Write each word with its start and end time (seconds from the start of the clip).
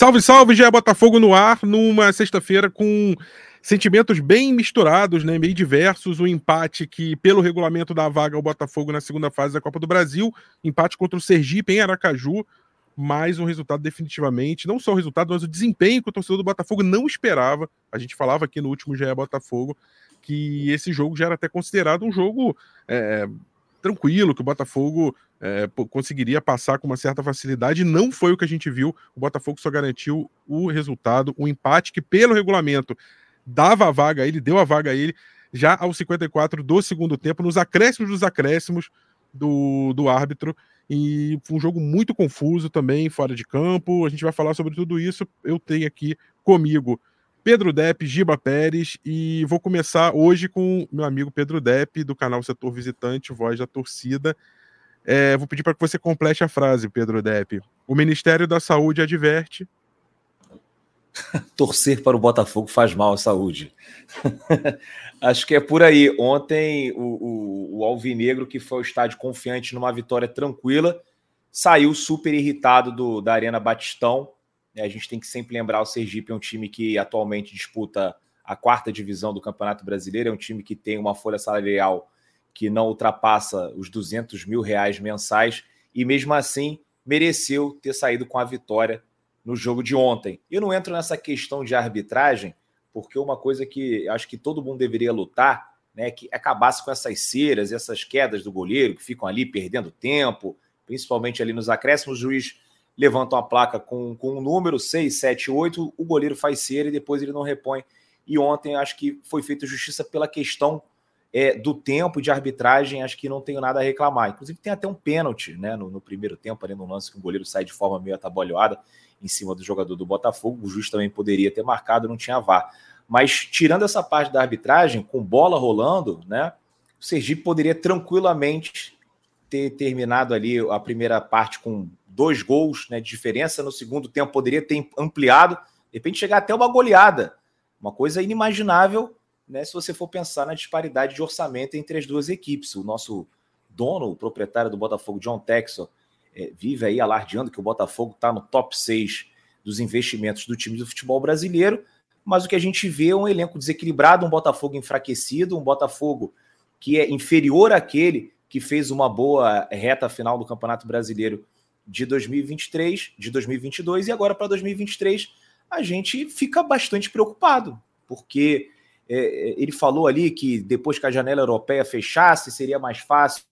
Salve, 0.00 0.22
salve, 0.22 0.54
já 0.54 0.66
é 0.66 0.70
Botafogo 0.70 1.20
no 1.20 1.34
ar, 1.34 1.58
numa 1.62 2.10
sexta-feira 2.10 2.70
com 2.70 3.14
sentimentos 3.60 4.18
bem 4.18 4.50
misturados, 4.50 5.24
né, 5.24 5.38
meio 5.38 5.52
diversos, 5.52 6.20
o 6.20 6.22
um 6.22 6.26
empate 6.26 6.86
que, 6.86 7.14
pelo 7.16 7.42
regulamento 7.42 7.92
da 7.92 8.08
vaga 8.08 8.34
ao 8.34 8.40
Botafogo 8.40 8.92
na 8.92 9.02
segunda 9.02 9.30
fase 9.30 9.52
da 9.52 9.60
Copa 9.60 9.78
do 9.78 9.86
Brasil, 9.86 10.32
empate 10.64 10.96
contra 10.96 11.18
o 11.18 11.20
Sergipe 11.20 11.74
em 11.74 11.80
Aracaju, 11.80 12.46
mais 12.96 13.38
um 13.38 13.44
resultado 13.44 13.82
definitivamente, 13.82 14.66
não 14.66 14.80
só 14.80 14.92
o 14.92 14.94
resultado, 14.94 15.34
mas 15.34 15.42
o 15.42 15.46
desempenho 15.46 16.02
que 16.02 16.08
o 16.08 16.12
torcedor 16.12 16.38
do 16.38 16.44
Botafogo 16.44 16.82
não 16.82 17.04
esperava, 17.06 17.68
a 17.92 17.98
gente 17.98 18.16
falava 18.16 18.46
aqui 18.46 18.58
no 18.58 18.70
último 18.70 18.96
GE 18.96 19.14
Botafogo, 19.14 19.76
que 20.22 20.70
esse 20.70 20.94
jogo 20.94 21.14
já 21.14 21.26
era 21.26 21.34
até 21.34 21.46
considerado 21.46 22.06
um 22.06 22.10
jogo 22.10 22.56
é, 22.88 23.28
tranquilo, 23.80 24.34
que 24.34 24.40
o 24.40 24.44
Botafogo 24.44 25.14
é, 25.40 25.68
conseguiria 25.88 26.40
passar 26.40 26.78
com 26.78 26.86
uma 26.86 26.96
certa 26.96 27.22
facilidade. 27.22 27.84
Não 27.84 28.12
foi 28.12 28.32
o 28.32 28.36
que 28.36 28.44
a 28.44 28.48
gente 28.48 28.70
viu. 28.70 28.94
O 29.14 29.20
Botafogo 29.20 29.60
só 29.60 29.70
garantiu 29.70 30.30
o 30.46 30.70
resultado, 30.70 31.34
o 31.36 31.48
empate 31.48 31.92
que, 31.92 32.02
pelo 32.02 32.34
regulamento, 32.34 32.96
dava 33.44 33.88
a 33.88 33.90
vaga 33.90 34.22
a 34.22 34.26
ele, 34.26 34.40
deu 34.40 34.58
a 34.58 34.64
vaga 34.64 34.90
a 34.90 34.94
ele, 34.94 35.14
já 35.52 35.76
aos 35.80 35.96
54 35.96 36.62
do 36.62 36.82
segundo 36.82 37.16
tempo, 37.16 37.42
nos 37.42 37.56
acréscimos 37.56 38.10
dos 38.10 38.22
acréscimos 38.22 38.90
do, 39.32 39.92
do 39.94 40.08
árbitro. 40.08 40.56
E 40.88 41.38
foi 41.44 41.56
um 41.56 41.60
jogo 41.60 41.80
muito 41.80 42.14
confuso 42.14 42.68
também, 42.68 43.08
fora 43.08 43.34
de 43.34 43.44
campo. 43.44 44.04
A 44.04 44.08
gente 44.08 44.24
vai 44.24 44.32
falar 44.32 44.54
sobre 44.54 44.74
tudo 44.74 44.98
isso. 44.98 45.26
Eu 45.44 45.58
tenho 45.58 45.86
aqui 45.86 46.16
comigo 46.42 47.00
Pedro 47.42 47.72
Depp, 47.72 48.06
Giba 48.06 48.36
Pérez, 48.36 48.98
e 49.04 49.44
vou 49.46 49.58
começar 49.58 50.14
hoje 50.14 50.48
com 50.48 50.86
meu 50.92 51.04
amigo 51.04 51.30
Pedro 51.30 51.60
Depp, 51.60 52.04
do 52.04 52.14
canal 52.14 52.42
Setor 52.42 52.72
Visitante, 52.72 53.32
Voz 53.32 53.58
da 53.58 53.66
Torcida. 53.66 54.36
É, 55.04 55.36
vou 55.36 55.46
pedir 55.46 55.62
para 55.62 55.74
que 55.74 55.80
você 55.80 55.98
complete 55.98 56.44
a 56.44 56.48
frase, 56.48 56.88
Pedro 56.88 57.22
Depp. 57.22 57.60
O 57.86 57.94
Ministério 57.94 58.46
da 58.46 58.60
Saúde 58.60 59.02
adverte. 59.02 59.66
Torcer 61.56 62.02
para 62.02 62.16
o 62.16 62.20
Botafogo 62.20 62.68
faz 62.68 62.94
mal 62.94 63.12
à 63.12 63.16
saúde. 63.16 63.74
Acho 65.20 65.46
que 65.46 65.54
é 65.54 65.60
por 65.60 65.82
aí. 65.82 66.14
Ontem, 66.18 66.92
o, 66.92 66.98
o, 66.98 67.78
o 67.78 67.84
Alvinegro, 67.84 68.46
que 68.46 68.60
foi 68.60 68.78
ao 68.78 68.82
estádio 68.82 69.18
confiante 69.18 69.74
numa 69.74 69.92
vitória 69.92 70.28
tranquila, 70.28 71.00
saiu 71.50 71.94
super 71.94 72.32
irritado 72.32 72.94
do, 72.94 73.20
da 73.20 73.34
Arena 73.34 73.58
Batistão. 73.58 74.30
A 74.76 74.88
gente 74.88 75.08
tem 75.08 75.18
que 75.20 75.26
sempre 75.26 75.54
lembrar: 75.54 75.80
o 75.80 75.86
Sergipe 75.86 76.32
é 76.32 76.34
um 76.34 76.38
time 76.38 76.68
que 76.68 76.96
atualmente 76.96 77.52
disputa 77.52 78.14
a 78.44 78.56
quarta 78.56 78.90
divisão 78.90 79.32
do 79.32 79.40
Campeonato 79.40 79.84
Brasileiro, 79.84 80.28
é 80.28 80.32
um 80.32 80.36
time 80.36 80.62
que 80.62 80.74
tem 80.74 80.98
uma 80.98 81.14
folha 81.14 81.38
salarial 81.38 82.10
que 82.52 82.68
não 82.68 82.88
ultrapassa 82.88 83.72
os 83.76 83.88
200 83.88 84.44
mil 84.44 84.60
reais 84.60 84.98
mensais 84.98 85.64
e 85.94 86.04
mesmo 86.04 86.34
assim 86.34 86.80
mereceu 87.06 87.78
ter 87.80 87.92
saído 87.92 88.26
com 88.26 88.38
a 88.38 88.44
vitória 88.44 89.02
no 89.44 89.56
jogo 89.56 89.82
de 89.82 89.94
ontem. 89.94 90.40
Eu 90.50 90.60
não 90.60 90.72
entro 90.72 90.92
nessa 90.92 91.16
questão 91.16 91.64
de 91.64 91.74
arbitragem, 91.74 92.54
porque 92.92 93.18
uma 93.18 93.36
coisa 93.36 93.64
que 93.64 94.08
acho 94.08 94.28
que 94.28 94.36
todo 94.36 94.62
mundo 94.62 94.78
deveria 94.78 95.12
lutar, 95.12 95.74
né, 95.94 96.10
que 96.10 96.28
acabasse 96.32 96.84
com 96.84 96.90
essas 96.90 97.20
ceras, 97.20 97.72
essas 97.72 98.04
quedas 98.04 98.44
do 98.44 98.52
goleiro 98.52 98.94
que 98.94 99.02
ficam 99.02 99.28
ali 99.28 99.46
perdendo 99.46 99.90
tempo, 99.90 100.56
principalmente 100.86 101.42
ali 101.42 101.52
nos 101.52 101.68
acréscimos, 101.68 102.18
o 102.18 102.20
juiz 102.20 102.60
levanta 103.00 103.34
uma 103.34 103.42
placa 103.42 103.80
com, 103.80 104.14
com 104.14 104.36
um 104.36 104.42
número 104.42 104.78
6, 104.78 105.18
7, 105.18 105.50
8, 105.50 105.94
o 105.96 106.04
goleiro 106.04 106.36
faz 106.36 106.60
cera 106.60 106.88
e 106.88 106.92
depois 106.92 107.22
ele 107.22 107.32
não 107.32 107.40
repõe. 107.40 107.82
E 108.26 108.38
ontem 108.38 108.76
acho 108.76 108.94
que 108.94 109.18
foi 109.24 109.42
feita 109.42 109.66
justiça 109.66 110.04
pela 110.04 110.28
questão 110.28 110.82
é, 111.32 111.56
do 111.56 111.72
tempo 111.72 112.20
de 112.20 112.30
arbitragem, 112.30 113.02
acho 113.02 113.16
que 113.16 113.26
não 113.26 113.40
tenho 113.40 113.58
nada 113.58 113.80
a 113.80 113.82
reclamar. 113.82 114.28
Inclusive, 114.28 114.58
tem 114.58 114.70
até 114.70 114.86
um 114.86 114.92
pênalti 114.92 115.54
né, 115.54 115.76
no, 115.76 115.88
no 115.88 115.98
primeiro 115.98 116.36
tempo, 116.36 116.62
ali 116.62 116.74
no 116.74 116.86
lance 116.86 117.10
que 117.10 117.16
o 117.16 117.20
goleiro 117.22 117.46
sai 117.46 117.64
de 117.64 117.72
forma 117.72 117.98
meio 117.98 118.14
atabalhoada 118.14 118.78
em 119.22 119.28
cima 119.28 119.54
do 119.54 119.64
jogador 119.64 119.96
do 119.96 120.04
Botafogo. 120.04 120.66
O 120.66 120.68
juiz 120.68 120.90
também 120.90 121.08
poderia 121.08 121.50
ter 121.50 121.62
marcado, 121.62 122.06
não 122.06 122.18
tinha 122.18 122.38
VAR. 122.38 122.70
Mas 123.08 123.46
tirando 123.46 123.82
essa 123.82 124.02
parte 124.02 124.30
da 124.30 124.42
arbitragem, 124.42 125.02
com 125.02 125.24
bola 125.24 125.58
rolando, 125.58 126.20
né, 126.26 126.52
o 127.00 127.04
Sergipe 127.04 127.42
poderia 127.42 127.74
tranquilamente 127.74 128.99
ter 129.50 129.70
terminado 129.70 130.32
ali 130.32 130.58
a 130.58 130.78
primeira 130.78 131.20
parte 131.20 131.58
com 131.58 131.88
dois 132.06 132.40
gols 132.40 132.86
né, 132.88 133.00
de 133.00 133.10
diferença. 133.10 133.62
No 133.62 133.72
segundo 133.72 134.08
tempo, 134.08 134.32
poderia 134.32 134.62
ter 134.62 134.88
ampliado, 134.96 135.56
de 135.56 135.98
repente 135.98 136.18
chegar 136.18 136.38
até 136.38 136.54
uma 136.54 136.68
goleada. 136.68 137.34
Uma 137.80 137.92
coisa 137.92 138.22
inimaginável 138.22 139.16
né, 139.48 139.64
se 139.64 139.72
você 139.72 139.92
for 139.92 140.06
pensar 140.06 140.46
na 140.46 140.54
disparidade 140.54 141.14
de 141.14 141.22
orçamento 141.22 141.74
entre 141.74 141.98
as 141.98 142.06
duas 142.06 142.28
equipes. 142.28 142.76
O 142.76 142.84
nosso 142.84 143.26
dono, 143.68 144.10
o 144.10 144.16
proprietário 144.16 144.70
do 144.70 144.76
Botafogo, 144.76 145.18
John 145.18 145.40
Texel, 145.40 145.90
é, 146.34 146.52
vive 146.56 146.86
aí 146.86 147.00
alardeando 147.00 147.50
que 147.50 147.58
o 147.58 147.62
Botafogo 147.62 148.12
está 148.12 148.32
no 148.32 148.40
top 148.40 148.78
6 148.78 149.26
dos 149.64 149.80
investimentos 149.80 150.46
do 150.46 150.56
time 150.56 150.78
do 150.78 150.86
futebol 150.86 151.20
brasileiro, 151.20 151.84
mas 152.24 152.44
o 152.44 152.48
que 152.48 152.54
a 152.54 152.60
gente 152.60 152.88
vê 152.88 153.08
é 153.08 153.16
um 153.16 153.26
elenco 153.26 153.58
desequilibrado, 153.58 154.24
um 154.24 154.30
Botafogo 154.30 154.76
enfraquecido, 154.76 155.58
um 155.58 155.62
Botafogo 155.62 156.32
que 156.78 156.98
é 156.98 157.10
inferior 157.10 157.72
àquele 157.72 158.32
que 158.50 158.60
fez 158.60 158.90
uma 158.90 159.08
boa 159.08 159.68
reta 159.70 160.08
final 160.08 160.36
do 160.36 160.44
Campeonato 160.44 160.86
Brasileiro 160.86 161.46
de 161.86 162.04
2023, 162.04 163.12
de 163.16 163.30
2022 163.30 164.08
e 164.08 164.12
agora 164.12 164.34
para 164.34 164.48
2023 164.48 165.32
a 165.70 165.82
gente 165.82 166.26
fica 166.26 166.60
bastante 166.62 167.08
preocupado, 167.08 167.80
porque 168.08 168.70
é, 169.08 169.16
é, 169.18 169.54
ele 169.56 169.70
falou 169.70 170.08
ali 170.08 170.32
que 170.32 170.58
depois 170.58 170.98
que 170.98 171.06
a 171.06 171.10
janela 171.12 171.40
europeia 171.40 171.84
fechasse, 171.84 172.50
seria 172.50 172.78
mais 172.78 172.98
fácil 172.98 173.44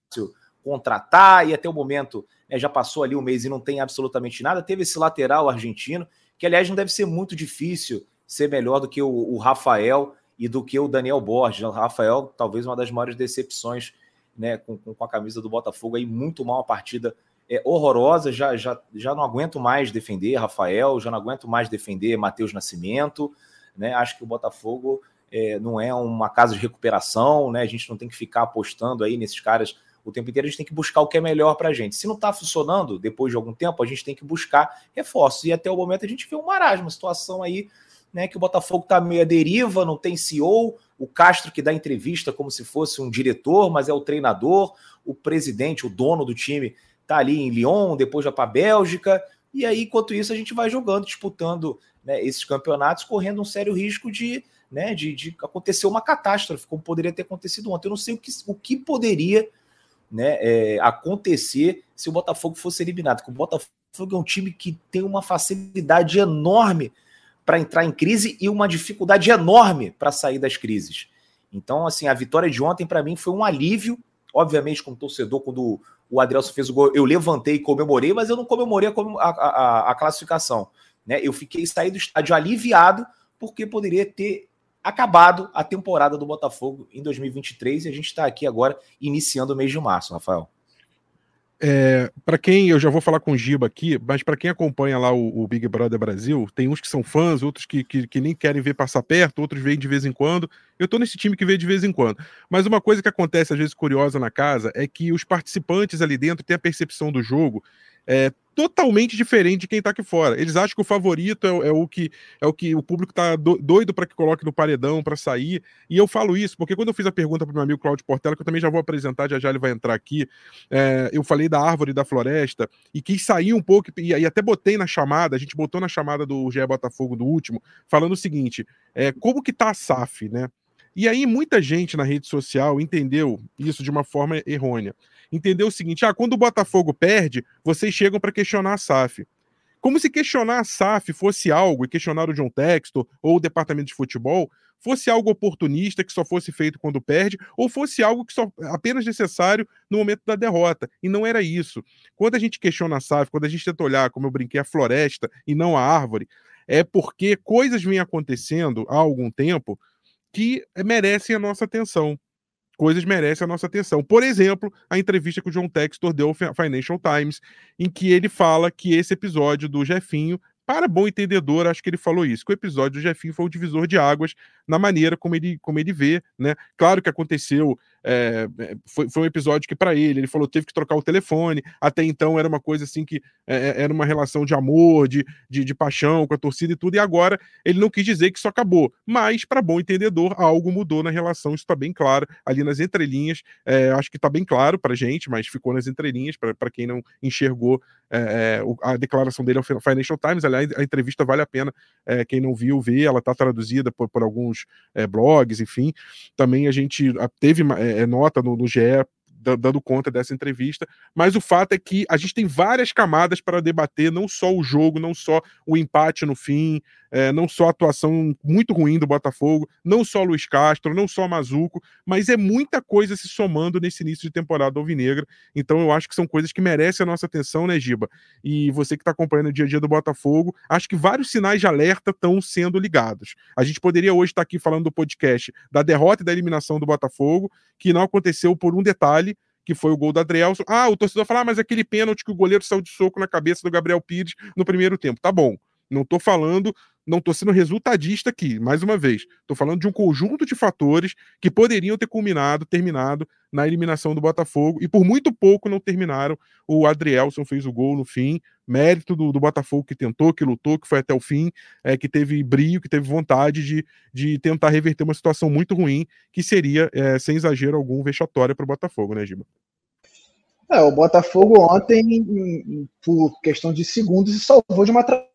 contratar, 0.61 1.47
e 1.47 1.53
até 1.53 1.69
o 1.69 1.73
momento 1.73 2.25
né, 2.49 2.59
já 2.59 2.67
passou 2.67 3.03
ali 3.03 3.15
um 3.15 3.21
mês 3.21 3.45
e 3.45 3.49
não 3.49 3.59
tem 3.59 3.79
absolutamente 3.79 4.43
nada. 4.43 4.61
Teve 4.61 4.81
esse 4.83 4.99
lateral 4.99 5.49
argentino, 5.49 6.05
que 6.37 6.45
aliás 6.45 6.67
não 6.67 6.75
deve 6.75 6.91
ser 6.91 7.05
muito 7.05 7.37
difícil 7.37 8.05
ser 8.27 8.49
melhor 8.49 8.79
do 8.79 8.89
que 8.89 9.01
o, 9.01 9.09
o 9.09 9.37
Rafael 9.37 10.13
e 10.37 10.49
do 10.49 10.61
que 10.61 10.77
o 10.77 10.89
Daniel 10.89 11.21
Borges. 11.21 11.63
O 11.63 11.69
Rafael, 11.69 12.33
talvez 12.37 12.65
uma 12.65 12.75
das 12.75 12.91
maiores 12.91 13.15
decepções 13.15 13.93
né, 14.37 14.57
com, 14.57 14.77
com, 14.77 15.03
a 15.03 15.07
camisa 15.07 15.41
do 15.41 15.49
Botafogo, 15.49 15.95
aí 15.95 16.05
muito 16.05 16.45
mal 16.45 16.61
a 16.61 16.63
partida 16.63 17.15
é, 17.49 17.61
horrorosa. 17.65 18.31
Já, 18.31 18.55
já, 18.55 18.79
já 18.95 19.13
não 19.13 19.23
aguento 19.23 19.59
mais 19.59 19.91
defender 19.91 20.35
Rafael, 20.35 20.99
já 20.99 21.11
não 21.11 21.17
aguento 21.17 21.47
mais 21.47 21.69
defender 21.69 22.17
Matheus 22.17 22.53
Nascimento. 22.53 23.33
Né? 23.75 23.93
Acho 23.93 24.17
que 24.17 24.23
o 24.23 24.27
Botafogo 24.27 25.01
é, 25.31 25.59
não 25.59 25.79
é 25.79 25.93
uma 25.93 26.29
casa 26.29 26.53
de 26.53 26.59
recuperação, 26.59 27.51
né? 27.51 27.61
A 27.61 27.67
gente 27.67 27.89
não 27.89 27.97
tem 27.97 28.07
que 28.07 28.15
ficar 28.15 28.43
apostando 28.43 29.03
aí 29.03 29.17
nesses 29.17 29.39
caras 29.39 29.75
o 30.03 30.11
tempo 30.11 30.29
inteiro, 30.29 30.47
a 30.47 30.49
gente 30.49 30.57
tem 30.57 30.65
que 30.65 30.73
buscar 30.73 31.01
o 31.01 31.07
que 31.07 31.17
é 31.17 31.21
melhor 31.21 31.55
para 31.55 31.69
a 31.69 31.73
gente. 31.73 31.95
Se 31.95 32.07
não 32.07 32.15
está 32.15 32.31
funcionando, 32.33 32.97
depois 32.97 33.31
de 33.31 33.37
algum 33.37 33.53
tempo, 33.53 33.81
a 33.83 33.85
gente 33.85 34.03
tem 34.03 34.15
que 34.15 34.23
buscar 34.23 34.83
reforços. 34.95 35.43
E 35.43 35.53
até 35.53 35.69
o 35.69 35.75
momento 35.75 36.05
a 36.05 36.07
gente 36.07 36.27
vê 36.27 36.35
um 36.35 36.45
marasmo, 36.45 36.85
uma 36.85 36.91
situação 36.91 37.43
aí 37.43 37.69
né, 38.13 38.27
que 38.27 38.37
o 38.37 38.39
Botafogo 38.39 38.83
está 38.83 38.99
meio 38.99 39.21
à 39.21 39.25
deriva, 39.25 39.85
não 39.85 39.97
tem 39.97 40.17
CEO, 40.17 40.77
o 40.97 41.07
Castro 41.07 41.51
que 41.51 41.61
dá 41.61 41.71
entrevista 41.71 42.33
como 42.33 42.49
se 42.49 42.65
fosse 42.65 43.01
um 43.01 43.09
diretor, 43.09 43.69
mas 43.69 43.87
é 43.87 43.93
o 43.93 44.01
treinador, 44.01 44.73
o 45.05 45.13
presidente, 45.13 45.85
o 45.85 45.89
dono 45.89 46.25
do 46.25 46.33
time 46.33 46.75
está 47.01 47.17
ali 47.17 47.39
em 47.39 47.49
Lyon, 47.49 47.95
depois 47.95 48.23
já 48.23 48.31
para 48.31 48.43
a 48.43 48.47
Bélgica, 48.47 49.23
e 49.53 49.65
aí, 49.65 49.83
enquanto 49.83 50.13
isso, 50.13 50.31
a 50.31 50.35
gente 50.35 50.53
vai 50.53 50.69
jogando, 50.69 51.05
disputando 51.05 51.79
né, 52.03 52.21
esses 52.23 52.43
campeonatos, 52.45 53.03
correndo 53.03 53.41
um 53.41 53.45
sério 53.45 53.73
risco 53.73 54.11
de 54.11 54.43
né, 54.71 54.93
de, 54.93 55.13
de 55.13 55.35
acontecer 55.43 55.87
uma 55.87 56.01
catástrofe, 56.01 56.67
como 56.67 56.81
poderia 56.81 57.11
ter 57.11 57.23
acontecido 57.23 57.71
ontem. 57.71 57.87
Eu 57.87 57.91
não 57.91 57.97
sei 57.97 58.13
o 58.13 58.17
que, 58.17 58.31
o 58.45 58.53
que 58.53 58.77
poderia 58.77 59.49
né, 60.11 60.37
é, 60.39 60.79
acontecer 60.79 61.83
se 61.95 62.09
o 62.09 62.11
Botafogo 62.11 62.55
fosse 62.55 62.83
eliminado. 62.83 63.17
Porque 63.17 63.31
o 63.31 63.33
Botafogo 63.33 63.67
é 64.15 64.15
um 64.15 64.23
time 64.23 64.51
que 64.51 64.77
tem 64.91 65.01
uma 65.01 65.21
facilidade 65.21 66.19
enorme 66.19 66.91
para 67.49 67.59
entrar 67.59 67.83
em 67.83 67.91
crise 67.91 68.37
e 68.39 68.47
uma 68.47 68.67
dificuldade 68.67 69.31
enorme 69.31 69.89
para 69.89 70.11
sair 70.11 70.37
das 70.37 70.55
crises. 70.55 71.07
Então, 71.51 71.87
assim, 71.87 72.07
a 72.07 72.13
vitória 72.13 72.47
de 72.47 72.61
ontem 72.61 72.85
para 72.85 73.01
mim 73.01 73.15
foi 73.15 73.33
um 73.33 73.43
alívio. 73.43 73.97
Obviamente, 74.31 74.83
como 74.83 74.95
torcedor, 74.95 75.41
quando 75.41 75.81
o 76.11 76.21
Adrielson 76.21 76.53
fez 76.53 76.69
o 76.69 76.73
gol, 76.75 76.91
eu 76.93 77.03
levantei 77.03 77.55
e 77.55 77.59
comemorei, 77.59 78.13
mas 78.13 78.29
eu 78.29 78.35
não 78.35 78.45
comemorei 78.45 78.89
a, 78.89 79.29
a, 79.29 79.89
a 79.89 79.95
classificação. 79.95 80.69
Né? 81.03 81.19
Eu 81.23 81.33
fiquei 81.33 81.65
saí 81.65 81.89
do 81.89 81.97
estádio 81.97 82.35
aliviado 82.35 83.03
porque 83.39 83.65
poderia 83.65 84.05
ter 84.05 84.47
acabado 84.83 85.49
a 85.51 85.63
temporada 85.63 86.19
do 86.19 86.27
Botafogo 86.27 86.87
em 86.93 87.01
2023 87.01 87.85
e 87.85 87.89
a 87.89 87.91
gente 87.91 88.05
está 88.05 88.27
aqui 88.27 88.45
agora 88.45 88.77
iniciando 89.01 89.53
o 89.53 89.55
mês 89.55 89.71
de 89.71 89.79
março, 89.79 90.13
Rafael. 90.13 90.47
É, 91.61 92.09
para 92.25 92.37
quem, 92.37 92.69
eu 92.69 92.79
já 92.79 92.89
vou 92.89 93.01
falar 93.01 93.19
com 93.19 93.33
o 93.33 93.37
Giba 93.37 93.67
aqui, 93.67 93.99
mas 94.07 94.23
para 94.23 94.37
quem 94.37 94.49
acompanha 94.49 94.97
lá 94.97 95.11
o, 95.11 95.43
o, 95.43 95.45
Big 95.45 95.67
Brother 95.67 95.99
Brasil, 95.99 96.47
tem 96.55 96.69
uns 96.69 96.79
que 96.79 96.87
são 96.87 97.03
fãs, 97.03 97.43
outros 97.43 97.65
que, 97.65 97.83
que, 97.83 98.07
que, 98.07 98.21
nem 98.21 98.33
querem 98.33 98.61
ver 98.61 98.73
passar 98.75 99.03
perto, 99.03 99.39
outros 99.39 99.61
veem 99.61 99.77
de 99.77 99.87
vez 99.87 100.05
em 100.05 100.13
quando. 100.13 100.49
Eu 100.77 100.87
tô 100.87 100.97
nesse 100.97 101.17
time 101.17 101.35
que 101.35 101.45
vê 101.45 101.57
de 101.57 101.65
vez 101.65 101.83
em 101.83 101.91
quando. 101.91 102.17
Mas 102.49 102.65
uma 102.65 102.79
coisa 102.79 103.01
que 103.01 103.09
acontece, 103.09 103.51
às 103.51 103.59
vezes, 103.59 103.73
curiosa 103.73 104.17
na 104.17 104.31
casa, 104.31 104.71
é 104.73 104.87
que 104.87 105.11
os 105.11 105.25
participantes 105.25 106.01
ali 106.01 106.17
dentro 106.17 106.45
têm 106.45 106.55
a 106.55 106.59
percepção 106.59 107.11
do 107.11 107.21
jogo 107.21 107.61
é, 108.07 108.31
totalmente 108.59 109.15
diferente 109.15 109.61
de 109.61 109.67
quem 109.69 109.81
tá 109.81 109.91
aqui 109.91 110.03
fora. 110.03 110.37
Eles 110.37 110.57
acham 110.57 110.75
que 110.75 110.81
o 110.81 110.83
favorito 110.83 111.47
é, 111.47 111.69
é 111.69 111.71
o 111.71 111.87
que 111.87 112.11
é 112.41 112.45
o 112.45 112.51
que 112.51 112.75
o 112.75 112.83
público 112.83 113.13
tá 113.13 113.37
doido 113.37 113.93
para 113.93 114.05
que 114.05 114.13
coloque 114.13 114.43
no 114.43 114.51
paredão 114.51 115.01
para 115.01 115.15
sair. 115.15 115.63
E 115.89 115.97
eu 115.97 116.05
falo 116.05 116.35
isso 116.35 116.57
porque 116.57 116.75
quando 116.75 116.89
eu 116.89 116.93
fiz 116.93 117.05
a 117.05 117.11
pergunta 117.11 117.45
para 117.45 117.53
meu 117.53 117.63
amigo 117.63 117.79
Claudio 117.79 118.03
Portela, 118.03 118.35
que 118.35 118.41
eu 118.41 118.45
também 118.45 118.59
já 118.59 118.69
vou 118.69 118.81
apresentar, 118.81 119.29
já 119.29 119.39
já 119.39 119.49
ele 119.49 119.59
vai 119.59 119.71
entrar 119.71 119.93
aqui, 119.93 120.27
é, 120.69 121.09
eu 121.13 121.23
falei 121.23 121.47
da 121.47 121.61
árvore 121.61 121.93
da 121.93 122.03
floresta 122.03 122.69
e 122.93 123.01
quis 123.01 123.23
sair 123.23 123.53
um 123.53 123.61
pouco 123.61 123.91
e, 123.97 124.09
e 124.09 124.25
até 124.25 124.41
botei 124.41 124.77
na 124.77 124.85
chamada, 124.85 125.37
a 125.37 125.39
gente 125.39 125.55
botou 125.55 125.79
na 125.79 125.87
chamada 125.87 126.25
do 126.25 126.51
GE 126.51 126.67
Botafogo 126.67 127.15
do 127.15 127.23
último, 127.23 127.63
falando 127.87 128.11
o 128.11 128.17
seguinte: 128.17 128.67
é, 128.93 129.13
como 129.13 129.41
que 129.41 129.53
tá 129.53 129.69
a 129.69 129.73
SAF, 129.73 130.27
né? 130.27 130.49
E 130.93 131.07
aí 131.07 131.25
muita 131.25 131.61
gente 131.61 131.95
na 131.95 132.03
rede 132.03 132.27
social 132.27 132.81
entendeu 132.81 133.39
isso 133.57 133.81
de 133.81 133.89
uma 133.89 134.03
forma 134.03 134.43
errônea. 134.45 134.93
Entendeu 135.31 135.67
o 135.67 135.71
seguinte: 135.71 136.05
ah, 136.05 136.13
quando 136.13 136.33
o 136.33 136.37
Botafogo 136.37 136.93
perde, 136.93 137.45
vocês 137.63 137.93
chegam 137.93 138.19
para 138.19 138.31
questionar 138.31 138.73
a 138.73 138.77
SAF. 138.77 139.27
Como 139.79 139.99
se 139.99 140.09
questionar 140.09 140.59
a 140.59 140.63
SAF 140.63 141.13
fosse 141.13 141.51
algo, 141.51 141.85
e 141.85 141.87
questionar 141.87 142.29
o 142.29 142.33
John 142.33 142.49
Textor 142.49 143.07
ou 143.21 143.37
o 143.37 143.39
departamento 143.39 143.87
de 143.87 143.93
futebol, 143.93 144.51
fosse 144.79 145.09
algo 145.09 145.29
oportunista 145.29 146.03
que 146.03 146.11
só 146.11 146.25
fosse 146.25 146.51
feito 146.51 146.79
quando 146.79 147.01
perde, 147.01 147.37
ou 147.57 147.69
fosse 147.69 148.01
algo 148.01 148.25
que 148.25 148.33
só 148.33 148.51
apenas 148.63 149.05
necessário 149.05 149.67
no 149.89 149.97
momento 149.97 150.21
da 150.25 150.35
derrota. 150.35 150.89
E 151.01 151.09
não 151.09 151.25
era 151.25 151.41
isso. 151.41 151.83
Quando 152.15 152.35
a 152.35 152.39
gente 152.39 152.59
questiona 152.59 152.97
a 152.97 153.01
SAF, 153.01 153.31
quando 153.31 153.45
a 153.45 153.49
gente 153.49 153.63
tenta 153.63 153.83
olhar, 153.83 154.09
como 154.09 154.27
eu 154.27 154.31
brinquei, 154.31 154.59
a 154.59 154.65
floresta 154.65 155.29
e 155.45 155.53
não 155.53 155.77
a 155.77 155.81
árvore, 155.81 156.27
é 156.67 156.83
porque 156.83 157.35
coisas 157.35 157.83
vêm 157.83 157.99
acontecendo 157.99 158.85
há 158.89 158.95
algum 158.95 159.31
tempo 159.31 159.79
que 160.31 160.65
merecem 160.85 161.35
a 161.35 161.39
nossa 161.39 161.65
atenção. 161.65 162.19
Coisas 162.79 163.03
merecem 163.03 163.43
a 163.43 163.47
nossa 163.47 163.67
atenção. 163.67 164.01
Por 164.01 164.23
exemplo, 164.23 164.71
a 164.89 164.97
entrevista 164.97 165.41
que 165.41 165.49
o 165.49 165.51
John 165.51 165.67
Textor 165.67 166.13
deu 166.13 166.29
ao 166.29 166.53
Financial 166.53 166.97
Times, 166.97 167.41
em 167.77 167.89
que 167.89 168.09
ele 168.09 168.29
fala 168.29 168.71
que 168.71 168.95
esse 168.95 169.13
episódio 169.13 169.67
do 169.67 169.83
Jefinho 169.83 170.39
para 170.65 170.87
bom 170.87 171.05
entendedor, 171.05 171.67
acho 171.67 171.83
que 171.83 171.89
ele 171.89 171.97
falou 171.97 172.25
isso, 172.25 172.45
que 172.45 172.53
o 172.53 172.53
episódio 172.53 173.01
do 173.01 173.01
Jefinho 173.01 173.33
foi 173.33 173.47
o 173.47 173.49
divisor 173.49 173.85
de 173.85 173.97
águas 173.97 174.33
na 174.65 174.79
maneira 174.79 175.17
como 175.17 175.35
ele, 175.35 175.57
como 175.61 175.77
ele 175.77 175.91
vê, 175.91 176.23
né? 176.37 176.55
Claro 176.77 177.01
que 177.01 177.09
aconteceu 177.09 177.77
é, 178.03 178.47
foi, 178.85 179.09
foi 179.09 179.23
um 179.23 179.25
episódio 179.25 179.67
que, 179.67 179.75
para 179.75 179.95
ele, 179.95 180.19
ele 180.19 180.27
falou 180.27 180.47
teve 180.47 180.65
que 180.65 180.73
trocar 180.73 180.95
o 180.95 181.01
telefone. 181.01 181.61
Até 181.81 182.03
então 182.03 182.39
era 182.39 182.47
uma 182.47 182.59
coisa 182.59 182.83
assim 182.83 183.05
que 183.05 183.21
é, 183.45 183.83
era 183.83 183.93
uma 183.93 184.05
relação 184.05 184.45
de 184.45 184.53
amor, 184.53 185.07
de, 185.07 185.25
de, 185.49 185.63
de, 185.63 185.73
paixão 185.73 186.25
com 186.27 186.33
a 186.33 186.37
torcida 186.37 186.73
e 186.73 186.75
tudo. 186.75 186.95
E 186.95 186.99
agora 186.99 187.39
ele 187.63 187.79
não 187.79 187.89
quis 187.89 188.05
dizer 188.05 188.31
que 188.31 188.37
isso 188.37 188.47
acabou. 188.47 188.93
Mas, 189.05 189.45
para 189.45 189.61
bom 189.61 189.79
entendedor, 189.79 190.33
algo 190.37 190.71
mudou 190.71 191.03
na 191.03 191.09
relação. 191.09 191.53
Isso 191.53 191.63
está 191.63 191.75
bem 191.75 191.93
claro 191.93 192.27
ali 192.45 192.63
nas 192.63 192.79
entrelinhas. 192.79 193.41
É, 193.65 193.91
acho 193.91 194.09
que 194.09 194.17
está 194.17 194.29
bem 194.29 194.43
claro 194.43 194.77
para 194.77 194.95
gente, 194.95 195.29
mas 195.29 195.47
ficou 195.47 195.73
nas 195.73 195.87
entrelinhas 195.87 196.35
para 196.37 196.69
quem 196.71 196.87
não 196.87 197.01
enxergou 197.21 197.81
a 198.81 198.97
declaração 198.97 199.45
dele 199.45 199.59
ao 199.59 199.81
Financial 199.81 200.17
Times. 200.17 200.43
Aliás, 200.43 200.67
a 200.75 200.83
entrevista 200.83 201.23
vale 201.23 201.43
a 201.43 201.45
pena. 201.45 201.73
quem 202.27 202.41
não 202.41 202.55
viu, 202.55 202.81
ver. 202.81 203.03
Ela 203.03 203.19
está 203.19 203.35
traduzida 203.35 203.91
por, 203.91 204.09
por 204.09 204.23
alguns 204.23 204.65
blogs, 205.09 205.59
enfim. 205.61 205.93
Também 206.35 206.67
a 206.67 206.71
gente 206.71 207.13
teve 207.39 207.63
é, 207.91 208.05
nota 208.05 208.41
no, 208.41 208.55
no 208.55 208.67
GE 208.67 209.05
dando 209.39 209.81
conta 209.81 210.11
dessa 210.11 210.33
entrevista, 210.33 210.87
mas 211.15 211.35
o 211.35 211.41
fato 211.41 211.73
é 211.73 211.79
que 211.79 212.05
a 212.09 212.17
gente 212.17 212.33
tem 212.33 212.45
várias 212.45 212.91
camadas 212.91 213.39
para 213.39 213.61
debater, 213.61 214.11
não 214.11 214.27
só 214.27 214.53
o 214.53 214.63
jogo, 214.63 214.99
não 214.99 215.13
só 215.13 215.41
o 215.65 215.77
empate 215.77 216.25
no 216.25 216.35
fim, 216.35 216.81
é, 217.11 217.31
não 217.31 217.47
só 217.47 217.67
a 217.67 217.69
atuação 217.71 218.35
muito 218.43 218.73
ruim 218.73 218.99
do 218.99 219.07
Botafogo, 219.07 219.67
não 219.83 220.03
só 220.03 220.23
Luiz 220.23 220.45
Castro, 220.45 220.93
não 220.93 221.07
só 221.07 221.27
Mazuco, 221.27 221.81
mas 222.05 222.29
é 222.29 222.37
muita 222.37 222.81
coisa 222.81 223.15
se 223.15 223.27
somando 223.27 223.79
nesse 223.79 224.03
início 224.03 224.23
de 224.23 224.31
temporada 224.31 224.79
alvinegra. 224.79 225.25
Então 225.55 225.79
eu 225.79 225.91
acho 225.91 226.07
que 226.07 226.15
são 226.15 226.27
coisas 226.27 226.51
que 226.51 226.61
merecem 226.61 227.03
a 227.03 227.07
nossa 227.07 227.25
atenção, 227.25 227.65
né, 227.65 227.79
Giba? 227.79 228.09
E 228.43 228.71
você 228.71 228.95
que 228.95 229.01
está 229.01 229.11
acompanhando 229.11 229.47
o 229.47 229.53
dia 229.53 229.65
a 229.65 229.67
dia 229.67 229.79
do 229.79 229.87
Botafogo, 229.87 230.55
acho 230.69 230.87
que 230.87 230.95
vários 230.95 231.31
sinais 231.31 231.59
de 231.59 231.67
alerta 231.67 232.11
estão 232.11 232.41
sendo 232.41 232.79
ligados. 232.79 233.35
A 233.55 233.63
gente 233.63 233.79
poderia 233.79 234.13
hoje 234.13 234.31
estar 234.31 234.41
tá 234.41 234.43
aqui 234.43 234.59
falando 234.59 234.85
do 234.85 234.91
podcast 234.91 235.51
da 235.71 235.81
derrota 235.81 236.23
e 236.23 236.25
da 236.25 236.31
eliminação 236.31 236.79
do 236.79 236.85
Botafogo, 236.85 237.51
que 237.77 237.93
não 237.93 238.01
aconteceu 238.01 238.55
por 238.55 238.75
um 238.75 238.83
detalhe, 238.83 239.37
que 239.69 239.75
foi 239.75 239.91
o 239.91 239.97
gol 239.97 240.11
da 240.11 240.21
Adrielson. 240.21 240.63
Ah, 240.67 240.89
o 240.89 240.97
torcedor 240.97 241.25
fala, 241.25 241.41
ah, 241.41 241.45
mas 241.45 241.59
aquele 241.59 241.83
pênalti 241.83 242.25
que 242.25 242.31
o 242.31 242.35
goleiro 242.35 242.63
saiu 242.63 242.81
de 242.81 242.89
soco 242.89 243.19
na 243.19 243.27
cabeça 243.27 243.61
do 243.63 243.69
Gabriel 243.69 244.01
Pires 244.01 244.33
no 244.57 244.65
primeiro 244.65 244.97
tempo. 244.97 245.21
Tá 245.21 245.31
bom. 245.31 245.55
Não 245.91 246.01
estou 246.01 246.19
falando, 246.19 246.73
não 247.05 247.17
estou 247.17 247.33
sendo 247.33 247.51
resultadista 247.51 248.29
aqui, 248.29 248.59
mais 248.59 248.83
uma 248.83 248.97
vez. 248.97 249.25
Estou 249.41 249.55
falando 249.55 249.79
de 249.79 249.87
um 249.87 249.91
conjunto 249.91 250.45
de 250.45 250.55
fatores 250.55 251.15
que 251.41 251.49
poderiam 251.49 251.97
ter 251.97 252.07
culminado, 252.07 252.65
terminado 252.65 253.27
na 253.51 253.67
eliminação 253.67 254.13
do 254.13 254.21
Botafogo, 254.21 254.77
e 254.81 254.87
por 254.87 255.03
muito 255.03 255.33
pouco 255.33 255.67
não 255.67 255.79
terminaram. 255.79 256.37
O 256.67 256.85
Adrielson 256.85 257.43
fez 257.43 257.65
o 257.65 257.73
gol 257.73 257.97
no 257.97 258.05
fim, 258.05 258.39
mérito 258.67 259.15
do, 259.15 259.31
do 259.31 259.39
Botafogo 259.39 259.83
que 259.83 259.95
tentou, 259.95 260.33
que 260.33 260.45
lutou, 260.45 260.77
que 260.77 260.87
foi 260.87 260.99
até 260.99 261.13
o 261.13 261.19
fim, 261.19 261.51
é, 261.83 261.97
que 261.97 262.07
teve 262.07 262.43
brilho, 262.43 262.79
que 262.79 262.89
teve 262.89 263.07
vontade 263.07 263.65
de, 263.65 263.85
de 264.13 264.37
tentar 264.37 264.69
reverter 264.69 265.03
uma 265.03 265.15
situação 265.15 265.49
muito 265.49 265.73
ruim, 265.73 266.05
que 266.31 266.43
seria, 266.43 266.89
é, 266.93 267.17
sem 267.17 267.35
exagero 267.35 267.75
algum, 267.75 268.03
vexatória 268.03 268.53
para 268.53 268.63
o 268.63 268.67
Botafogo, 268.67 269.15
né, 269.15 269.25
Giba? 269.25 269.45
É, 270.71 270.79
o 270.81 270.91
Botafogo 270.91 271.59
ontem, 271.59 272.87
por 273.03 273.41
questão 273.41 273.73
de 273.73 273.83
segundos, 273.83 274.33
se 274.35 274.41
salvou 274.41 274.85
de 274.85 274.91
uma 274.91 275.03
tragédia, 275.03 275.28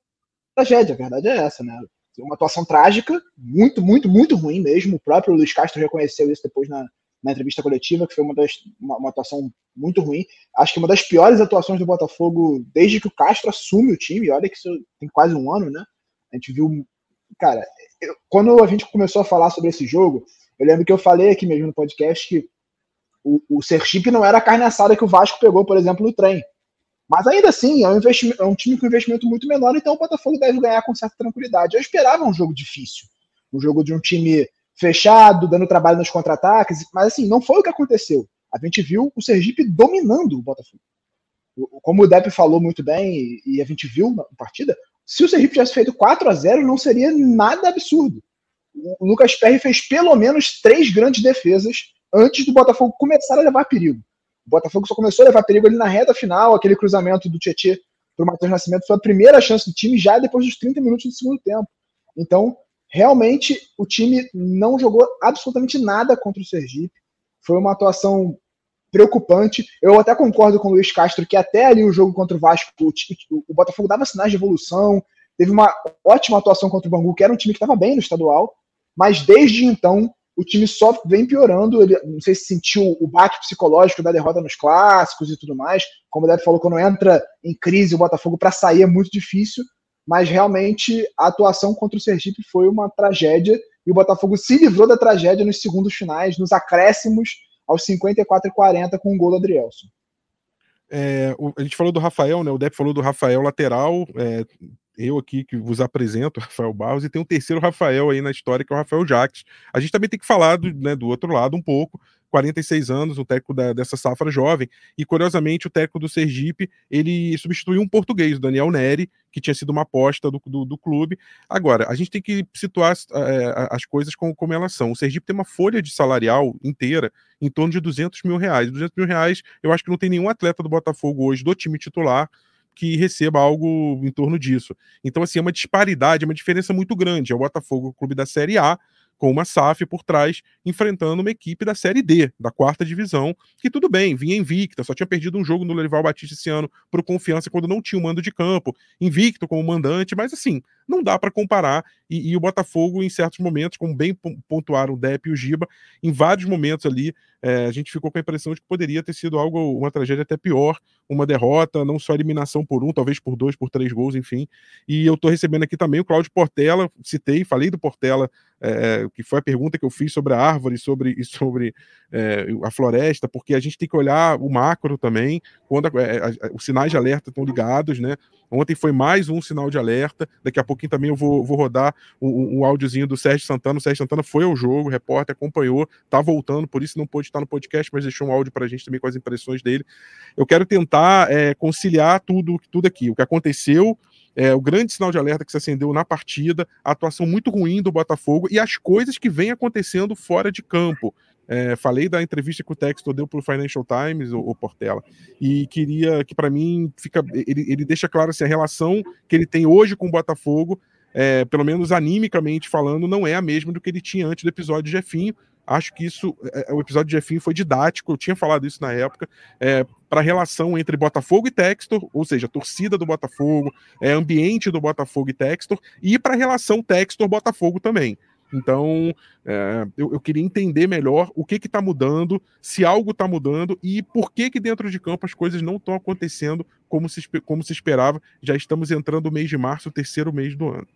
a 0.56 0.94
verdade 0.94 1.28
é 1.28 1.36
essa, 1.36 1.62
né? 1.62 1.78
Uma 2.18 2.36
atuação 2.36 2.64
trágica, 2.64 3.20
muito, 3.36 3.82
muito, 3.82 4.08
muito 4.08 4.36
ruim 4.36 4.60
mesmo. 4.60 4.96
O 4.96 5.00
próprio 5.00 5.34
Luiz 5.34 5.52
Castro 5.52 5.80
reconheceu 5.80 6.30
isso 6.30 6.42
depois 6.44 6.68
na, 6.68 6.86
na 7.22 7.32
entrevista 7.32 7.62
coletiva, 7.62 8.06
que 8.06 8.14
foi 8.14 8.22
uma, 8.22 8.34
das, 8.34 8.52
uma, 8.80 8.96
uma, 8.98 9.08
atuação 9.08 9.50
muito 9.74 10.00
ruim. 10.00 10.24
Acho 10.56 10.74
que 10.74 10.78
uma 10.78 10.86
das 10.86 11.02
piores 11.02 11.40
atuações 11.40 11.78
do 11.78 11.86
Botafogo 11.86 12.64
desde 12.72 13.00
que 13.00 13.08
o 13.08 13.14
Castro 13.14 13.50
assume 13.50 13.92
o 13.92 13.96
time. 13.96 14.30
Olha 14.30 14.48
que 14.48 14.56
isso 14.56 14.68
tem 15.00 15.08
quase 15.08 15.34
um 15.34 15.52
ano, 15.52 15.70
né? 15.70 15.82
A 16.32 16.36
gente 16.36 16.52
viu. 16.52 16.86
Cara, 17.38 17.66
eu, 18.00 18.14
quando 18.28 18.62
a 18.62 18.66
gente 18.66 18.88
começou 18.92 19.22
a 19.22 19.24
falar 19.24 19.50
sobre 19.50 19.70
esse 19.70 19.84
jogo, 19.86 20.24
eu 20.58 20.66
lembro 20.66 20.84
que 20.84 20.92
eu 20.92 20.98
falei 20.98 21.30
aqui 21.30 21.46
mesmo 21.46 21.66
no 21.66 21.74
podcast 21.74 22.28
que 22.28 22.48
o, 23.24 23.40
o 23.48 23.62
Sergipe 23.62 24.10
não 24.10 24.24
era 24.24 24.38
a 24.38 24.42
carne 24.42 24.64
assada 24.64 24.94
que 24.94 25.02
o 25.02 25.08
Vasco 25.08 25.40
pegou, 25.40 25.64
por 25.64 25.76
exemplo, 25.76 26.06
no 26.06 26.12
trem. 26.12 26.44
Mas 27.08 27.26
ainda 27.26 27.48
assim, 27.50 27.84
é 27.84 27.88
um, 27.88 28.00
é 28.38 28.44
um 28.44 28.54
time 28.54 28.78
com 28.78 28.86
investimento 28.86 29.26
muito 29.26 29.46
menor, 29.46 29.76
então 29.76 29.94
o 29.94 29.98
Botafogo 29.98 30.38
deve 30.38 30.60
ganhar 30.60 30.82
com 30.82 30.94
certa 30.94 31.14
tranquilidade. 31.18 31.76
Eu 31.76 31.80
esperava 31.80 32.24
um 32.24 32.32
jogo 32.32 32.54
difícil, 32.54 33.06
um 33.52 33.60
jogo 33.60 33.84
de 33.84 33.92
um 33.92 34.00
time 34.00 34.48
fechado, 34.76 35.48
dando 35.48 35.66
trabalho 35.66 35.98
nos 35.98 36.10
contra-ataques, 36.10 36.78
mas 36.92 37.08
assim, 37.08 37.28
não 37.28 37.40
foi 37.40 37.58
o 37.58 37.62
que 37.62 37.68
aconteceu. 37.68 38.26
A 38.52 38.58
gente 38.58 38.82
viu 38.82 39.12
o 39.14 39.22
Sergipe 39.22 39.64
dominando 39.64 40.38
o 40.38 40.42
Botafogo. 40.42 40.82
Como 41.82 42.02
o 42.02 42.06
Depp 42.06 42.30
falou 42.30 42.60
muito 42.60 42.82
bem, 42.82 43.40
e 43.46 43.60
a 43.60 43.64
gente 43.64 43.86
viu 43.86 44.10
na 44.10 44.24
partida, 44.36 44.76
se 45.06 45.22
o 45.22 45.28
Sergipe 45.28 45.52
tivesse 45.52 45.74
feito 45.74 45.92
4 45.92 46.28
a 46.28 46.34
0 46.34 46.66
não 46.66 46.78
seria 46.78 47.12
nada 47.12 47.68
absurdo. 47.68 48.22
O 48.98 49.06
Lucas 49.06 49.36
Perry 49.36 49.58
fez 49.58 49.86
pelo 49.86 50.14
menos 50.16 50.60
três 50.60 50.92
grandes 50.92 51.22
defesas 51.22 51.92
antes 52.12 52.44
do 52.44 52.52
Botafogo 52.52 52.94
começar 52.98 53.38
a 53.38 53.42
levar 53.42 53.64
perigo. 53.66 54.00
O 54.46 54.50
Botafogo 54.50 54.86
só 54.86 54.94
começou 54.94 55.24
a 55.24 55.28
levar 55.28 55.42
perigo 55.42 55.66
ali 55.66 55.76
na 55.76 55.86
reta 55.86 56.14
final, 56.14 56.54
aquele 56.54 56.76
cruzamento 56.76 57.28
do 57.28 57.38
Tietê 57.38 57.80
para 58.16 58.24
o 58.24 58.26
Matheus 58.26 58.50
Nascimento 58.50 58.86
foi 58.86 58.96
a 58.96 59.00
primeira 59.00 59.40
chance 59.40 59.68
do 59.68 59.74
time 59.74 59.98
já 59.98 60.18
depois 60.18 60.44
dos 60.44 60.56
30 60.56 60.80
minutos 60.80 61.06
do 61.06 61.12
segundo 61.12 61.40
tempo. 61.40 61.66
Então, 62.16 62.56
realmente, 62.88 63.58
o 63.76 63.84
time 63.84 64.28
não 64.32 64.78
jogou 64.78 65.06
absolutamente 65.22 65.78
nada 65.78 66.16
contra 66.16 66.40
o 66.40 66.46
Sergipe. 66.46 66.94
Foi 67.44 67.58
uma 67.58 67.72
atuação 67.72 68.38
preocupante. 68.92 69.66
Eu 69.82 69.98
até 69.98 70.14
concordo 70.14 70.60
com 70.60 70.68
o 70.68 70.70
Luiz 70.72 70.92
Castro 70.92 71.26
que 71.26 71.36
até 71.36 71.66
ali 71.66 71.82
o 71.82 71.92
jogo 71.92 72.12
contra 72.12 72.36
o 72.36 72.40
Vasco, 72.40 72.70
o, 72.80 73.44
o 73.48 73.54
Botafogo 73.54 73.88
dava 73.88 74.04
sinais 74.04 74.30
de 74.30 74.36
evolução, 74.36 75.04
teve 75.36 75.50
uma 75.50 75.74
ótima 76.04 76.38
atuação 76.38 76.70
contra 76.70 76.86
o 76.86 76.90
Bangu, 76.90 77.14
que 77.14 77.24
era 77.24 77.32
um 77.32 77.36
time 77.36 77.52
que 77.52 77.56
estava 77.56 77.74
bem 77.74 77.94
no 77.94 78.00
estadual, 78.00 78.54
mas 78.96 79.22
desde 79.22 79.64
então 79.64 80.14
o 80.36 80.44
time 80.44 80.66
só 80.66 81.00
vem 81.06 81.26
piorando. 81.26 81.82
Ele, 81.82 81.98
não 82.04 82.20
sei 82.20 82.34
se 82.34 82.46
sentiu 82.46 82.96
o 83.00 83.06
baque 83.06 83.40
psicológico 83.40 84.02
da 84.02 84.12
derrota 84.12 84.40
nos 84.40 84.56
clássicos 84.56 85.30
e 85.30 85.38
tudo 85.38 85.54
mais. 85.54 85.84
Como 86.10 86.26
o 86.26 86.28
Débora 86.28 86.44
falou, 86.44 86.60
quando 86.60 86.78
entra 86.78 87.24
em 87.42 87.54
crise 87.54 87.94
o 87.94 87.98
Botafogo 87.98 88.36
para 88.38 88.50
sair 88.50 88.82
é 88.82 88.86
muito 88.86 89.10
difícil. 89.10 89.64
Mas 90.06 90.28
realmente 90.28 91.06
a 91.18 91.28
atuação 91.28 91.74
contra 91.74 91.96
o 91.96 92.00
Sergipe 92.00 92.42
foi 92.50 92.68
uma 92.68 92.90
tragédia 92.90 93.58
e 93.86 93.90
o 93.90 93.94
Botafogo 93.94 94.36
se 94.36 94.58
livrou 94.58 94.86
da 94.86 94.96
tragédia 94.96 95.44
nos 95.44 95.60
segundos 95.60 95.94
finais, 95.94 96.38
nos 96.38 96.52
acréscimos 96.52 97.30
aos 97.66 97.84
54 97.84 98.50
e 98.50 98.54
40 98.54 98.98
com 98.98 99.14
o 99.14 99.18
gol 99.18 99.30
do 99.30 99.36
Adrielson. 99.36 99.86
É, 100.90 101.34
a 101.56 101.62
gente 101.62 101.76
falou 101.76 101.92
do 101.92 102.00
Rafael, 102.00 102.44
né? 102.44 102.50
O 102.50 102.58
Depp 102.58 102.76
falou 102.76 102.92
do 102.92 103.00
Rafael 103.00 103.40
lateral. 103.40 104.06
É, 104.16 104.44
eu 104.96 105.18
aqui 105.18 105.44
que 105.44 105.56
vos 105.56 105.80
apresento, 105.80 106.40
Rafael 106.40 106.72
Barros, 106.72 107.04
e 107.04 107.08
tem 107.08 107.20
um 107.20 107.24
terceiro 107.24 107.60
Rafael 107.60 108.10
aí 108.10 108.20
na 108.20 108.30
história, 108.30 108.64
que 108.64 108.72
é 108.72 108.76
o 108.76 108.78
Rafael 108.78 109.06
Jacques. 109.06 109.44
A 109.72 109.80
gente 109.80 109.92
também 109.92 110.08
tem 110.08 110.18
que 110.18 110.26
falar 110.26 110.56
do, 110.56 110.72
né, 110.72 110.94
do 110.94 111.06
outro 111.06 111.32
lado 111.32 111.56
um 111.56 111.62
pouco, 111.62 112.00
46 112.34 112.90
anos, 112.90 113.16
o 113.16 113.24
técnico 113.24 113.54
da, 113.54 113.72
dessa 113.72 113.96
safra 113.96 114.28
jovem, 114.28 114.68
e 114.98 115.04
curiosamente 115.04 115.68
o 115.68 115.70
técnico 115.70 116.00
do 116.00 116.08
Sergipe, 116.08 116.68
ele 116.90 117.38
substituiu 117.38 117.80
um 117.80 117.88
português, 117.88 118.38
o 118.38 118.40
Daniel 118.40 118.72
Neri, 118.72 119.08
que 119.30 119.40
tinha 119.40 119.54
sido 119.54 119.70
uma 119.70 119.82
aposta 119.82 120.32
do, 120.32 120.42
do, 120.44 120.64
do 120.64 120.76
clube. 120.76 121.16
Agora, 121.48 121.88
a 121.88 121.94
gente 121.94 122.10
tem 122.10 122.20
que 122.20 122.44
situar 122.52 122.90
as, 122.90 123.06
é, 123.12 123.68
as 123.70 123.84
coisas 123.84 124.16
como, 124.16 124.34
como 124.34 124.52
elas 124.52 124.72
são. 124.72 124.90
O 124.90 124.96
Sergipe 124.96 125.26
tem 125.26 125.34
uma 125.34 125.44
folha 125.44 125.80
de 125.80 125.92
salarial 125.92 126.56
inteira 126.64 127.12
em 127.40 127.48
torno 127.48 127.70
de 127.70 127.78
200 127.78 128.20
mil 128.24 128.36
reais. 128.36 128.68
200 128.68 128.96
mil 128.96 129.06
reais, 129.06 129.40
eu 129.62 129.72
acho 129.72 129.84
que 129.84 129.90
não 129.90 129.98
tem 129.98 130.10
nenhum 130.10 130.28
atleta 130.28 130.60
do 130.60 130.68
Botafogo 130.68 131.26
hoje, 131.26 131.44
do 131.44 131.54
time 131.54 131.78
titular, 131.78 132.28
que 132.74 132.96
receba 132.96 133.38
algo 133.38 134.00
em 134.02 134.10
torno 134.10 134.38
disso. 134.38 134.74
Então, 135.02 135.22
assim, 135.22 135.38
é 135.38 135.42
uma 135.42 135.52
disparidade, 135.52 136.24
é 136.24 136.26
uma 136.26 136.34
diferença 136.34 136.72
muito 136.72 136.94
grande. 136.96 137.32
É 137.32 137.36
o 137.36 137.38
Botafogo, 137.38 137.88
o 137.88 137.92
clube 137.92 138.14
da 138.14 138.26
Série 138.26 138.58
A, 138.58 138.78
com 139.16 139.30
uma 139.30 139.44
SAF 139.44 139.86
por 139.86 140.02
trás, 140.02 140.42
enfrentando 140.64 141.22
uma 141.22 141.30
equipe 141.30 141.64
da 141.64 141.74
Série 141.74 142.02
D, 142.02 142.32
da 142.38 142.50
quarta 142.50 142.84
divisão, 142.84 143.34
que 143.58 143.70
tudo 143.70 143.88
bem, 143.88 144.14
vinha 144.14 144.36
invicta, 144.36 144.82
só 144.84 144.94
tinha 144.94 145.06
perdido 145.06 145.38
um 145.38 145.44
jogo 145.44 145.64
no 145.64 145.72
Lerival 145.72 146.02
Batista 146.02 146.34
esse 146.34 146.50
ano 146.50 146.70
por 146.90 147.02
confiança 147.02 147.50
quando 147.50 147.68
não 147.68 147.80
tinha 147.80 147.98
o 147.98 148.02
um 148.02 148.04
mando 148.04 148.20
de 148.20 148.32
campo, 148.32 148.74
invicto 149.00 149.46
como 149.46 149.62
mandante, 149.62 150.14
mas 150.16 150.32
assim, 150.32 150.60
não 150.86 151.02
dá 151.02 151.18
para 151.18 151.30
comparar. 151.30 151.84
E, 152.08 152.30
e, 152.30 152.36
o 152.36 152.40
Botafogo, 152.40 153.02
em 153.02 153.08
certos 153.08 153.38
momentos, 153.38 153.78
como 153.78 153.94
bem 153.94 154.16
pontuaram 154.48 154.94
o 154.94 154.96
Depp 154.96 155.28
e 155.28 155.32
o 155.32 155.36
Giba, 155.36 155.66
em 156.02 156.12
vários 156.12 156.46
momentos 156.46 156.86
ali, 156.86 157.14
é, 157.42 157.66
a 157.66 157.72
gente 157.72 157.92
ficou 157.92 158.10
com 158.10 158.18
a 158.18 158.20
impressão 158.20 158.54
de 158.54 158.60
que 158.60 158.66
poderia 158.66 159.02
ter 159.02 159.12
sido 159.12 159.38
algo, 159.38 159.76
uma 159.76 159.90
tragédia 159.90 160.22
até 160.22 160.36
pior, 160.36 160.78
uma 161.08 161.26
derrota, 161.26 161.84
não 161.84 161.98
só 161.98 162.14
eliminação 162.14 162.64
por 162.64 162.82
um, 162.82 162.92
talvez 162.92 163.20
por 163.20 163.36
dois, 163.36 163.54
por 163.54 163.68
três 163.68 163.92
gols, 163.92 164.14
enfim. 164.14 164.48
E 164.88 165.04
eu 165.04 165.14
estou 165.14 165.30
recebendo 165.30 165.62
aqui 165.62 165.76
também 165.76 166.00
o 166.00 166.04
Cláudio 166.04 166.30
Portela, 166.32 166.90
citei, 167.02 167.44
falei 167.44 167.70
do 167.70 167.78
Portela, 167.78 168.30
é, 168.60 169.06
que 169.14 169.22
foi 169.22 169.40
a 169.40 169.42
pergunta 169.42 169.78
que 169.78 169.84
eu 169.84 169.90
fiz 169.90 170.10
sobre 170.10 170.32
a 170.32 170.38
árvore 170.38 170.78
sobre, 170.78 171.14
e 171.18 171.24
sobre 171.24 171.74
é, 172.10 172.46
a 172.62 172.70
floresta, 172.70 173.28
porque 173.28 173.54
a 173.54 173.60
gente 173.60 173.76
tem 173.76 173.88
que 173.88 173.96
olhar 173.96 174.40
o 174.40 174.48
macro 174.48 174.96
também, 174.96 175.42
quando 175.68 175.86
a, 175.86 176.02
é, 176.02 176.18
a, 176.18 176.28
a, 176.28 176.50
os 176.54 176.64
sinais 176.64 176.90
de 176.90 176.96
alerta 176.96 177.28
estão 177.28 177.44
ligados, 177.44 177.98
né? 177.98 178.16
Ontem 178.50 178.74
foi 178.74 178.92
mais 178.92 179.28
um 179.28 179.42
sinal 179.42 179.68
de 179.68 179.76
alerta. 179.76 180.28
Daqui 180.42 180.60
a 180.60 180.64
pouquinho 180.74 180.90
também 180.90 181.10
eu 181.10 181.16
vou, 181.16 181.44
vou 181.44 181.56
rodar 181.56 181.94
um, 182.20 182.58
um 182.58 182.64
áudiozinho 182.64 183.06
do 183.06 183.16
Sérgio 183.16 183.46
Santana. 183.46 183.78
O 183.78 183.80
Sérgio 183.80 183.98
Santana 183.98 184.22
foi 184.22 184.44
ao 184.44 184.54
jogo, 184.54 184.88
o 184.88 184.92
repórter 184.92 185.34
acompanhou, 185.34 185.88
tá 186.10 186.20
voltando, 186.20 186.66
por 186.66 186.82
isso 186.82 186.98
não 186.98 187.06
pôde 187.06 187.28
estar 187.28 187.40
no 187.40 187.46
podcast, 187.46 187.90
mas 187.92 188.04
deixou 188.04 188.28
um 188.28 188.32
áudio 188.32 188.52
para 188.52 188.64
a 188.64 188.68
gente 188.68 188.84
também 188.84 189.00
com 189.00 189.06
as 189.06 189.16
impressões 189.16 189.62
dele. 189.62 189.84
Eu 190.36 190.46
quero 190.46 190.66
tentar 190.66 191.30
é, 191.30 191.54
conciliar 191.54 192.20
tudo, 192.20 192.60
tudo 192.70 192.86
aqui. 192.86 193.10
O 193.10 193.14
que 193.14 193.22
aconteceu 193.22 193.98
é, 194.36 194.52
o 194.52 194.60
grande 194.60 194.92
sinal 194.92 195.12
de 195.12 195.18
alerta 195.18 195.44
que 195.44 195.52
se 195.52 195.56
acendeu 195.56 195.92
na 195.92 196.04
partida, 196.04 196.66
a 196.82 196.90
atuação 196.90 197.26
muito 197.26 197.50
ruim 197.50 197.80
do 197.80 197.92
Botafogo 197.92 198.48
e 198.50 198.58
as 198.58 198.76
coisas 198.76 199.16
que 199.16 199.30
vêm 199.30 199.50
acontecendo 199.50 200.16
fora 200.16 200.50
de 200.50 200.62
campo. 200.62 201.14
É, 201.46 201.76
falei 201.76 202.08
da 202.08 202.22
entrevista 202.22 202.64
que 202.64 202.72
o 202.72 202.76
Texto 202.76 203.12
deu 203.12 203.26
para 203.26 203.38
o 203.38 203.42
Financial 203.42 203.84
Times, 203.84 204.32
o, 204.32 204.54
Portela, 204.54 205.02
e 205.40 205.66
queria 205.66 206.24
que, 206.24 206.34
para 206.34 206.48
mim, 206.48 206.92
fica, 206.96 207.22
ele, 207.32 207.70
ele 207.70 207.84
deixa 207.84 208.08
claro 208.08 208.30
assim, 208.30 208.44
a 208.44 208.48
relação 208.48 209.02
que 209.28 209.36
ele 209.36 209.46
tem 209.46 209.66
hoje 209.66 209.94
com 209.96 210.08
o 210.08 210.10
Botafogo, 210.10 210.80
é, 211.12 211.44
pelo 211.44 211.64
menos 211.64 211.92
animicamente 211.92 212.68
falando, 212.68 213.06
não 213.06 213.26
é 213.26 213.34
a 213.34 213.42
mesma 213.42 213.72
do 213.72 213.80
que 213.80 213.90
ele 213.90 214.00
tinha 214.00 214.26
antes 214.26 214.42
do 214.42 214.48
episódio 214.48 214.84
de 214.84 214.90
Jefinho. 214.90 215.34
Acho 215.66 215.94
que 215.94 216.04
isso, 216.04 216.36
é, 216.52 216.72
o 216.72 216.80
episódio 216.80 217.06
de 217.06 217.12
Jefinho 217.12 217.40
foi 217.40 217.54
didático, 217.54 218.12
eu 218.12 218.18
tinha 218.18 218.36
falado 218.36 218.66
isso 218.66 218.82
na 218.82 218.92
época, 218.92 219.28
é, 219.58 219.86
para 220.10 220.20
a 220.20 220.22
relação 220.22 220.76
entre 220.76 220.96
Botafogo 220.96 221.48
e 221.48 221.50
Textor, 221.50 222.06
ou 222.12 222.24
seja, 222.24 222.48
torcida 222.48 222.98
do 222.98 223.06
Botafogo, 223.06 223.72
é, 224.02 224.12
ambiente 224.12 224.70
do 224.70 224.80
Botafogo 224.80 225.30
e 225.30 225.32
Textor, 225.32 225.78
e 226.02 226.18
para 226.18 226.34
a 226.34 226.36
relação 226.36 226.82
Textor-Botafogo 226.82 227.80
também. 227.80 228.18
Então, 228.52 229.14
é, 229.44 229.86
eu, 229.96 230.12
eu, 230.12 230.20
queria 230.20 230.42
entender 230.42 230.86
melhor 230.86 231.30
o 231.34 231.44
que 231.44 231.56
está 231.56 231.82
mudando, 231.82 232.40
se 232.60 232.84
algo 232.84 233.10
está 233.10 233.26
mudando 233.26 233.78
e 233.82 234.02
por 234.02 234.32
que 234.32 234.50
que 234.50 234.60
dentro 234.60 234.90
de 234.90 235.00
campo 235.00 235.26
as 235.26 235.34
coisas 235.34 235.60
não 235.60 235.76
estão 235.76 235.94
acontecendo 235.94 236.64
como 236.88 237.08
se, 237.08 237.26
como 237.44 237.62
se 237.62 237.72
esperava. 237.72 238.22
Já 238.42 238.54
estamos 238.54 238.90
entrando 238.90 239.24
no 239.26 239.32
mês 239.32 239.48
de 239.48 239.56
março, 239.56 239.88
o 239.88 239.92
terceiro 239.92 240.32
mês 240.32 240.54
do 240.54 240.68
ano. 240.68 240.86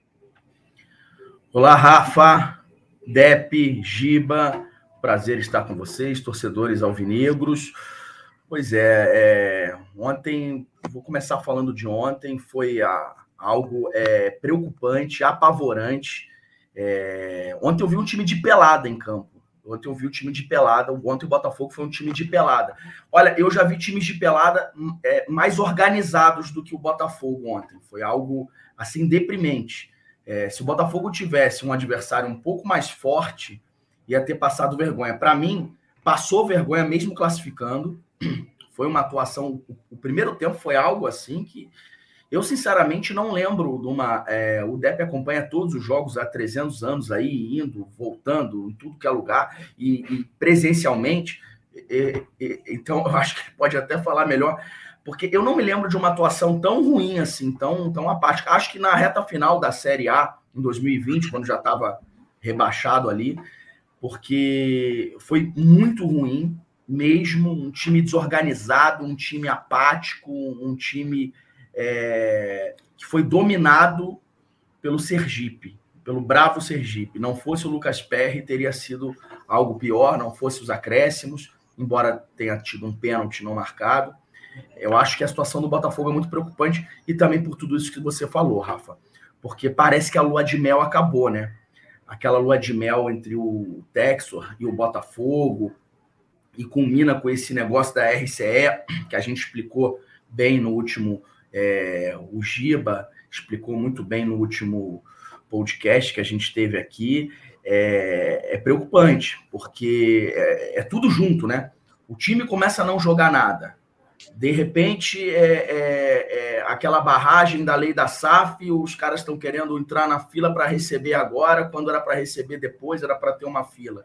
Olá, 1.53 1.75
Rafa, 1.75 2.61
Dep, 3.07 3.83
Giba, 3.83 4.65
prazer 5.01 5.39
estar 5.39 5.65
com 5.65 5.75
vocês, 5.75 6.21
torcedores 6.21 6.83
alvinegros. 6.83 7.73
Pois 8.49 8.73
é, 8.73 9.73
é 9.73 9.79
ontem, 9.97 10.67
vou 10.91 11.03
começar 11.03 11.39
falando 11.41 11.75
de 11.75 11.87
ontem, 11.87 12.39
foi 12.39 12.81
a, 12.81 13.15
algo 13.37 13.91
é, 13.93 14.31
preocupante, 14.31 15.25
apavorante 15.25 16.29
é... 16.81 17.59
Ontem 17.61 17.83
eu 17.83 17.89
vi 17.89 17.97
um 17.97 18.05
time 18.05 18.23
de 18.23 18.37
pelada 18.37 18.89
em 18.89 18.97
campo. 18.97 19.43
Ontem 19.67 19.89
eu 19.89 19.95
vi 19.95 20.07
o 20.07 20.11
time 20.11 20.33
de 20.33 20.45
pelada. 20.45 20.93
Ontem 20.93 21.27
o 21.27 21.29
Botafogo 21.29 21.73
foi 21.73 21.85
um 21.85 21.91
time 21.91 22.13
de 22.13 22.25
pelada. 22.25 22.77
Olha, 23.11 23.35
eu 23.37 23.51
já 23.51 23.65
vi 23.65 23.77
times 23.77 24.05
de 24.05 24.15
pelada 24.15 24.73
hum, 24.77 24.97
é, 25.05 25.29
mais 25.29 25.59
organizados 25.59 26.53
do 26.53 26.63
que 26.63 26.77
o 26.77 26.79
Botafogo 26.79 27.51
ontem. 27.51 27.79
Foi 27.91 28.01
algo 28.01 28.49
assim 28.77 29.09
deprimente. 29.09 29.91
É, 30.25 30.49
se 30.49 30.63
o 30.63 30.65
Botafogo 30.65 31.11
tivesse 31.11 31.67
um 31.67 31.73
adversário 31.73 32.29
um 32.29 32.41
pouco 32.41 32.67
mais 32.67 32.89
forte, 32.89 33.61
ia 34.07 34.25
ter 34.25 34.37
passado 34.37 34.77
vergonha. 34.77 35.19
Para 35.19 35.35
mim, 35.35 35.75
passou 36.05 36.47
vergonha 36.47 36.85
mesmo 36.85 37.13
classificando. 37.13 38.01
Foi 38.71 38.87
uma 38.87 39.01
atuação. 39.01 39.61
O 39.91 39.97
primeiro 39.97 40.37
tempo 40.37 40.55
foi 40.55 40.77
algo 40.77 41.09
assim 41.09 41.43
que 41.43 41.69
eu, 42.31 42.43
sinceramente, 42.43 43.15
não 43.15 43.33
lembro 43.33 43.79
de 43.81 43.87
uma. 43.87 44.25
É, 44.29 44.63
o 44.63 44.77
Depp 44.77 45.03
acompanha 45.03 45.49
todos 45.49 45.75
os 45.75 45.83
jogos 45.83 46.19
há 46.19 46.27
300 46.27 46.85
anos 46.85 47.11
aí, 47.11 47.59
indo, 47.59 47.89
voltando, 47.97 48.69
em 48.69 48.75
tudo 48.75 48.99
que 48.99 49.07
é 49.07 49.11
lugar, 49.11 49.59
e, 49.79 50.05
e 50.13 50.25
presencialmente. 50.39 51.41
E, 51.75 52.23
e, 52.39 52.63
então, 52.69 52.99
eu 53.07 53.17
acho 53.17 53.37
que 53.37 53.51
pode 53.53 53.77
até 53.77 53.97
falar 53.97 54.27
melhor, 54.27 54.63
porque 55.05 55.31
eu 55.33 55.43
não 55.43 55.57
me 55.57 55.63
lembro 55.63 55.89
de 55.89 55.97
uma 55.97 56.09
atuação 56.09 56.61
tão 56.61 56.83
ruim 56.83 57.19
assim, 57.19 57.51
tão, 57.51 57.91
tão 57.91 58.11
apática. 58.11 58.51
Acho 58.51 58.71
que 58.73 58.79
na 58.79 58.95
reta 58.95 59.23
final 59.23 59.59
da 59.59 59.73
Série 59.73 60.09
A, 60.09 60.37
em 60.55 60.61
2020, 60.61 61.31
quando 61.31 61.47
já 61.47 61.57
estava 61.57 61.99
rebaixado 62.41 63.09
ali, 63.09 63.41
porque 64.01 65.17
foi 65.19 65.51
muito 65.57 66.07
ruim 66.07 66.61
mesmo, 66.87 67.51
um 67.51 67.71
time 67.71 68.03
desorganizado, 68.03 69.05
um 69.05 69.17
time 69.17 69.49
apático, 69.49 70.31
um 70.31 70.77
time 70.77 71.33
é, 71.75 72.75
que 72.97 73.07
foi 73.07 73.23
dominado 73.23 74.21
pelo 74.81 74.99
Sergipe, 74.99 75.79
pelo 76.05 76.21
bravo 76.21 76.61
Sergipe. 76.61 77.19
Não 77.19 77.37
fosse 77.37 77.67
o 77.67 77.71
Lucas 77.71 78.01
Perry, 78.01 78.43
teria 78.43 78.73
sido 78.73 79.15
algo 79.47 79.79
pior, 79.79 80.19
não 80.19 80.35
fosse 80.35 80.63
os 80.63 80.71
acréscimos, 80.71 81.53
embora 81.77 82.25
tenha 82.37 82.59
tido 82.59 82.87
um 82.87 82.93
pênalti 82.93 83.45
não 83.45 83.55
marcado. 83.55 84.15
Eu 84.77 84.97
acho 84.97 85.17
que 85.17 85.25
a 85.25 85.29
situação 85.29 85.61
do 85.61 85.69
Botafogo 85.69 86.11
é 86.11 86.13
muito 86.13 86.29
preocupante 86.29 86.87
e 87.07 87.15
também 87.15 87.43
por 87.43 87.57
tudo 87.57 87.77
isso 87.77 87.93
que 87.93 88.01
você 88.01 88.27
falou, 88.27 88.59
Rafa. 88.61 88.97
Porque 89.41 89.71
parece 89.71 90.11
que 90.11 90.19
a 90.19 90.23
lua 90.23 90.43
de 90.43 90.59
mel 90.59 90.81
acabou, 90.81 91.31
né? 91.31 91.55
Aquela 92.07 92.39
lua 92.39 92.59
de 92.59 92.75
mel 92.75 93.09
entre 93.09 93.37
o 93.37 93.85
Texor 93.93 94.57
e 94.59 94.67
o 94.67 94.73
Botafogo, 94.73 95.73
e 96.59 96.65
culmina 96.65 97.15
com 97.15 97.31
esse 97.31 97.55
negócio 97.55 97.95
da 97.95 98.11
RCE, 98.11 98.83
que 99.09 99.15
a 99.15 99.21
gente 99.21 99.39
explicou 99.39 100.01
bem 100.29 100.61
no 100.61 100.71
último 100.71 101.23
é, 101.53 102.17
o 102.31 102.43
Giba 102.43 103.09
explicou 103.31 103.77
muito 103.77 104.05
bem 104.05 104.25
no 104.25 104.37
último 104.37 105.03
podcast 105.49 106.13
que 106.13 106.21
a 106.21 106.25
gente 106.25 106.53
teve 106.53 106.79
aqui. 106.79 107.31
É, 107.65 108.55
é 108.55 108.59
preocupante, 108.59 109.39
porque 109.51 110.33
é, 110.35 110.81
é, 110.81 110.83
tudo 110.83 111.11
junto, 111.11 111.47
né? 111.47 111.73
O 112.07 112.17
time 112.17 112.47
começa 112.47 112.83
a 112.83 112.87
não 112.87 112.99
jogar 112.99 113.31
nada. 113.31 113.77
De 114.35 114.51
repente, 114.51 115.29
é, 115.31 115.67
é, 115.71 116.57
é 116.59 116.63
aquela 116.67 117.01
barragem 117.01 117.65
da 117.65 117.75
lei 117.75 117.93
da 117.93 118.09
SAF, 118.09 118.71
os 118.71 118.95
caras 118.95 119.21
estão 119.21 119.39
querendo 119.39 119.79
entrar 119.79 120.09
na 120.09 120.19
fila 120.19 120.53
para 120.53 120.67
receber 120.67 121.15
agora, 121.15 121.69
quando 121.69 121.91
era 121.91 122.01
para 122.01 122.15
receber 122.15 122.59
depois, 122.59 123.03
era 123.03 123.15
para 123.15 123.33
ter 123.33 123.45
uma 123.45 123.65
fila. 123.65 124.05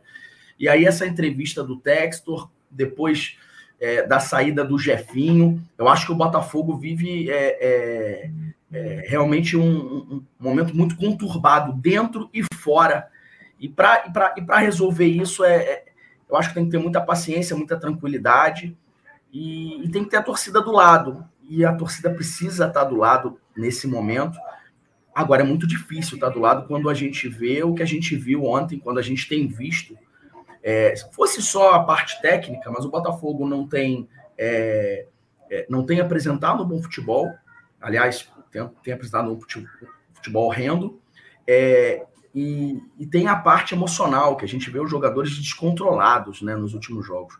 E 0.59 0.67
aí, 0.69 0.85
essa 0.85 1.07
entrevista 1.07 1.63
do 1.63 1.79
Textor, 1.79 2.49
depois 2.69 3.37
é, 3.83 4.07
da 4.07 4.17
saída 4.17 4.63
do 4.63 4.79
Jefinho. 4.79 5.61
Eu 5.77 5.89
acho 5.89 6.05
que 6.05 6.11
o 6.13 6.15
Botafogo 6.15 6.77
vive 6.77 7.29
é, 7.29 7.57
é, 7.59 8.31
é 8.71 9.05
realmente 9.09 9.57
um, 9.57 9.65
um, 9.65 10.23
momento 10.39 10.73
muito 10.73 10.95
conturbado 10.95 11.73
dentro 11.73 12.29
e 12.33 12.41
fora. 12.55 13.09
E 13.59 13.67
para 13.67 14.57
resolver 14.59 15.05
isso, 15.05 15.43
é, 15.43 15.55
é, 15.55 15.85
eu 16.29 16.37
acho 16.37 16.49
que 16.49 16.55
tem 16.55 16.63
que 16.63 16.71
ter 16.71 16.77
muita 16.77 17.01
paciência, 17.01 17.57
muita 17.57 17.77
tranquilidade 17.77 18.75
e, 19.33 19.83
e 19.83 19.89
tem 19.89 20.05
que 20.05 20.11
ter 20.11 20.17
a 20.17 20.23
torcida 20.23 20.61
do 20.61 20.71
lado. 20.71 21.25
E 21.49 21.65
a 21.65 21.73
torcida 21.73 22.09
precisa 22.09 22.67
estar 22.67 22.85
do 22.85 22.95
lado 22.95 23.37
nesse 23.55 23.85
momento. 23.85 24.39
Agora 25.13 25.41
é 25.41 25.45
muito 25.45 25.67
difícil 25.67 26.15
estar 26.15 26.29
do 26.29 26.39
lado 26.39 26.67
quando 26.69 26.89
a 26.89 26.93
gente 26.93 27.27
vê 27.27 27.61
o 27.63 27.73
que 27.73 27.83
a 27.83 27.87
gente 27.87 28.15
viu 28.15 28.45
ontem, 28.45 28.79
quando 28.79 28.97
a 28.97 29.03
gente 29.03 29.27
tem 29.27 29.45
visto 29.45 29.97
é, 30.63 30.95
se 30.95 31.11
fosse 31.11 31.41
só 31.41 31.73
a 31.73 31.83
parte 31.83 32.21
técnica, 32.21 32.71
mas 32.71 32.85
o 32.85 32.89
Botafogo 32.89 33.45
não 33.45 33.67
tem, 33.67 34.07
é, 34.37 35.05
é, 35.51 35.65
não 35.69 35.85
tem 35.85 35.99
apresentado 35.99 36.63
um 36.63 36.67
bom 36.67 36.81
futebol, 36.81 37.29
aliás, 37.81 38.31
tem, 38.49 38.65
tem 38.81 38.93
apresentado 38.93 39.29
um 39.29 39.39
futebol, 40.13 40.45
horrendo, 40.45 41.01
é, 41.45 42.05
e, 42.33 42.81
e, 42.97 43.05
tem 43.05 43.27
a 43.27 43.35
parte 43.35 43.75
emocional, 43.75 44.37
que 44.37 44.45
a 44.45 44.47
gente 44.47 44.69
vê 44.71 44.79
os 44.79 44.89
jogadores 44.89 45.37
descontrolados 45.37 46.41
né, 46.41 46.55
nos 46.55 46.73
últimos 46.73 47.05
jogos. 47.05 47.37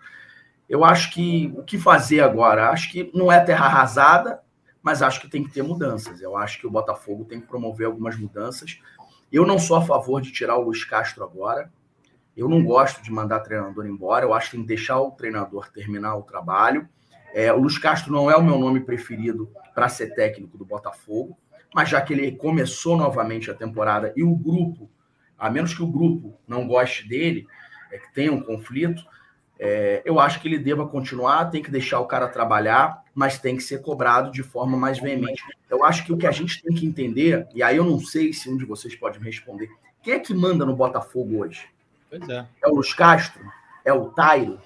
Eu 0.69 0.83
acho 0.83 1.11
que 1.11 1.51
o 1.57 1.63
que 1.63 1.79
fazer 1.79 2.19
agora? 2.19 2.69
Acho 2.69 2.91
que 2.91 3.09
não 3.13 3.31
é 3.31 3.39
terra 3.39 3.65
arrasada, 3.65 4.41
mas 4.83 5.01
acho 5.01 5.21
que 5.21 5.29
tem 5.29 5.43
que 5.43 5.51
ter 5.51 5.63
mudanças. 5.63 6.21
Eu 6.21 6.35
acho 6.35 6.59
que 6.59 6.67
o 6.67 6.69
Botafogo 6.69 7.25
tem 7.25 7.39
que 7.39 7.47
promover 7.47 7.87
algumas 7.87 8.17
mudanças. 8.17 8.79
Eu 9.31 9.47
não 9.47 9.57
sou 9.57 9.77
a 9.77 9.81
favor 9.81 10.21
de 10.21 10.31
tirar 10.31 10.57
o 10.57 10.63
Luiz 10.63 10.83
Castro 10.83 11.23
agora. 11.23 11.71
Eu 12.35 12.49
não 12.49 12.63
gosto 12.63 13.01
de 13.03 13.11
mandar 13.11 13.41
treinador 13.41 13.85
embora, 13.85 14.25
eu 14.25 14.33
acho 14.33 14.49
que 14.49 14.57
tem 14.57 14.61
que 14.61 14.67
deixar 14.67 14.99
o 14.99 15.11
treinador 15.11 15.69
terminar 15.71 16.15
o 16.15 16.23
trabalho. 16.23 16.87
É, 17.33 17.51
o 17.53 17.57
Luiz 17.57 17.77
Castro 17.77 18.11
não 18.11 18.29
é 18.29 18.35
o 18.35 18.43
meu 18.43 18.57
nome 18.57 18.79
preferido 18.79 19.51
para 19.73 19.89
ser 19.89 20.13
técnico 20.13 20.57
do 20.57 20.65
Botafogo, 20.65 21.37
mas 21.73 21.89
já 21.89 22.01
que 22.01 22.13
ele 22.13 22.31
começou 22.31 22.95
novamente 22.95 23.49
a 23.49 23.53
temporada 23.53 24.13
e 24.15 24.23
o 24.23 24.35
grupo, 24.35 24.89
a 25.37 25.49
menos 25.49 25.73
que 25.73 25.81
o 25.81 25.87
grupo 25.87 26.37
não 26.47 26.67
goste 26.67 27.07
dele, 27.07 27.47
é 27.91 27.97
que 27.97 28.13
tenha 28.13 28.31
um 28.31 28.41
conflito, 28.41 29.03
é, 29.59 30.01
eu 30.03 30.19
acho 30.19 30.41
que 30.41 30.47
ele 30.47 30.57
deva 30.57 30.87
continuar, 30.87 31.45
tem 31.45 31.61
que 31.61 31.71
deixar 31.71 31.99
o 31.99 32.05
cara 32.05 32.27
trabalhar, 32.27 33.03
mas 33.13 33.39
tem 33.39 33.55
que 33.55 33.63
ser 33.63 33.81
cobrado 33.81 34.31
de 34.31 34.43
forma 34.43 34.75
mais 34.75 34.99
veemente. 34.99 35.43
Eu 35.69 35.83
acho 35.83 36.05
que 36.05 36.11
o 36.11 36.17
que 36.17 36.27
a 36.27 36.31
gente 36.31 36.61
tem 36.61 36.75
que 36.75 36.85
entender, 36.85 37.47
e 37.53 37.63
aí 37.63 37.77
eu 37.77 37.85
não 37.85 37.99
sei 37.99 38.33
se 38.33 38.49
um 38.49 38.57
de 38.57 38.65
vocês 38.65 38.95
pode 38.95 39.19
me 39.19 39.25
responder, 39.25 39.69
quem 40.01 40.15
é 40.15 40.19
que 40.19 40.33
manda 40.33 40.65
no 40.65 40.75
Botafogo 40.75 41.39
hoje? 41.39 41.72
Pois 42.17 42.29
é. 42.29 42.45
É 42.63 42.67
o 42.67 42.75
Luiz 42.75 42.93
Castro? 42.93 43.41
É 43.83 43.91
o 43.91 44.05
Tairo? 44.09 44.59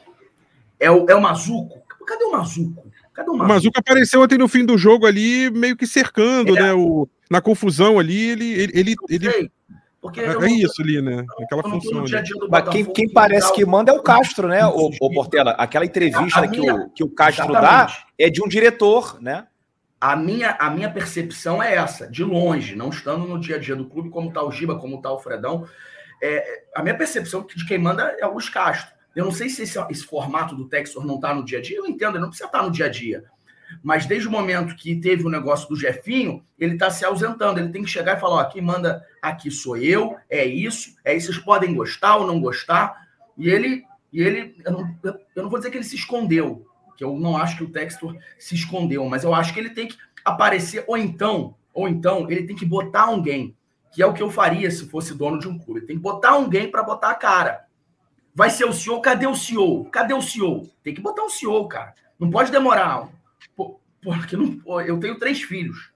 É 0.77 0.91
o, 0.91 1.05
é 1.09 1.15
o 1.15 1.21
Mazuco? 1.21 1.81
Cadê 2.05 2.25
o 2.25 2.31
Mazuco? 2.33 2.91
Cadê 3.13 3.29
o 3.29 3.33
Mazuco? 3.33 3.45
O 3.45 3.47
Mazuco 3.47 3.79
apareceu 3.79 4.21
ontem 4.21 4.37
no 4.37 4.49
fim 4.49 4.65
do 4.65 4.77
jogo 4.77 5.05
ali, 5.05 5.49
meio 5.49 5.77
que 5.77 5.87
cercando, 5.87 6.57
é. 6.57 6.61
né? 6.61 6.73
O, 6.73 7.07
na 7.31 7.39
confusão 7.39 7.99
ali, 7.99 8.31
ele. 8.31 8.51
ele, 8.51 8.71
ele, 8.73 8.95
ele... 9.09 9.51
Porque 10.01 10.19
é, 10.19 10.25
é 10.25 10.51
isso 10.51 10.81
ali, 10.81 11.01
né? 11.01 11.25
Aquela 11.41 11.63
função. 11.63 12.03
Dia 12.03 12.21
-dia 12.21 12.35
Mas 12.49 12.69
quem, 12.69 12.85
quem 12.85 13.09
parece 13.09 13.51
que 13.53 13.65
manda 13.65 13.91
é 13.91 13.95
o 13.95 14.01
Castro, 14.01 14.47
né, 14.47 14.65
o, 14.65 14.91
o 15.01 15.13
Portela? 15.13 15.51
Aquela 15.51 15.85
entrevista 15.85 16.47
que, 16.47 16.59
o, 16.59 16.89
que 16.89 17.03
o 17.03 17.09
Castro 17.09 17.45
exatamente. 17.45 17.97
dá 17.97 18.05
é 18.19 18.29
de 18.29 18.43
um 18.43 18.47
diretor, 18.47 19.21
né? 19.21 19.47
A 19.99 20.15
minha, 20.15 20.51
a 20.59 20.69
minha 20.69 20.89
percepção 20.91 21.63
é 21.63 21.75
essa, 21.75 22.07
de 22.07 22.23
longe, 22.23 22.75
não 22.75 22.89
estando 22.89 23.25
no 23.25 23.39
dia 23.39 23.55
a 23.55 23.59
dia 23.59 23.75
do 23.75 23.85
clube, 23.85 24.09
como 24.09 24.31
tá 24.31 24.43
o 24.43 24.51
Giba, 24.51 24.77
como 24.77 25.01
tá 25.01 25.11
o 25.11 25.17
Fredão. 25.17 25.67
É, 26.21 26.63
a 26.75 26.81
minha 26.81 26.97
percepção 26.97 27.45
de 27.45 27.65
quem 27.65 27.77
manda 27.77 28.15
é 28.19 28.25
o 28.25 28.35
Castro. 28.51 28.95
Eu 29.15 29.25
não 29.25 29.31
sei 29.31 29.49
se 29.49 29.63
esse, 29.63 29.79
esse 29.89 30.03
formato 30.03 30.55
do 30.55 30.67
Textor 30.67 31.05
não 31.05 31.15
está 31.15 31.33
no 31.33 31.43
dia 31.43 31.59
a 31.59 31.61
dia, 31.61 31.77
eu 31.77 31.87
entendo, 31.87 32.13
ele 32.13 32.21
não 32.21 32.29
precisa 32.29 32.47
estar 32.47 32.59
tá 32.59 32.65
no 32.65 32.71
dia 32.71 32.85
a 32.85 32.89
dia. 32.89 33.23
Mas 33.83 34.05
desde 34.05 34.27
o 34.27 34.31
momento 34.31 34.75
que 34.75 34.95
teve 34.95 35.25
o 35.25 35.29
negócio 35.29 35.67
do 35.67 35.75
Jefinho, 35.75 36.43
ele 36.57 36.73
está 36.73 36.89
se 36.89 37.03
ausentando. 37.03 37.59
Ele 37.59 37.69
tem 37.69 37.83
que 37.83 37.89
chegar 37.89 38.17
e 38.17 38.19
falar: 38.19 38.35
ó, 38.35 38.45
quem 38.45 38.61
manda 38.61 39.05
aqui 39.21 39.51
sou 39.51 39.75
eu, 39.77 40.15
é 40.29 40.45
isso, 40.45 40.95
é 41.03 41.15
isso. 41.15 41.27
Vocês 41.27 41.43
podem 41.43 41.73
gostar 41.75 42.17
ou 42.17 42.27
não 42.27 42.39
gostar. 42.39 43.07
E 43.37 43.49
ele, 43.49 43.83
e 44.11 44.21
ele 44.21 44.55
eu, 44.65 44.71
não, 44.71 44.95
eu 45.03 45.43
não 45.43 45.49
vou 45.49 45.59
dizer 45.59 45.69
que 45.69 45.77
ele 45.77 45.83
se 45.83 45.95
escondeu, 45.95 46.65
que 46.95 47.03
eu 47.03 47.17
não 47.17 47.37
acho 47.37 47.57
que 47.57 47.63
o 47.63 47.69
Textor 47.69 48.15
se 48.39 48.55
escondeu, 48.55 49.05
mas 49.05 49.23
eu 49.23 49.33
acho 49.33 49.53
que 49.53 49.59
ele 49.59 49.69
tem 49.69 49.87
que 49.87 49.97
aparecer, 50.23 50.83
ou 50.87 50.97
então, 50.97 51.55
ou 51.73 51.87
então, 51.87 52.29
ele 52.29 52.43
tem 52.43 52.55
que 52.55 52.65
botar 52.65 53.03
alguém, 53.03 53.55
que 53.97 54.03
é 54.03 54.05
o 54.05 54.13
que 54.13 54.21
eu 54.21 54.29
faria 54.29 54.69
se 54.69 54.87
fosse 54.87 55.15
dono 55.15 55.39
de 55.39 55.47
um 55.47 55.57
clube. 55.57 55.81
Tem 55.81 55.95
que 55.95 56.01
botar 56.03 56.33
alguém 56.33 56.69
para 56.69 56.83
botar 56.83 57.09
a 57.09 57.15
cara. 57.15 57.65
Vai 58.31 58.51
ser 58.51 58.65
o 58.65 58.71
CEO? 58.71 59.01
Cadê 59.01 59.25
o 59.25 59.33
CEO? 59.33 59.85
Cadê 59.85 60.13
o 60.13 60.21
CEO? 60.21 60.69
Tem 60.83 60.93
que 60.93 61.01
botar 61.01 61.23
um 61.23 61.29
CEO, 61.31 61.67
cara. 61.67 61.95
Não 62.19 62.29
pode 62.29 62.51
demorar. 62.51 63.09
Porque 63.55 64.37
não, 64.37 64.81
eu 64.81 64.99
tenho 64.99 65.17
três 65.17 65.41
filhos. 65.41 65.91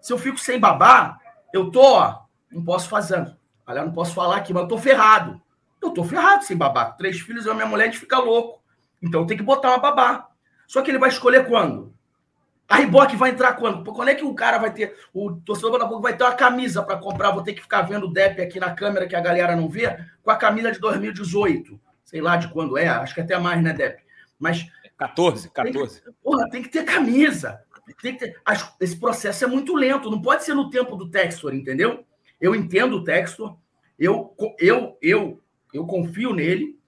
Se 0.00 0.12
eu 0.12 0.18
fico 0.18 0.38
sem 0.38 0.58
babá, 0.58 1.20
eu 1.54 1.70
tô, 1.70 1.80
ó, 1.80 2.22
não 2.50 2.64
posso 2.64 2.88
fazer. 2.88 3.32
Aliás, 3.64 3.86
não 3.86 3.94
posso 3.94 4.12
falar 4.12 4.38
aqui, 4.38 4.52
mas 4.52 4.64
eu 4.64 4.68
tô 4.68 4.76
ferrado. 4.76 5.40
Eu 5.80 5.90
tô 5.90 6.02
ferrado 6.02 6.42
sem 6.42 6.56
babá. 6.56 6.86
Três 6.86 7.20
filhos, 7.20 7.46
e 7.46 7.54
minha 7.54 7.64
mulher, 7.64 7.84
a 7.84 7.86
gente 7.86 8.00
fica 8.00 8.18
louco. 8.18 8.60
Então 9.00 9.24
tem 9.24 9.36
que 9.36 9.44
botar 9.44 9.68
uma 9.68 9.78
babá. 9.78 10.30
Só 10.66 10.82
que 10.82 10.90
ele 10.90 10.98
vai 10.98 11.10
escolher 11.10 11.46
quando? 11.46 11.94
A 12.70 12.76
Reebok 12.76 13.16
vai 13.16 13.30
entrar 13.30 13.54
quando? 13.54 13.92
Quando 13.92 14.10
é 14.10 14.14
que 14.14 14.24
o 14.24 14.32
cara 14.32 14.56
vai 14.56 14.72
ter, 14.72 14.96
o 15.12 15.32
torcedor 15.32 15.72
do 15.72 15.78
Botafogo 15.78 16.02
vai 16.02 16.16
ter 16.16 16.22
uma 16.22 16.36
camisa 16.36 16.84
para 16.84 16.96
comprar? 16.98 17.32
Vou 17.32 17.42
ter 17.42 17.52
que 17.52 17.62
ficar 17.62 17.82
vendo 17.82 18.06
o 18.06 18.12
DEP 18.12 18.40
aqui 18.40 18.60
na 18.60 18.72
câmera 18.72 19.08
que 19.08 19.16
a 19.16 19.20
galera 19.20 19.56
não 19.56 19.68
vê, 19.68 19.98
com 20.22 20.30
a 20.30 20.36
camisa 20.36 20.70
de 20.70 20.78
2018. 20.78 21.80
Sei 22.04 22.20
lá 22.20 22.36
de 22.36 22.46
quando 22.46 22.78
é, 22.78 22.86
acho 22.86 23.12
que 23.12 23.20
até 23.20 23.36
mais, 23.36 23.60
né, 23.60 23.72
DEP? 23.72 24.04
Mas. 24.38 24.70
14, 24.96 25.50
14. 25.50 26.00
Tem, 26.00 26.12
porra, 26.22 26.48
tem 26.48 26.62
que 26.62 26.68
ter 26.68 26.84
camisa. 26.84 27.60
Tem 28.00 28.16
que 28.16 28.20
ter, 28.20 28.40
esse 28.80 28.96
processo 28.96 29.44
é 29.44 29.48
muito 29.48 29.74
lento, 29.74 30.08
não 30.08 30.22
pode 30.22 30.44
ser 30.44 30.54
no 30.54 30.70
tempo 30.70 30.94
do 30.94 31.10
Textor, 31.10 31.52
entendeu? 31.52 32.04
Eu 32.40 32.54
entendo 32.54 32.98
o 32.98 33.04
Textor, 33.04 33.56
eu, 33.98 34.32
eu, 34.60 34.96
eu, 35.02 35.42
eu 35.74 35.84
confio 35.86 36.32
nele, 36.32 36.78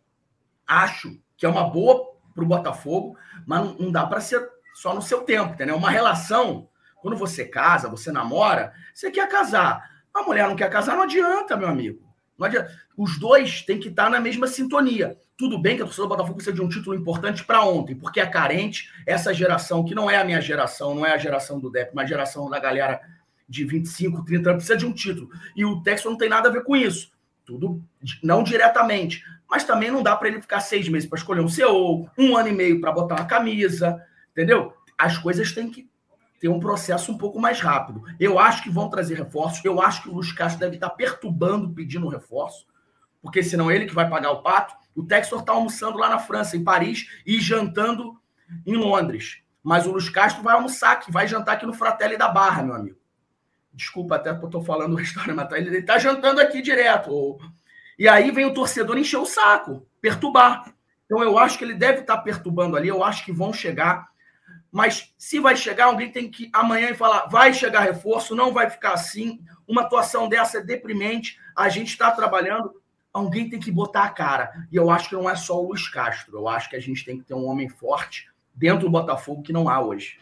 acho 0.64 1.18
que 1.36 1.44
é 1.44 1.48
uma 1.48 1.68
boa 1.68 2.12
para 2.32 2.44
o 2.44 2.46
Botafogo, 2.46 3.16
mas 3.44 3.76
não 3.80 3.90
dá 3.90 4.06
para 4.06 4.20
ser 4.20 4.48
só 4.74 4.94
no 4.94 5.02
seu 5.02 5.22
tempo, 5.22 5.54
entendeu? 5.54 5.76
Uma 5.76 5.90
relação, 5.90 6.68
quando 7.00 7.16
você 7.16 7.44
casa, 7.44 7.88
você 7.88 8.10
namora, 8.10 8.72
você 8.94 9.10
quer 9.10 9.28
casar. 9.28 9.90
A 10.14 10.22
mulher 10.22 10.48
não 10.48 10.56
quer 10.56 10.70
casar, 10.70 10.96
não 10.96 11.04
adianta, 11.04 11.56
meu 11.56 11.68
amigo. 11.68 12.12
Não 12.38 12.46
adianta. 12.46 12.70
Os 12.96 13.18
dois 13.18 13.62
têm 13.62 13.78
que 13.78 13.88
estar 13.88 14.10
na 14.10 14.20
mesma 14.20 14.46
sintonia. 14.46 15.18
Tudo 15.36 15.58
bem 15.58 15.76
que 15.76 15.82
a 15.82 15.84
torcida 15.84 16.04
do 16.04 16.08
Botafogo 16.08 16.34
precisa 16.34 16.54
de 16.54 16.62
um 16.62 16.68
título 16.68 16.94
importante 16.94 17.44
para 17.44 17.64
ontem, 17.64 17.96
porque 17.96 18.20
é 18.20 18.26
carente. 18.26 18.90
Essa 19.06 19.32
geração, 19.32 19.84
que 19.84 19.94
não 19.94 20.10
é 20.10 20.16
a 20.16 20.24
minha 20.24 20.40
geração, 20.40 20.94
não 20.94 21.04
é 21.04 21.12
a 21.12 21.18
geração 21.18 21.58
do 21.58 21.70
DEP, 21.70 21.94
mas 21.94 22.04
a 22.04 22.08
geração 22.08 22.48
da 22.48 22.58
galera 22.58 23.00
de 23.48 23.64
25, 23.64 24.24
30 24.24 24.50
anos, 24.50 24.64
precisa 24.64 24.78
de 24.78 24.86
um 24.86 24.92
título. 24.92 25.30
E 25.56 25.64
o 25.64 25.82
Texas 25.82 26.10
não 26.10 26.16
tem 26.16 26.28
nada 26.28 26.48
a 26.48 26.52
ver 26.52 26.62
com 26.62 26.76
isso. 26.76 27.10
Tudo 27.44 27.82
não 28.22 28.42
diretamente. 28.42 29.24
Mas 29.50 29.64
também 29.64 29.90
não 29.90 30.02
dá 30.02 30.16
para 30.16 30.28
ele 30.28 30.40
ficar 30.40 30.60
seis 30.60 30.88
meses 30.88 31.08
para 31.08 31.18
escolher 31.18 31.40
um 31.40 31.48
CEO, 31.48 32.08
um 32.16 32.36
ano 32.36 32.48
e 32.48 32.52
meio 32.52 32.80
para 32.80 32.92
botar 32.92 33.16
uma 33.16 33.26
camisa, 33.26 34.00
Entendeu? 34.32 34.74
As 34.98 35.16
coisas 35.18 35.52
têm 35.52 35.70
que 35.70 35.88
ter 36.40 36.48
um 36.48 36.58
processo 36.58 37.12
um 37.12 37.16
pouco 37.16 37.38
mais 37.38 37.60
rápido. 37.60 38.02
Eu 38.18 38.38
acho 38.38 38.64
que 38.64 38.70
vão 38.70 38.90
trazer 38.90 39.14
reforços. 39.14 39.64
Eu 39.64 39.80
acho 39.80 40.02
que 40.02 40.08
o 40.08 40.14
Luiz 40.14 40.32
Castro 40.32 40.58
deve 40.58 40.74
estar 40.74 40.90
perturbando, 40.90 41.72
pedindo 41.72 42.08
reforço, 42.08 42.66
porque 43.20 43.42
senão 43.42 43.70
ele 43.70 43.86
que 43.86 43.94
vai 43.94 44.10
pagar 44.10 44.32
o 44.32 44.42
pato. 44.42 44.74
O 44.94 45.04
Textor 45.04 45.40
está 45.40 45.52
almoçando 45.52 45.98
lá 45.98 46.08
na 46.08 46.18
França, 46.18 46.56
em 46.56 46.64
Paris, 46.64 47.06
e 47.24 47.40
jantando 47.40 48.20
em 48.66 48.74
Londres. 48.74 49.42
Mas 49.62 49.86
o 49.86 49.92
Luiz 49.92 50.08
Castro 50.08 50.42
vai 50.42 50.54
almoçar 50.54 50.92
aqui, 50.92 51.12
vai 51.12 51.28
jantar 51.28 51.52
aqui 51.52 51.64
no 51.64 51.72
Fratelli 51.72 52.16
da 52.16 52.28
Barra, 52.28 52.64
meu 52.64 52.74
amigo. 52.74 52.98
Desculpa 53.72 54.16
até 54.16 54.34
que 54.34 54.42
eu 54.42 54.46
estou 54.46 54.64
falando 54.64 54.92
o 54.94 54.96
restaurante, 54.96 55.36
mas 55.36 55.48
tá, 55.48 55.58
ele 55.58 55.78
está 55.78 55.98
jantando 55.98 56.40
aqui 56.40 56.60
direto. 56.60 57.38
E 57.96 58.08
aí 58.08 58.30
vem 58.30 58.46
o 58.46 58.54
torcedor 58.54 58.98
encher 58.98 59.18
o 59.18 59.26
saco, 59.26 59.86
perturbar. 60.00 60.74
Então 61.04 61.22
eu 61.22 61.38
acho 61.38 61.56
que 61.56 61.64
ele 61.64 61.74
deve 61.74 62.00
estar 62.00 62.18
perturbando 62.18 62.76
ali, 62.76 62.88
eu 62.88 63.04
acho 63.04 63.24
que 63.24 63.32
vão 63.32 63.52
chegar 63.52 64.08
mas 64.72 65.12
se 65.18 65.38
vai 65.38 65.54
chegar, 65.54 65.84
alguém 65.84 66.10
tem 66.10 66.30
que 66.30 66.48
amanhã 66.50 66.88
e 66.88 66.94
falar: 66.94 67.26
vai 67.26 67.52
chegar 67.52 67.80
reforço, 67.80 68.34
não 68.34 68.54
vai 68.54 68.70
ficar 68.70 68.94
assim. 68.94 69.38
Uma 69.68 69.82
atuação 69.82 70.30
dessa 70.30 70.58
é 70.58 70.62
deprimente. 70.62 71.38
A 71.54 71.68
gente 71.68 71.88
está 71.88 72.10
trabalhando. 72.10 72.80
Alguém 73.12 73.50
tem 73.50 73.60
que 73.60 73.70
botar 73.70 74.04
a 74.04 74.10
cara. 74.10 74.50
E 74.72 74.76
eu 74.76 74.90
acho 74.90 75.10
que 75.10 75.14
não 75.14 75.28
é 75.28 75.36
só 75.36 75.62
o 75.62 75.68
Luiz 75.68 75.86
Castro. 75.86 76.38
Eu 76.38 76.48
acho 76.48 76.70
que 76.70 76.76
a 76.76 76.80
gente 76.80 77.04
tem 77.04 77.18
que 77.18 77.24
ter 77.24 77.34
um 77.34 77.44
homem 77.44 77.68
forte 77.68 78.30
dentro 78.54 78.86
do 78.86 78.90
Botafogo 78.90 79.42
que 79.42 79.52
não 79.52 79.68
há 79.68 79.78
hoje. 79.78 80.18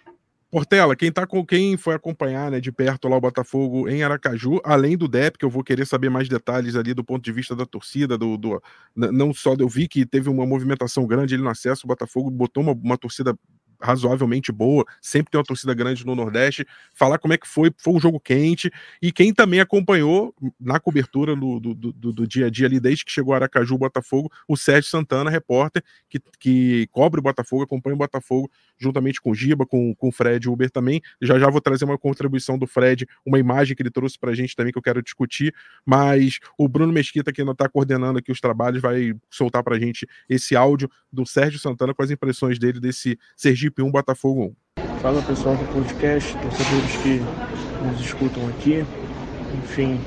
Portela, 0.50 0.96
quem 0.96 1.12
tá 1.12 1.24
com 1.28 1.46
quem 1.46 1.76
foi 1.76 1.94
acompanhar 1.94 2.50
né, 2.50 2.58
de 2.58 2.72
perto 2.72 3.06
lá 3.06 3.16
o 3.16 3.20
Botafogo 3.20 3.88
em 3.88 4.02
Aracaju, 4.02 4.60
além 4.64 4.96
do 4.96 5.06
DEP, 5.06 5.38
que 5.38 5.44
eu 5.44 5.50
vou 5.50 5.62
querer 5.62 5.86
saber 5.86 6.10
mais 6.10 6.28
detalhes 6.28 6.74
ali 6.74 6.92
do 6.92 7.04
ponto 7.04 7.22
de 7.22 7.30
vista 7.30 7.54
da 7.54 7.64
torcida, 7.64 8.18
do, 8.18 8.36
do 8.36 8.60
não 8.96 9.32
só 9.32 9.54
eu 9.56 9.68
vi 9.68 9.86
que 9.86 10.04
teve 10.04 10.28
uma 10.28 10.44
movimentação 10.44 11.06
grande 11.06 11.34
ali 11.34 11.44
no 11.44 11.48
acesso, 11.48 11.82
o 11.84 11.86
Botafogo 11.86 12.28
botou 12.28 12.64
uma, 12.64 12.72
uma 12.72 12.98
torcida 12.98 13.32
razoavelmente 13.80 14.52
boa, 14.52 14.84
sempre 15.00 15.30
tem 15.30 15.38
uma 15.38 15.44
torcida 15.44 15.74
grande 15.74 16.04
no 16.04 16.14
Nordeste, 16.14 16.66
falar 16.94 17.18
como 17.18 17.34
é 17.34 17.38
que 17.38 17.48
foi, 17.48 17.72
foi 17.78 17.94
um 17.94 18.00
jogo 18.00 18.20
quente, 18.20 18.70
e 19.00 19.10
quem 19.10 19.32
também 19.32 19.60
acompanhou 19.60 20.34
na 20.58 20.78
cobertura 20.78 21.34
do, 21.34 21.58
do, 21.60 21.74
do, 21.74 22.12
do 22.12 22.26
dia 22.26 22.46
a 22.46 22.50
dia 22.50 22.66
ali, 22.66 22.80
desde 22.80 23.04
que 23.04 23.12
chegou 23.12 23.34
Aracaju, 23.34 23.78
Botafogo, 23.78 24.30
o 24.46 24.56
Sérgio 24.56 24.90
Santana, 24.90 25.30
repórter, 25.30 25.82
que, 26.08 26.20
que 26.38 26.88
cobre 26.90 27.20
o 27.20 27.22
Botafogo, 27.22 27.62
acompanha 27.62 27.94
o 27.94 27.98
Botafogo, 27.98 28.50
juntamente 28.78 29.20
com 29.20 29.30
o 29.30 29.34
Giba, 29.34 29.66
com, 29.66 29.94
com 29.94 30.08
o 30.08 30.12
Fred 30.12 30.48
Uber 30.48 30.70
também, 30.70 31.00
já 31.20 31.38
já 31.38 31.48
vou 31.48 31.60
trazer 31.60 31.84
uma 31.84 31.98
contribuição 31.98 32.58
do 32.58 32.66
Fred, 32.66 33.06
uma 33.24 33.38
imagem 33.38 33.76
que 33.76 33.82
ele 33.82 33.90
trouxe 33.90 34.18
pra 34.18 34.34
gente 34.34 34.54
também, 34.56 34.72
que 34.72 34.78
eu 34.78 34.82
quero 34.82 35.02
discutir, 35.02 35.54
mas 35.84 36.38
o 36.58 36.68
Bruno 36.68 36.92
Mesquita, 36.92 37.32
que 37.32 37.40
ainda 37.40 37.52
está 37.52 37.68
coordenando 37.68 38.18
aqui 38.18 38.30
os 38.32 38.40
trabalhos, 38.40 38.80
vai 38.80 39.14
soltar 39.30 39.62
pra 39.62 39.78
gente 39.78 40.06
esse 40.28 40.54
áudio 40.56 40.90
do 41.12 41.26
Sérgio 41.26 41.58
Santana 41.58 41.94
com 41.94 42.02
as 42.02 42.10
impressões 42.10 42.58
dele 42.58 42.80
desse 42.80 43.18
Sergipe 43.36 43.69
Sergipe 43.70 43.82
1, 43.82 43.90
Botafogo 43.90 44.54
1. 44.78 45.00
Fala 45.00 45.22
pessoal 45.22 45.54
do 45.54 45.64
podcast, 45.72 46.36
torcedores 46.36 46.96
que 47.02 47.22
nos 47.86 48.00
escutam 48.00 48.46
aqui. 48.48 48.84
Enfim, 49.62 49.98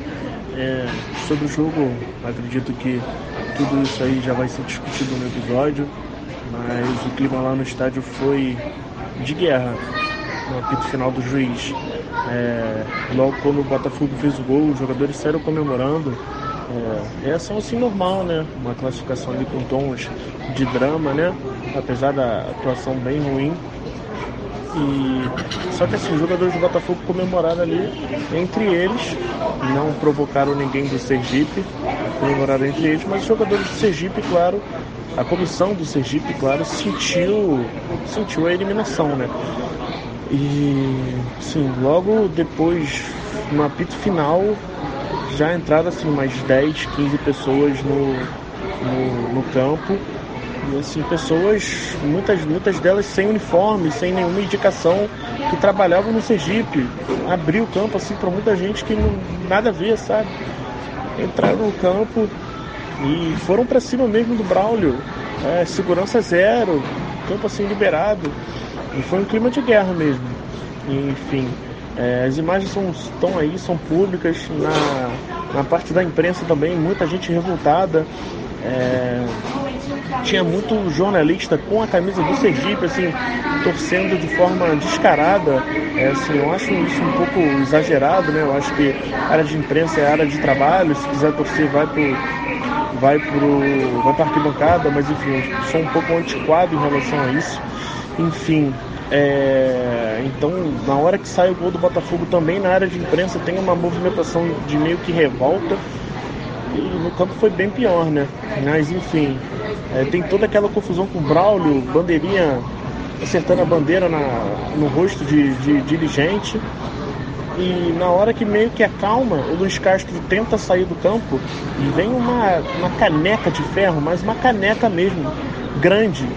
é, 0.55 0.85
sobre 1.27 1.45
o 1.45 1.47
jogo, 1.47 1.91
acredito 2.23 2.71
que 2.73 2.99
tudo 3.57 3.83
isso 3.83 4.03
aí 4.03 4.21
já 4.21 4.33
vai 4.33 4.47
ser 4.47 4.63
discutido 4.63 5.15
no 5.17 5.27
episódio, 5.27 5.87
mas 6.51 7.05
o 7.05 7.15
clima 7.15 7.41
lá 7.41 7.55
no 7.55 7.63
estádio 7.63 8.01
foi 8.01 8.55
de 9.23 9.33
guerra 9.33 9.73
no 10.51 10.59
apito 10.59 10.83
final 10.83 11.11
do 11.11 11.21
juiz. 11.21 11.73
É, 12.29 12.83
logo 13.15 13.33
quando 13.41 13.61
o 13.61 13.63
Botafogo 13.63 14.11
fez 14.19 14.37
o 14.39 14.43
gol, 14.43 14.69
os 14.69 14.79
jogadores 14.79 15.15
saíram 15.15 15.39
comemorando. 15.39 16.15
É, 17.25 17.29
é 17.29 17.33
ação 17.33 17.57
assim 17.57 17.77
normal, 17.77 18.23
né? 18.23 18.45
Uma 18.61 18.73
classificação 18.73 19.33
ali 19.33 19.45
com 19.45 19.63
tons 19.65 20.09
de 20.55 20.65
drama, 20.65 21.13
né? 21.13 21.33
Apesar 21.75 22.13
da 22.13 22.41
atuação 22.41 22.95
bem 22.95 23.19
ruim. 23.19 23.53
E 24.75 25.73
só 25.73 25.87
que 25.87 25.95
assim, 25.95 26.13
os 26.13 26.19
jogadores 26.19 26.53
do 26.53 26.59
Botafogo 26.59 26.99
comemoraram 27.05 27.61
ali 27.61 27.89
entre 28.33 28.63
eles, 28.63 29.15
não 29.73 29.93
provocaram 29.93 30.55
ninguém 30.55 30.87
do 30.87 30.97
Sergipe, 30.97 31.63
comemoraram 32.19 32.65
entre 32.65 32.85
eles, 32.85 33.05
mas 33.05 33.21
os 33.21 33.27
jogadores 33.27 33.67
do 33.67 33.73
Sergipe, 33.75 34.21
claro, 34.23 34.61
a 35.17 35.23
comissão 35.23 35.73
do 35.73 35.85
Sergipe, 35.85 36.33
claro, 36.39 36.65
sentiu, 36.65 37.65
sentiu 38.07 38.47
a 38.47 38.53
eliminação, 38.53 39.09
né? 39.15 39.29
E 40.31 41.15
sim, 41.39 41.71
logo 41.81 42.27
depois, 42.29 43.03
no 43.51 43.63
apito 43.63 43.95
final, 43.97 44.41
já 45.37 45.55
entraram 45.55 45.89
assim 45.89 46.09
mais 46.09 46.33
10, 46.43 46.85
15 46.95 47.17
pessoas 47.19 47.83
no, 47.83 48.13
no, 48.13 49.33
no 49.35 49.43
campo. 49.53 49.97
E 50.71 50.79
assim, 50.79 51.03
pessoas, 51.03 51.95
muitas, 52.03 52.45
muitas 52.45 52.79
delas 52.79 53.05
sem 53.05 53.27
uniforme, 53.27 53.91
sem 53.91 54.13
nenhuma 54.13 54.39
indicação, 54.39 55.07
que 55.49 55.57
trabalhavam 55.57 56.11
no 56.11 56.21
Sergipe. 56.21 56.87
Abriu 57.29 57.63
o 57.63 57.67
campo 57.67 57.97
assim 57.97 58.15
para 58.15 58.29
muita 58.29 58.55
gente 58.55 58.83
que 58.85 58.93
não, 58.93 59.13
nada 59.47 59.69
a 59.69 59.73
ver, 59.73 59.97
sabe? 59.97 60.27
Entraram 61.19 61.57
no 61.57 61.71
campo 61.73 62.27
e 63.03 63.35
foram 63.41 63.65
para 63.65 63.79
cima 63.79 64.07
mesmo 64.07 64.35
do 64.35 64.43
Braulio. 64.43 64.97
É, 65.45 65.65
segurança 65.65 66.21
zero, 66.21 66.81
campo 67.27 67.47
assim 67.47 67.65
liberado. 67.65 68.31
E 68.97 69.01
foi 69.01 69.19
um 69.19 69.25
clima 69.25 69.49
de 69.49 69.61
guerra 69.61 69.93
mesmo. 69.93 70.25
E, 70.87 71.09
enfim, 71.09 71.49
é, 71.97 72.25
as 72.27 72.37
imagens 72.37 72.71
são, 72.71 72.89
estão 72.91 73.37
aí, 73.37 73.57
são 73.57 73.77
públicas. 73.77 74.37
Na, 74.49 75.11
na 75.53 75.63
parte 75.63 75.93
da 75.93 76.03
imprensa 76.03 76.45
também, 76.45 76.75
muita 76.75 77.05
gente 77.05 77.31
revoltada. 77.31 78.05
É, 78.63 79.25
tinha 80.23 80.43
muito 80.43 80.89
jornalista 80.89 81.57
com 81.57 81.81
a 81.81 81.87
camisa 81.87 82.21
do 82.21 82.35
Sergipe, 82.37 82.85
assim, 82.85 83.11
torcendo 83.63 84.19
de 84.19 84.27
forma 84.27 84.75
descarada. 84.75 85.63
É, 85.97 86.09
assim, 86.09 86.37
eu 86.37 86.51
acho 86.51 86.73
isso 86.73 87.03
um 87.03 87.11
pouco 87.13 87.39
exagerado, 87.61 88.31
né? 88.31 88.41
Eu 88.41 88.55
acho 88.55 88.73
que 88.73 88.93
área 89.29 89.43
de 89.43 89.57
imprensa 89.57 89.99
é 89.99 90.07
área 90.11 90.25
de 90.25 90.37
trabalho, 90.39 90.95
se 90.95 91.07
quiser 91.07 91.31
torcer 91.33 91.67
vai 91.67 91.87
pro. 91.87 92.03
Vai 92.99 93.19
pro. 93.19 94.01
vai 94.03 94.13
pra 94.13 94.25
arquibancada, 94.25 94.89
mas 94.89 95.09
enfim, 95.09 95.31
eu 95.31 95.63
sou 95.71 95.81
um 95.81 95.87
pouco 95.87 96.13
antiquado 96.13 96.73
em 96.73 96.79
relação 96.79 97.19
a 97.21 97.31
isso. 97.31 97.61
Enfim, 98.19 98.73
é, 99.11 100.23
então, 100.25 100.49
na 100.87 100.95
hora 100.95 101.19
que 101.19 101.27
sai 101.27 101.51
o 101.51 101.55
gol 101.55 101.69
do 101.69 101.77
Botafogo, 101.77 102.25
também 102.25 102.59
na 102.59 102.69
área 102.69 102.87
de 102.87 102.97
imprensa 102.97 103.37
tem 103.39 103.59
uma 103.59 103.75
movimentação 103.75 104.43
de 104.67 104.75
meio 104.77 104.97
que 104.97 105.11
revolta. 105.11 105.77
E 106.73 106.79
no 106.79 107.11
campo 107.11 107.33
foi 107.35 107.51
bem 107.51 107.69
pior, 107.69 108.05
né? 108.05 108.27
Mas 108.63 108.89
enfim, 108.89 109.37
é, 109.95 110.05
tem 110.05 110.21
toda 110.23 110.45
aquela 110.45 110.69
confusão 110.69 111.07
com 111.07 111.19
o 111.19 111.21
Braulio, 111.21 111.81
bandeirinha 111.93 112.59
acertando 113.21 113.61
a 113.61 113.65
bandeira 113.65 114.09
na, 114.09 114.19
no 114.75 114.87
rosto 114.87 115.23
de, 115.25 115.53
de, 115.55 115.81
dirigente. 115.81 116.59
E 117.57 117.95
na 117.97 118.07
hora 118.07 118.33
que 118.33 118.43
meio 118.43 118.71
que 118.71 118.83
acalma, 118.83 119.35
o 119.35 119.55
Luiz 119.55 119.77
Castro 119.77 120.13
tenta 120.27 120.57
sair 120.57 120.85
do 120.85 120.95
campo 120.95 121.39
e 121.79 121.91
vem 121.95 122.09
uma, 122.09 122.57
uma 122.79 122.89
caneca 122.97 123.51
de 123.51 123.61
ferro, 123.73 124.01
mas 124.01 124.23
uma 124.23 124.33
caneca 124.35 124.89
mesmo, 124.89 125.31
grande, 125.79 126.27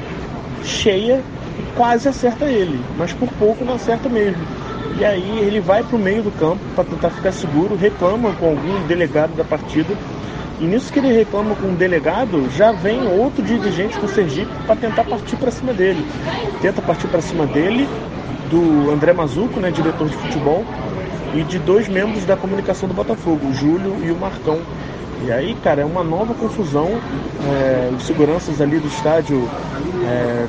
cheia, 0.62 1.22
e 1.58 1.62
quase 1.74 2.06
acerta 2.06 2.44
ele, 2.44 2.78
mas 2.98 3.14
por 3.14 3.28
pouco 3.38 3.64
não 3.64 3.74
acerta 3.74 4.10
mesmo. 4.10 4.42
E 4.98 5.04
aí 5.04 5.38
ele 5.40 5.60
vai 5.60 5.82
para 5.82 5.96
o 5.96 5.98
meio 5.98 6.22
do 6.22 6.30
campo 6.32 6.60
para 6.74 6.84
tentar 6.84 7.10
ficar 7.10 7.32
seguro, 7.32 7.74
reclama 7.76 8.32
com 8.32 8.50
algum 8.50 8.86
delegado 8.86 9.34
da 9.34 9.44
partida 9.44 9.94
e 10.58 10.64
nisso 10.64 10.92
que 10.92 10.98
ele 10.98 11.12
reclama 11.12 11.54
com 11.54 11.68
o 11.68 11.76
delegado, 11.76 12.48
já 12.50 12.72
vem 12.72 13.06
outro 13.06 13.42
dirigente 13.42 13.98
do 13.98 14.08
Sergipe 14.08 14.50
para 14.66 14.76
tentar 14.76 15.04
partir 15.04 15.36
para 15.36 15.50
cima 15.50 15.72
dele. 15.74 16.06
Tenta 16.62 16.80
partir 16.80 17.08
para 17.08 17.20
cima 17.20 17.46
dele, 17.46 17.86
do 18.50 18.90
André 18.90 19.12
Mazuco, 19.12 19.60
né, 19.60 19.70
diretor 19.70 20.08
de 20.08 20.16
futebol, 20.16 20.64
e 21.34 21.42
de 21.42 21.58
dois 21.58 21.88
membros 21.88 22.24
da 22.24 22.36
comunicação 22.36 22.88
do 22.88 22.94
Botafogo, 22.94 23.48
o 23.48 23.52
Júlio 23.54 23.96
e 24.02 24.10
o 24.10 24.16
Marcão. 24.16 24.58
E 25.26 25.32
aí, 25.32 25.54
cara, 25.62 25.82
é 25.82 25.84
uma 25.84 26.02
nova 26.02 26.32
confusão. 26.34 26.88
É, 27.44 27.90
os 27.94 28.06
seguranças 28.06 28.60
ali 28.60 28.78
do 28.78 28.88
estádio 28.88 29.48
é, 30.04 30.46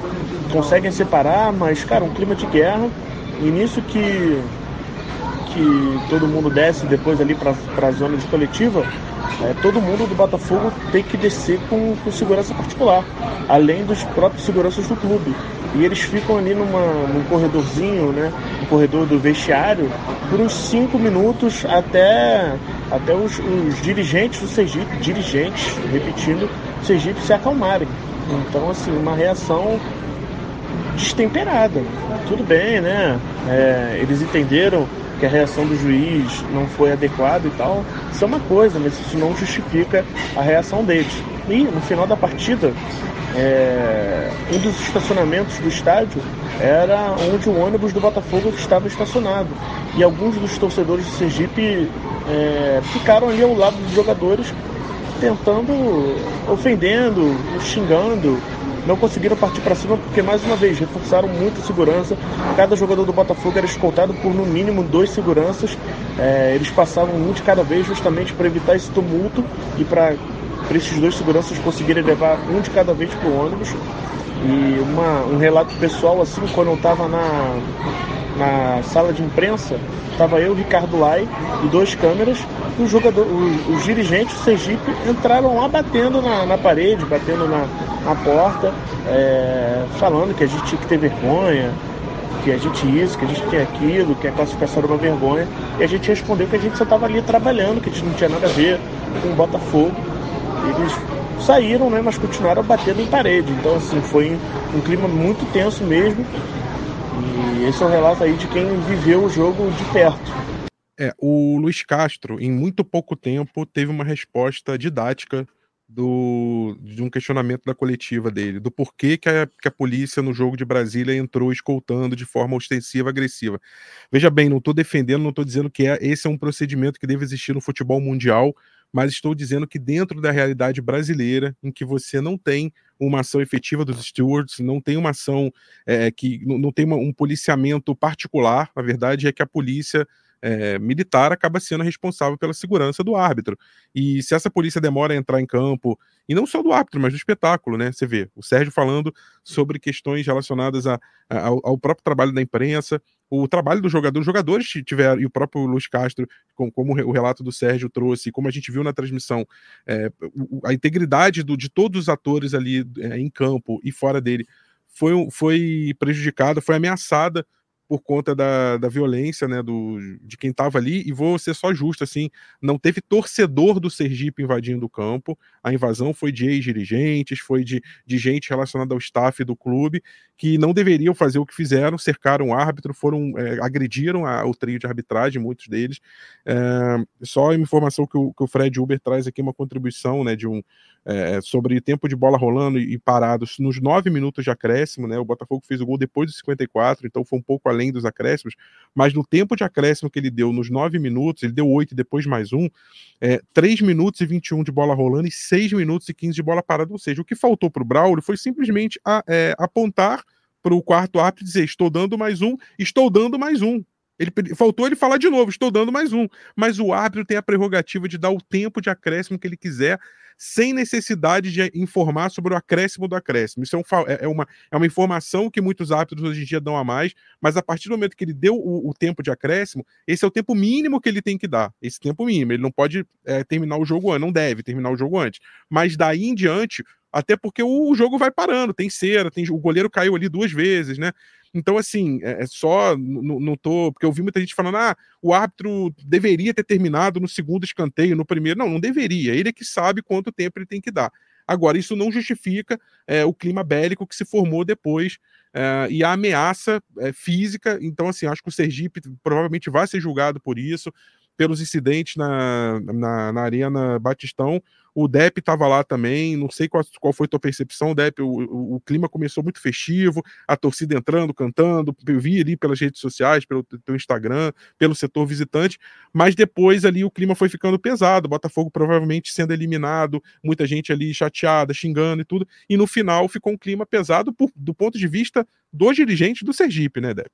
conseguem 0.52 0.92
separar, 0.92 1.52
mas, 1.52 1.84
cara, 1.84 2.04
um 2.04 2.10
clima 2.10 2.36
de 2.36 2.46
guerra. 2.46 2.88
E 3.42 3.46
nisso 3.46 3.82
que, 3.82 4.42
que 5.48 6.00
todo 6.10 6.28
mundo 6.28 6.50
desce 6.50 6.86
depois 6.86 7.20
ali 7.20 7.36
para 7.36 7.88
a 7.88 7.92
zona 7.92 8.18
de 8.18 8.26
coletiva, 8.28 8.86
é, 9.44 9.54
todo 9.62 9.80
mundo 9.80 10.08
do 10.08 10.16
Botafogo 10.16 10.72
tem 10.92 11.04
que 11.04 11.16
descer 11.16 11.60
com, 11.70 11.96
com, 12.04 12.12
segurança 12.12 12.54
particular, 12.54 13.06
além 13.48 13.86
dos 13.86 14.04
próprios 14.04 14.44
seguranças 14.44 14.88
do 14.88 14.96
clube. 14.96 15.36
E 15.76 15.84
eles 15.84 16.00
ficam 16.00 16.38
ali 16.38 16.56
numa, 16.56 16.82
num 17.08 17.24
corredorzinho, 17.26 18.12
né, 18.12 18.32
no 18.62 18.68
corredor 18.68 19.06
do 19.06 19.20
vestiário, 19.20 19.92
por 20.30 20.40
uns 20.40 20.54
cinco 20.54 20.98
minutos 20.98 21.66
até, 21.66 22.56
até 22.90 23.14
os, 23.14 23.38
os 23.38 23.82
dirigentes 23.82 24.40
do 24.40 24.48
Sergipe, 24.48 24.98
dirigentes, 24.98 25.76
repetindo, 25.92 26.50
do 26.80 26.86
Sergipe 26.86 27.22
se 27.22 27.34
acalmarem. 27.34 27.88
Então, 28.50 28.72
assim, 28.72 28.92
uma 28.92 29.16
reação 29.16 29.80
destemperada. 30.98 31.82
Tudo 32.28 32.44
bem, 32.44 32.82
né? 32.82 33.18
É, 33.48 34.00
eles 34.02 34.22
entenderam 34.22 34.86
que 35.20 35.26
a 35.26 35.30
reação 35.30 35.66
do 35.66 35.76
juiz 35.76 36.44
não 36.54 36.68
foi 36.68 36.92
adequada 36.92 37.48
e 37.48 37.52
tal, 37.52 37.84
isso 38.12 38.24
é 38.24 38.28
uma 38.28 38.40
coisa, 38.42 38.78
mas 38.78 38.94
isso 39.00 39.18
não 39.18 39.36
justifica 39.36 40.06
a 40.36 40.42
reação 40.42 40.84
deles. 40.84 41.12
E 41.50 41.64
no 41.64 41.82
final 41.82 42.06
da 42.06 42.16
partida, 42.16 42.74
é, 43.36 44.30
um 44.54 44.60
dos 44.60 44.80
estacionamentos 44.82 45.58
do 45.60 45.68
estádio 45.68 46.22
era 46.60 47.16
onde 47.34 47.50
o 47.50 47.58
ônibus 47.58 47.94
do 47.94 48.00
Botafogo 48.00 48.50
estava 48.50 48.88
estacionado. 48.88 49.50
E 49.96 50.04
alguns 50.04 50.36
dos 50.36 50.58
torcedores 50.58 51.06
do 51.06 51.12
Sergipe 51.12 51.90
é, 52.30 52.82
ficaram 52.94 53.30
ali 53.30 53.42
ao 53.42 53.56
lado 53.56 53.76
dos 53.78 53.94
jogadores, 53.94 54.54
tentando, 55.20 56.16
ofendendo, 56.48 57.36
xingando, 57.62 58.40
não 58.88 58.96
conseguiram 58.96 59.36
partir 59.36 59.60
para 59.62 59.76
cima 59.76 59.98
porque, 59.98 60.22
mais 60.22 60.44
uma 60.44 60.56
vez, 60.56 60.80
reforçaram 60.80 61.28
muito 61.28 61.60
a 61.60 61.64
segurança. 61.64 62.18
Cada 62.56 62.76
jogador 62.76 63.06
do 63.06 63.12
Botafogo 63.12 63.58
era 63.58 63.66
escoltado 63.66 64.14
por 64.16 64.34
no 64.34 64.46
mínimo 64.46 64.82
dois 64.82 65.10
seguranças. 65.10 65.78
É, 66.18 66.54
eles 66.56 66.72
passavam 66.72 67.14
um 67.16 67.34
de 67.34 67.44
cada 67.44 67.64
vez 67.64 67.86
justamente 67.86 68.34
para 68.34 68.48
evitar 68.48 68.76
esse 68.76 68.90
tumulto 68.92 69.44
e 69.78 69.84
para 69.84 70.16
esses 70.74 70.98
dois 70.98 71.16
seguranças 71.16 71.60
conseguirem 71.60 72.02
levar 72.02 72.40
um 72.50 72.62
de 72.62 72.70
cada 72.70 72.94
vez 72.94 73.14
para 73.14 73.30
o 73.30 73.46
ônibus. 73.46 73.70
E 74.46 74.80
uma, 74.80 75.26
um 75.26 75.38
relato 75.38 75.74
pessoal, 75.76 76.22
assim, 76.22 76.42
quando 76.54 76.70
eu 76.70 76.76
estava 76.76 77.08
na, 77.08 77.60
na 78.38 78.82
sala 78.84 79.12
de 79.12 79.22
imprensa, 79.24 79.80
estava 80.12 80.40
eu, 80.40 80.54
Ricardo 80.54 81.00
Lai 81.00 81.28
e 81.64 81.68
dois 81.68 81.96
câmeras. 81.96 82.38
E 82.78 82.84
os, 82.84 82.92
jogador, 82.92 83.26
os, 83.26 83.78
os 83.78 83.84
dirigentes 83.84 84.34
do 84.36 84.44
Sergipe 84.44 84.92
entraram 85.08 85.58
lá 85.58 85.68
batendo 85.68 86.22
na, 86.22 86.46
na 86.46 86.58
parede, 86.58 87.06
batendo 87.06 87.48
na, 87.48 87.66
na 88.06 88.16
porta, 88.16 88.74
é, 89.08 89.84
falando 89.98 90.36
que 90.36 90.44
a 90.44 90.48
gente 90.48 90.64
tinha 90.66 90.80
que 90.80 90.88
ter 90.88 90.98
vergonha, 90.98 91.72
que 92.44 92.52
a 92.52 92.58
gente 92.58 92.88
isso, 93.02 93.18
que 93.18 93.26
a 93.26 93.28
gente 93.28 93.42
tinha 93.50 93.64
aquilo, 93.64 94.16
que 94.16 94.28
a 94.28 94.32
classificação 94.32 94.84
era 94.84 94.88
uma 94.88 94.98
vergonha. 94.98 95.48
E 95.80 95.84
a 95.84 95.88
gente 95.88 96.08
respondeu 96.08 96.48
que 96.48 96.56
a 96.56 96.60
gente 96.60 96.78
só 96.78 96.84
estava 96.84 97.06
ali 97.06 97.22
trabalhando, 97.22 97.82
que 97.82 97.90
a 97.90 97.94
gente 97.94 98.06
não 98.06 98.14
tinha 98.14 98.30
nada 98.30 98.46
a 98.48 98.50
ver 98.50 98.80
com 99.22 99.30
o 99.30 99.34
Botafogo. 99.34 99.92
Eles 100.78 100.94
saíram, 101.46 101.90
né, 101.90 102.02
mas 102.04 102.18
continuaram 102.18 102.64
batendo 102.64 103.02
em 103.02 103.06
parede. 103.06 103.52
Então, 103.52 103.76
assim, 103.76 104.00
foi 104.02 104.38
um 104.74 104.80
clima 104.82 105.08
muito 105.08 105.46
tenso 105.52 105.84
mesmo. 105.84 106.26
E 107.60 107.66
esse 107.66 107.82
é 107.82 107.86
o 107.86 107.90
relato 107.90 108.24
aí 108.24 108.36
de 108.36 108.48
quem 108.48 108.80
viveu 108.82 109.26
o 109.26 109.30
jogo 109.30 109.70
de 109.72 109.84
perto. 109.92 110.32
É, 111.00 111.14
o 111.18 111.58
Luiz 111.60 111.84
Castro, 111.84 112.40
em 112.40 112.52
muito 112.52 112.84
pouco 112.84 113.16
tempo, 113.16 113.66
teve 113.66 113.92
uma 113.92 114.04
resposta 114.04 114.78
didática 114.78 115.48
do, 115.88 116.78
de 116.82 117.02
um 117.02 117.10
questionamento 117.10 117.64
da 117.66 117.74
coletiva 117.74 118.30
dele, 118.30 118.60
do 118.60 118.70
porquê 118.70 119.18
que 119.18 119.30
a, 119.30 119.48
que 119.48 119.68
a 119.68 119.72
polícia 119.72 120.22
no 120.22 120.34
jogo 120.34 120.58
de 120.58 120.66
Brasília 120.66 121.16
entrou 121.16 121.52
escoltando 121.52 122.16
de 122.16 122.26
forma 122.26 122.58
ostensiva, 122.58 123.10
agressiva. 123.10 123.60
Veja 124.12 124.30
bem, 124.30 124.50
não 124.50 124.58
estou 124.58 124.74
defendendo, 124.74 125.22
não 125.22 125.30
estou 125.30 125.46
dizendo 125.46 125.70
que 125.70 125.88
é, 125.88 125.98
esse 126.02 126.28
é 126.28 126.30
um 126.30 126.38
procedimento 126.38 127.00
que 127.00 127.08
deve 127.08 127.24
existir 127.24 127.54
no 127.54 127.62
futebol 127.62 128.02
mundial, 128.02 128.54
mas 128.92 129.12
estou 129.12 129.36
dizendo 129.36 129.68
que 129.68 129.78
dentro 129.78 130.22
da 130.22 130.32
realidade 130.32 130.82
brasileira, 130.82 131.56
em 131.62 131.72
que 131.72 131.86
você 131.86 132.22
não 132.22 132.38
tem 132.38 132.72
uma 133.00 133.20
ação 133.20 133.42
efetiva 133.42 133.86
dos 133.86 134.04
stewards, 134.06 134.60
não 134.60 134.82
tem 134.82 134.98
uma 134.98 135.12
ação 135.12 135.52
é, 135.86 136.10
que 136.12 136.44
não, 136.46 136.58
não 136.58 136.72
tem 136.72 136.86
uma, 136.86 136.96
um 136.96 137.14
policiamento 137.14 137.96
particular, 137.96 138.72
a 138.76 138.82
verdade 138.82 139.28
é 139.28 139.32
que 139.32 139.44
a 139.44 139.48
polícia 139.48 140.08
é, 140.42 140.78
militar 140.80 141.32
acaba 141.32 141.60
sendo 141.60 141.84
responsável 141.84 142.38
pela 142.38 142.54
segurança 142.54 143.04
do 143.04 143.16
árbitro. 143.16 143.58
E 143.94 144.22
se 144.22 144.36
essa 144.36 144.50
polícia 144.50 144.80
demora 144.80 145.14
a 145.14 145.18
entrar 145.18 145.42
em 145.42 145.46
campo, 145.46 146.00
e 146.28 146.36
não 146.36 146.46
só 146.46 146.62
do 146.62 146.72
árbitro, 146.72 147.00
mas 147.00 147.14
do 147.14 147.18
espetáculo, 147.18 147.78
né? 147.78 147.92
Você 147.92 148.06
vê 148.06 148.30
o 148.36 148.44
Sérgio 148.44 148.72
falando 148.72 149.14
sobre 149.44 149.80
questões 149.80 150.26
relacionadas 150.26 150.86
a, 150.86 151.00
a, 151.30 151.48
ao, 151.48 151.62
ao, 151.64 151.78
próprio 151.78 152.04
trabalho 152.04 152.34
da 152.34 152.42
imprensa, 152.42 153.02
o 153.30 153.48
trabalho 153.48 153.82
do 153.82 153.90
jogador, 153.90 154.20
os 154.20 154.26
jogadores 154.26 154.68
tiveram, 154.86 155.22
e 155.22 155.26
o 155.26 155.30
próprio 155.30 155.66
Luiz 155.66 155.88
Castro, 155.88 156.28
como, 156.56 156.72
como 156.72 156.94
o 156.94 157.12
relato 157.12 157.44
do 157.44 157.52
Sérgio 157.52 157.90
trouxe, 157.90 158.32
como 158.32 158.48
a 158.48 158.52
gente 158.52 158.72
viu 158.72 158.84
na 158.84 158.94
transmissão, 158.94 159.46
é, 159.86 160.12
a 160.66 160.74
integridade 160.74 161.44
do, 161.44 161.58
de 161.58 161.70
todos 161.70 162.04
os 162.04 162.10
atores 162.10 162.54
ali 162.54 162.86
é, 163.00 163.18
em 163.18 163.30
campo 163.30 163.80
e 163.84 163.92
fora 163.92 164.22
dele 164.22 164.46
foi, 164.88 165.14
foi 165.32 165.94
prejudicada, 166.00 166.62
foi 166.62 166.76
ameaçada 166.76 167.46
por 167.88 168.02
conta 168.02 168.36
da, 168.36 168.78
da 168.78 168.90
violência, 168.90 169.48
né, 169.48 169.64
do, 169.64 169.98
de 170.22 170.38
quem 170.38 170.52
estava 170.52 170.78
ali, 170.78 171.08
e 171.08 171.14
vou 171.14 171.40
ser 171.40 171.56
só 171.56 171.74
justo, 171.74 172.04
assim, 172.04 172.30
não 172.62 172.78
teve 172.78 173.02
torcedor 173.02 173.80
do 173.80 173.90
Sergipe 173.90 174.44
invadindo 174.44 174.86
o 174.86 174.90
campo, 174.90 175.38
a 175.64 175.74
invasão 175.74 176.14
foi 176.14 176.32
de 176.32 176.48
ex-dirigentes, 176.48 177.40
foi 177.40 177.64
de, 177.64 177.82
de 178.06 178.18
gente 178.18 178.50
relacionada 178.50 178.94
ao 178.94 178.98
staff 178.98 179.44
do 179.44 179.56
clube, 179.56 180.04
que 180.38 180.58
não 180.58 180.74
deveriam 180.74 181.16
fazer 181.16 181.40
o 181.40 181.46
que 181.46 181.56
fizeram, 181.56 181.98
cercaram 181.98 182.50
o 182.50 182.54
árbitro, 182.54 182.94
foram, 182.94 183.34
é, 183.38 183.60
agrediram 183.62 184.26
a, 184.26 184.46
o 184.46 184.54
trio 184.54 184.78
de 184.78 184.86
arbitragem, 184.86 185.42
muitos 185.42 185.68
deles, 185.68 186.00
é, 186.46 186.56
só 187.24 187.52
a 187.52 187.56
informação 187.56 188.06
que 188.06 188.18
o, 188.18 188.34
que 188.34 188.44
o 188.44 188.48
Fred 188.48 188.80
Uber 188.80 189.00
traz 189.00 189.26
aqui, 189.26 189.42
uma 189.42 189.54
contribuição, 189.54 190.24
né, 190.24 190.36
de 190.36 190.48
um, 190.48 190.62
é, 191.06 191.40
sobre 191.42 191.80
tempo 191.80 192.08
de 192.10 192.16
bola 192.16 192.38
rolando 192.38 192.78
e, 192.78 192.94
e 192.94 193.00
parados 193.00 193.56
nos 193.60 193.82
nove 193.82 194.10
minutos 194.10 194.44
de 194.44 194.52
acréscimo, 194.52 195.08
né, 195.08 195.18
o 195.18 195.26
Botafogo 195.26 195.64
fez 195.66 195.80
o 195.80 195.86
gol 195.86 195.98
depois 195.98 196.30
dos 196.30 196.38
54, 196.40 197.08
então 197.08 197.24
foi 197.24 197.40
um 197.40 197.42
pouco 197.42 197.70
além 197.70 197.77
dos 197.92 198.06
acréscimos, 198.06 198.56
mas 198.94 199.14
no 199.14 199.26
tempo 199.26 199.56
de 199.56 199.64
acréscimo 199.64 200.10
que 200.10 200.20
ele 200.20 200.30
deu 200.30 200.52
nos 200.52 200.70
nove 200.70 201.00
minutos, 201.00 201.44
ele 201.44 201.54
deu 201.54 201.68
oito 201.70 201.96
depois 201.96 202.26
mais 202.26 202.52
um, 202.54 202.70
é, 203.22 203.42
3 203.54 203.82
minutos 203.82 204.22
e 204.22 204.26
21 204.26 204.64
de 204.64 204.72
bola 204.72 204.94
rolando 204.94 205.28
e 205.28 205.32
6 205.32 205.74
minutos 205.74 206.10
e 206.10 206.14
15 206.14 206.36
de 206.36 206.44
bola 206.44 206.64
parada. 206.64 206.92
Ou 206.92 207.00
seja, 207.00 207.22
o 207.22 207.26
que 207.26 207.36
faltou 207.36 207.70
para 207.70 207.84
o 207.84 207.86
Braulio 207.86 208.22
foi 208.22 208.38
simplesmente 208.38 209.00
a, 209.06 209.24
é, 209.28 209.56
apontar 209.58 210.24
para 210.62 210.74
o 210.74 210.82
quarto 210.82 211.20
árbitro 211.20 211.44
e 211.44 211.48
dizer: 211.48 211.64
estou 211.64 211.90
dando 211.90 212.18
mais 212.18 212.42
um, 212.42 212.56
estou 212.78 213.10
dando 213.10 213.38
mais 213.38 213.62
um. 213.62 213.84
Ele 214.20 214.32
faltou 214.56 214.88
ele 214.88 214.96
falar 214.96 215.18
de 215.18 215.30
novo, 215.30 215.50
estou 215.50 215.70
dando 215.70 215.92
mais 215.92 216.12
um. 216.12 216.28
Mas 216.56 216.80
o 216.80 216.92
árbitro 216.92 217.24
tem 217.24 217.38
a 217.38 217.42
prerrogativa 217.42 218.08
de 218.08 218.18
dar 218.18 218.32
o 218.32 218.42
tempo 218.42 218.82
de 218.82 218.90
acréscimo 218.90 219.38
que 219.38 219.48
ele 219.48 219.58
quiser 219.58 220.00
sem 220.38 220.72
necessidade 220.72 221.52
de 221.52 221.72
informar 221.74 222.30
sobre 222.30 222.54
o 222.54 222.58
acréscimo 222.58 223.08
do 223.08 223.16
acréscimo. 223.16 223.64
Isso 223.64 223.76
é, 223.76 223.80
um, 223.80 223.84
é, 224.08 224.20
é, 224.22 224.28
uma, 224.28 224.48
é 224.72 224.78
uma 224.78 224.86
informação 224.86 225.50
que 225.50 225.60
muitos 225.60 225.92
árbitros 225.92 226.30
hoje 226.30 226.44
em 226.44 226.46
dia 226.46 226.62
dão 226.62 226.78
a 226.78 226.84
mais, 226.84 227.14
mas 227.42 227.58
a 227.58 227.64
partir 227.64 227.90
do 227.90 227.94
momento 227.94 228.16
que 228.16 228.24
ele 228.24 228.34
deu 228.34 228.56
o, 228.56 228.90
o 228.90 228.94
tempo 228.94 229.24
de 229.24 229.32
acréscimo, 229.32 229.86
esse 230.06 230.24
é 230.24 230.28
o 230.28 230.32
tempo 230.32 230.54
mínimo 230.54 231.02
que 231.02 231.10
ele 231.10 231.22
tem 231.22 231.38
que 231.38 231.48
dar. 231.48 231.74
Esse 231.82 232.00
tempo 232.00 232.24
mínimo. 232.26 232.54
Ele 232.54 232.62
não 232.62 232.72
pode 232.72 233.04
é, 233.26 233.44
terminar 233.44 233.78
o 233.78 233.86
jogo 233.86 234.12
antes, 234.12 234.22
não 234.22 234.32
deve 234.32 234.62
terminar 234.62 234.92
o 234.92 234.98
jogo 234.98 235.18
antes. 235.20 235.40
Mas 235.68 235.98
daí 235.98 236.26
em 236.26 236.36
diante, 236.36 236.84
até 237.12 237.36
porque 237.36 237.64
o, 237.64 237.96
jogo 237.96 238.18
vai 238.18 238.30
parando, 238.30 238.74
tem 238.74 238.90
cera, 238.90 239.32
tem, 239.32 239.50
o 239.50 239.58
goleiro 239.58 239.90
caiu 239.90 240.16
ali 240.16 240.30
duas 240.30 240.52
vezes, 240.52 240.98
né? 240.98 241.12
Então, 241.54 241.78
assim, 241.78 242.20
é, 242.24 242.44
é 242.44 242.46
só. 242.48 242.96
Não 242.98 243.56
tô. 243.56 243.92
Porque 243.92 244.06
eu 244.06 244.12
vi 244.12 244.22
muita 244.22 244.40
gente 244.40 244.56
falando, 244.56 244.78
ah, 244.78 244.96
o 245.22 245.34
árbitro 245.34 245.94
deveria 246.06 246.54
ter 246.54 246.64
terminado 246.64 247.20
no 247.20 247.28
segundo 247.28 247.64
escanteio, 247.64 248.16
no 248.16 248.26
primeiro. 248.26 248.60
Não, 248.60 248.70
não 248.70 248.80
deveria. 248.80 249.34
Ele 249.36 249.50
é 249.50 249.54
que 249.54 249.66
sabe 249.66 250.02
quanto 250.02 250.32
tempo 250.32 250.60
ele 250.60 250.66
tem 250.66 250.82
que 250.82 250.92
dar. 250.92 251.12
Agora, 251.48 251.78
isso 251.78 251.96
não 251.96 252.12
justifica 252.12 252.78
é, 253.08 253.24
o 253.24 253.34
clima 253.34 253.64
bélico 253.64 254.06
que 254.06 254.16
se 254.16 254.26
formou 254.26 254.66
depois 254.66 255.18
é, 255.54 255.88
e 255.90 256.04
a 256.04 256.12
ameaça 256.12 256.84
é, 257.00 257.14
física. 257.14 257.80
Então, 257.82 258.10
assim, 258.10 258.28
acho 258.28 258.44
que 258.44 258.50
o 258.50 258.52
Sergipe 258.52 259.02
provavelmente 259.24 259.70
vai 259.70 259.88
ser 259.88 260.02
julgado 260.02 260.42
por 260.42 260.60
isso 260.60 260.94
pelos 261.38 261.62
incidentes 261.62 262.16
na, 262.16 262.82
na, 262.82 263.32
na 263.32 263.42
Arena 263.42 263.98
Batistão. 264.00 264.62
O 265.00 265.08
Dep 265.08 265.38
estava 265.38 265.68
lá 265.68 265.84
também, 265.84 266.36
não 266.36 266.50
sei 266.50 266.68
qual, 266.68 266.84
qual 267.00 267.14
foi 267.14 267.26
a 267.26 267.28
tua 267.28 267.40
percepção, 267.40 267.94
Dep. 267.94 268.20
O, 268.20 268.26
o, 268.26 268.76
o, 268.78 268.82
clima 268.82 269.08
começou 269.08 269.44
muito 269.44 269.62
festivo, 269.62 270.24
a 270.48 270.58
torcida 270.58 270.98
entrando, 270.98 271.36
cantando. 271.36 271.96
Eu 272.08 272.20
vi 272.20 272.42
ali 272.42 272.58
pelas 272.58 272.82
redes 272.82 273.00
sociais, 273.00 273.46
pelo 273.46 273.64
teu 273.64 273.96
Instagram, 273.96 274.52
pelo 274.76 274.96
setor 274.96 275.28
visitante, 275.28 275.78
mas 276.12 276.34
depois 276.34 276.84
ali 276.84 277.04
o 277.04 277.12
clima 277.12 277.36
foi 277.36 277.48
ficando 277.48 277.78
pesado. 277.78 278.28
Botafogo 278.28 278.72
provavelmente 278.72 279.32
sendo 279.32 279.54
eliminado, 279.54 280.20
muita 280.44 280.66
gente 280.66 280.92
ali 280.92 281.14
chateada, 281.14 281.76
xingando 281.76 282.24
e 282.24 282.26
tudo. 282.26 282.48
E 282.68 282.76
no 282.76 282.88
final 282.88 283.30
ficou 283.30 283.54
um 283.54 283.58
clima 283.58 283.86
pesado 283.86 284.34
por, 284.34 284.52
do 284.56 284.74
ponto 284.74 284.98
de 284.98 285.08
vista 285.08 285.48
dos 285.72 285.96
dirigentes 285.96 286.42
do 286.42 286.52
Sergipe, 286.52 287.00
né, 287.00 287.14
Dep? 287.14 287.30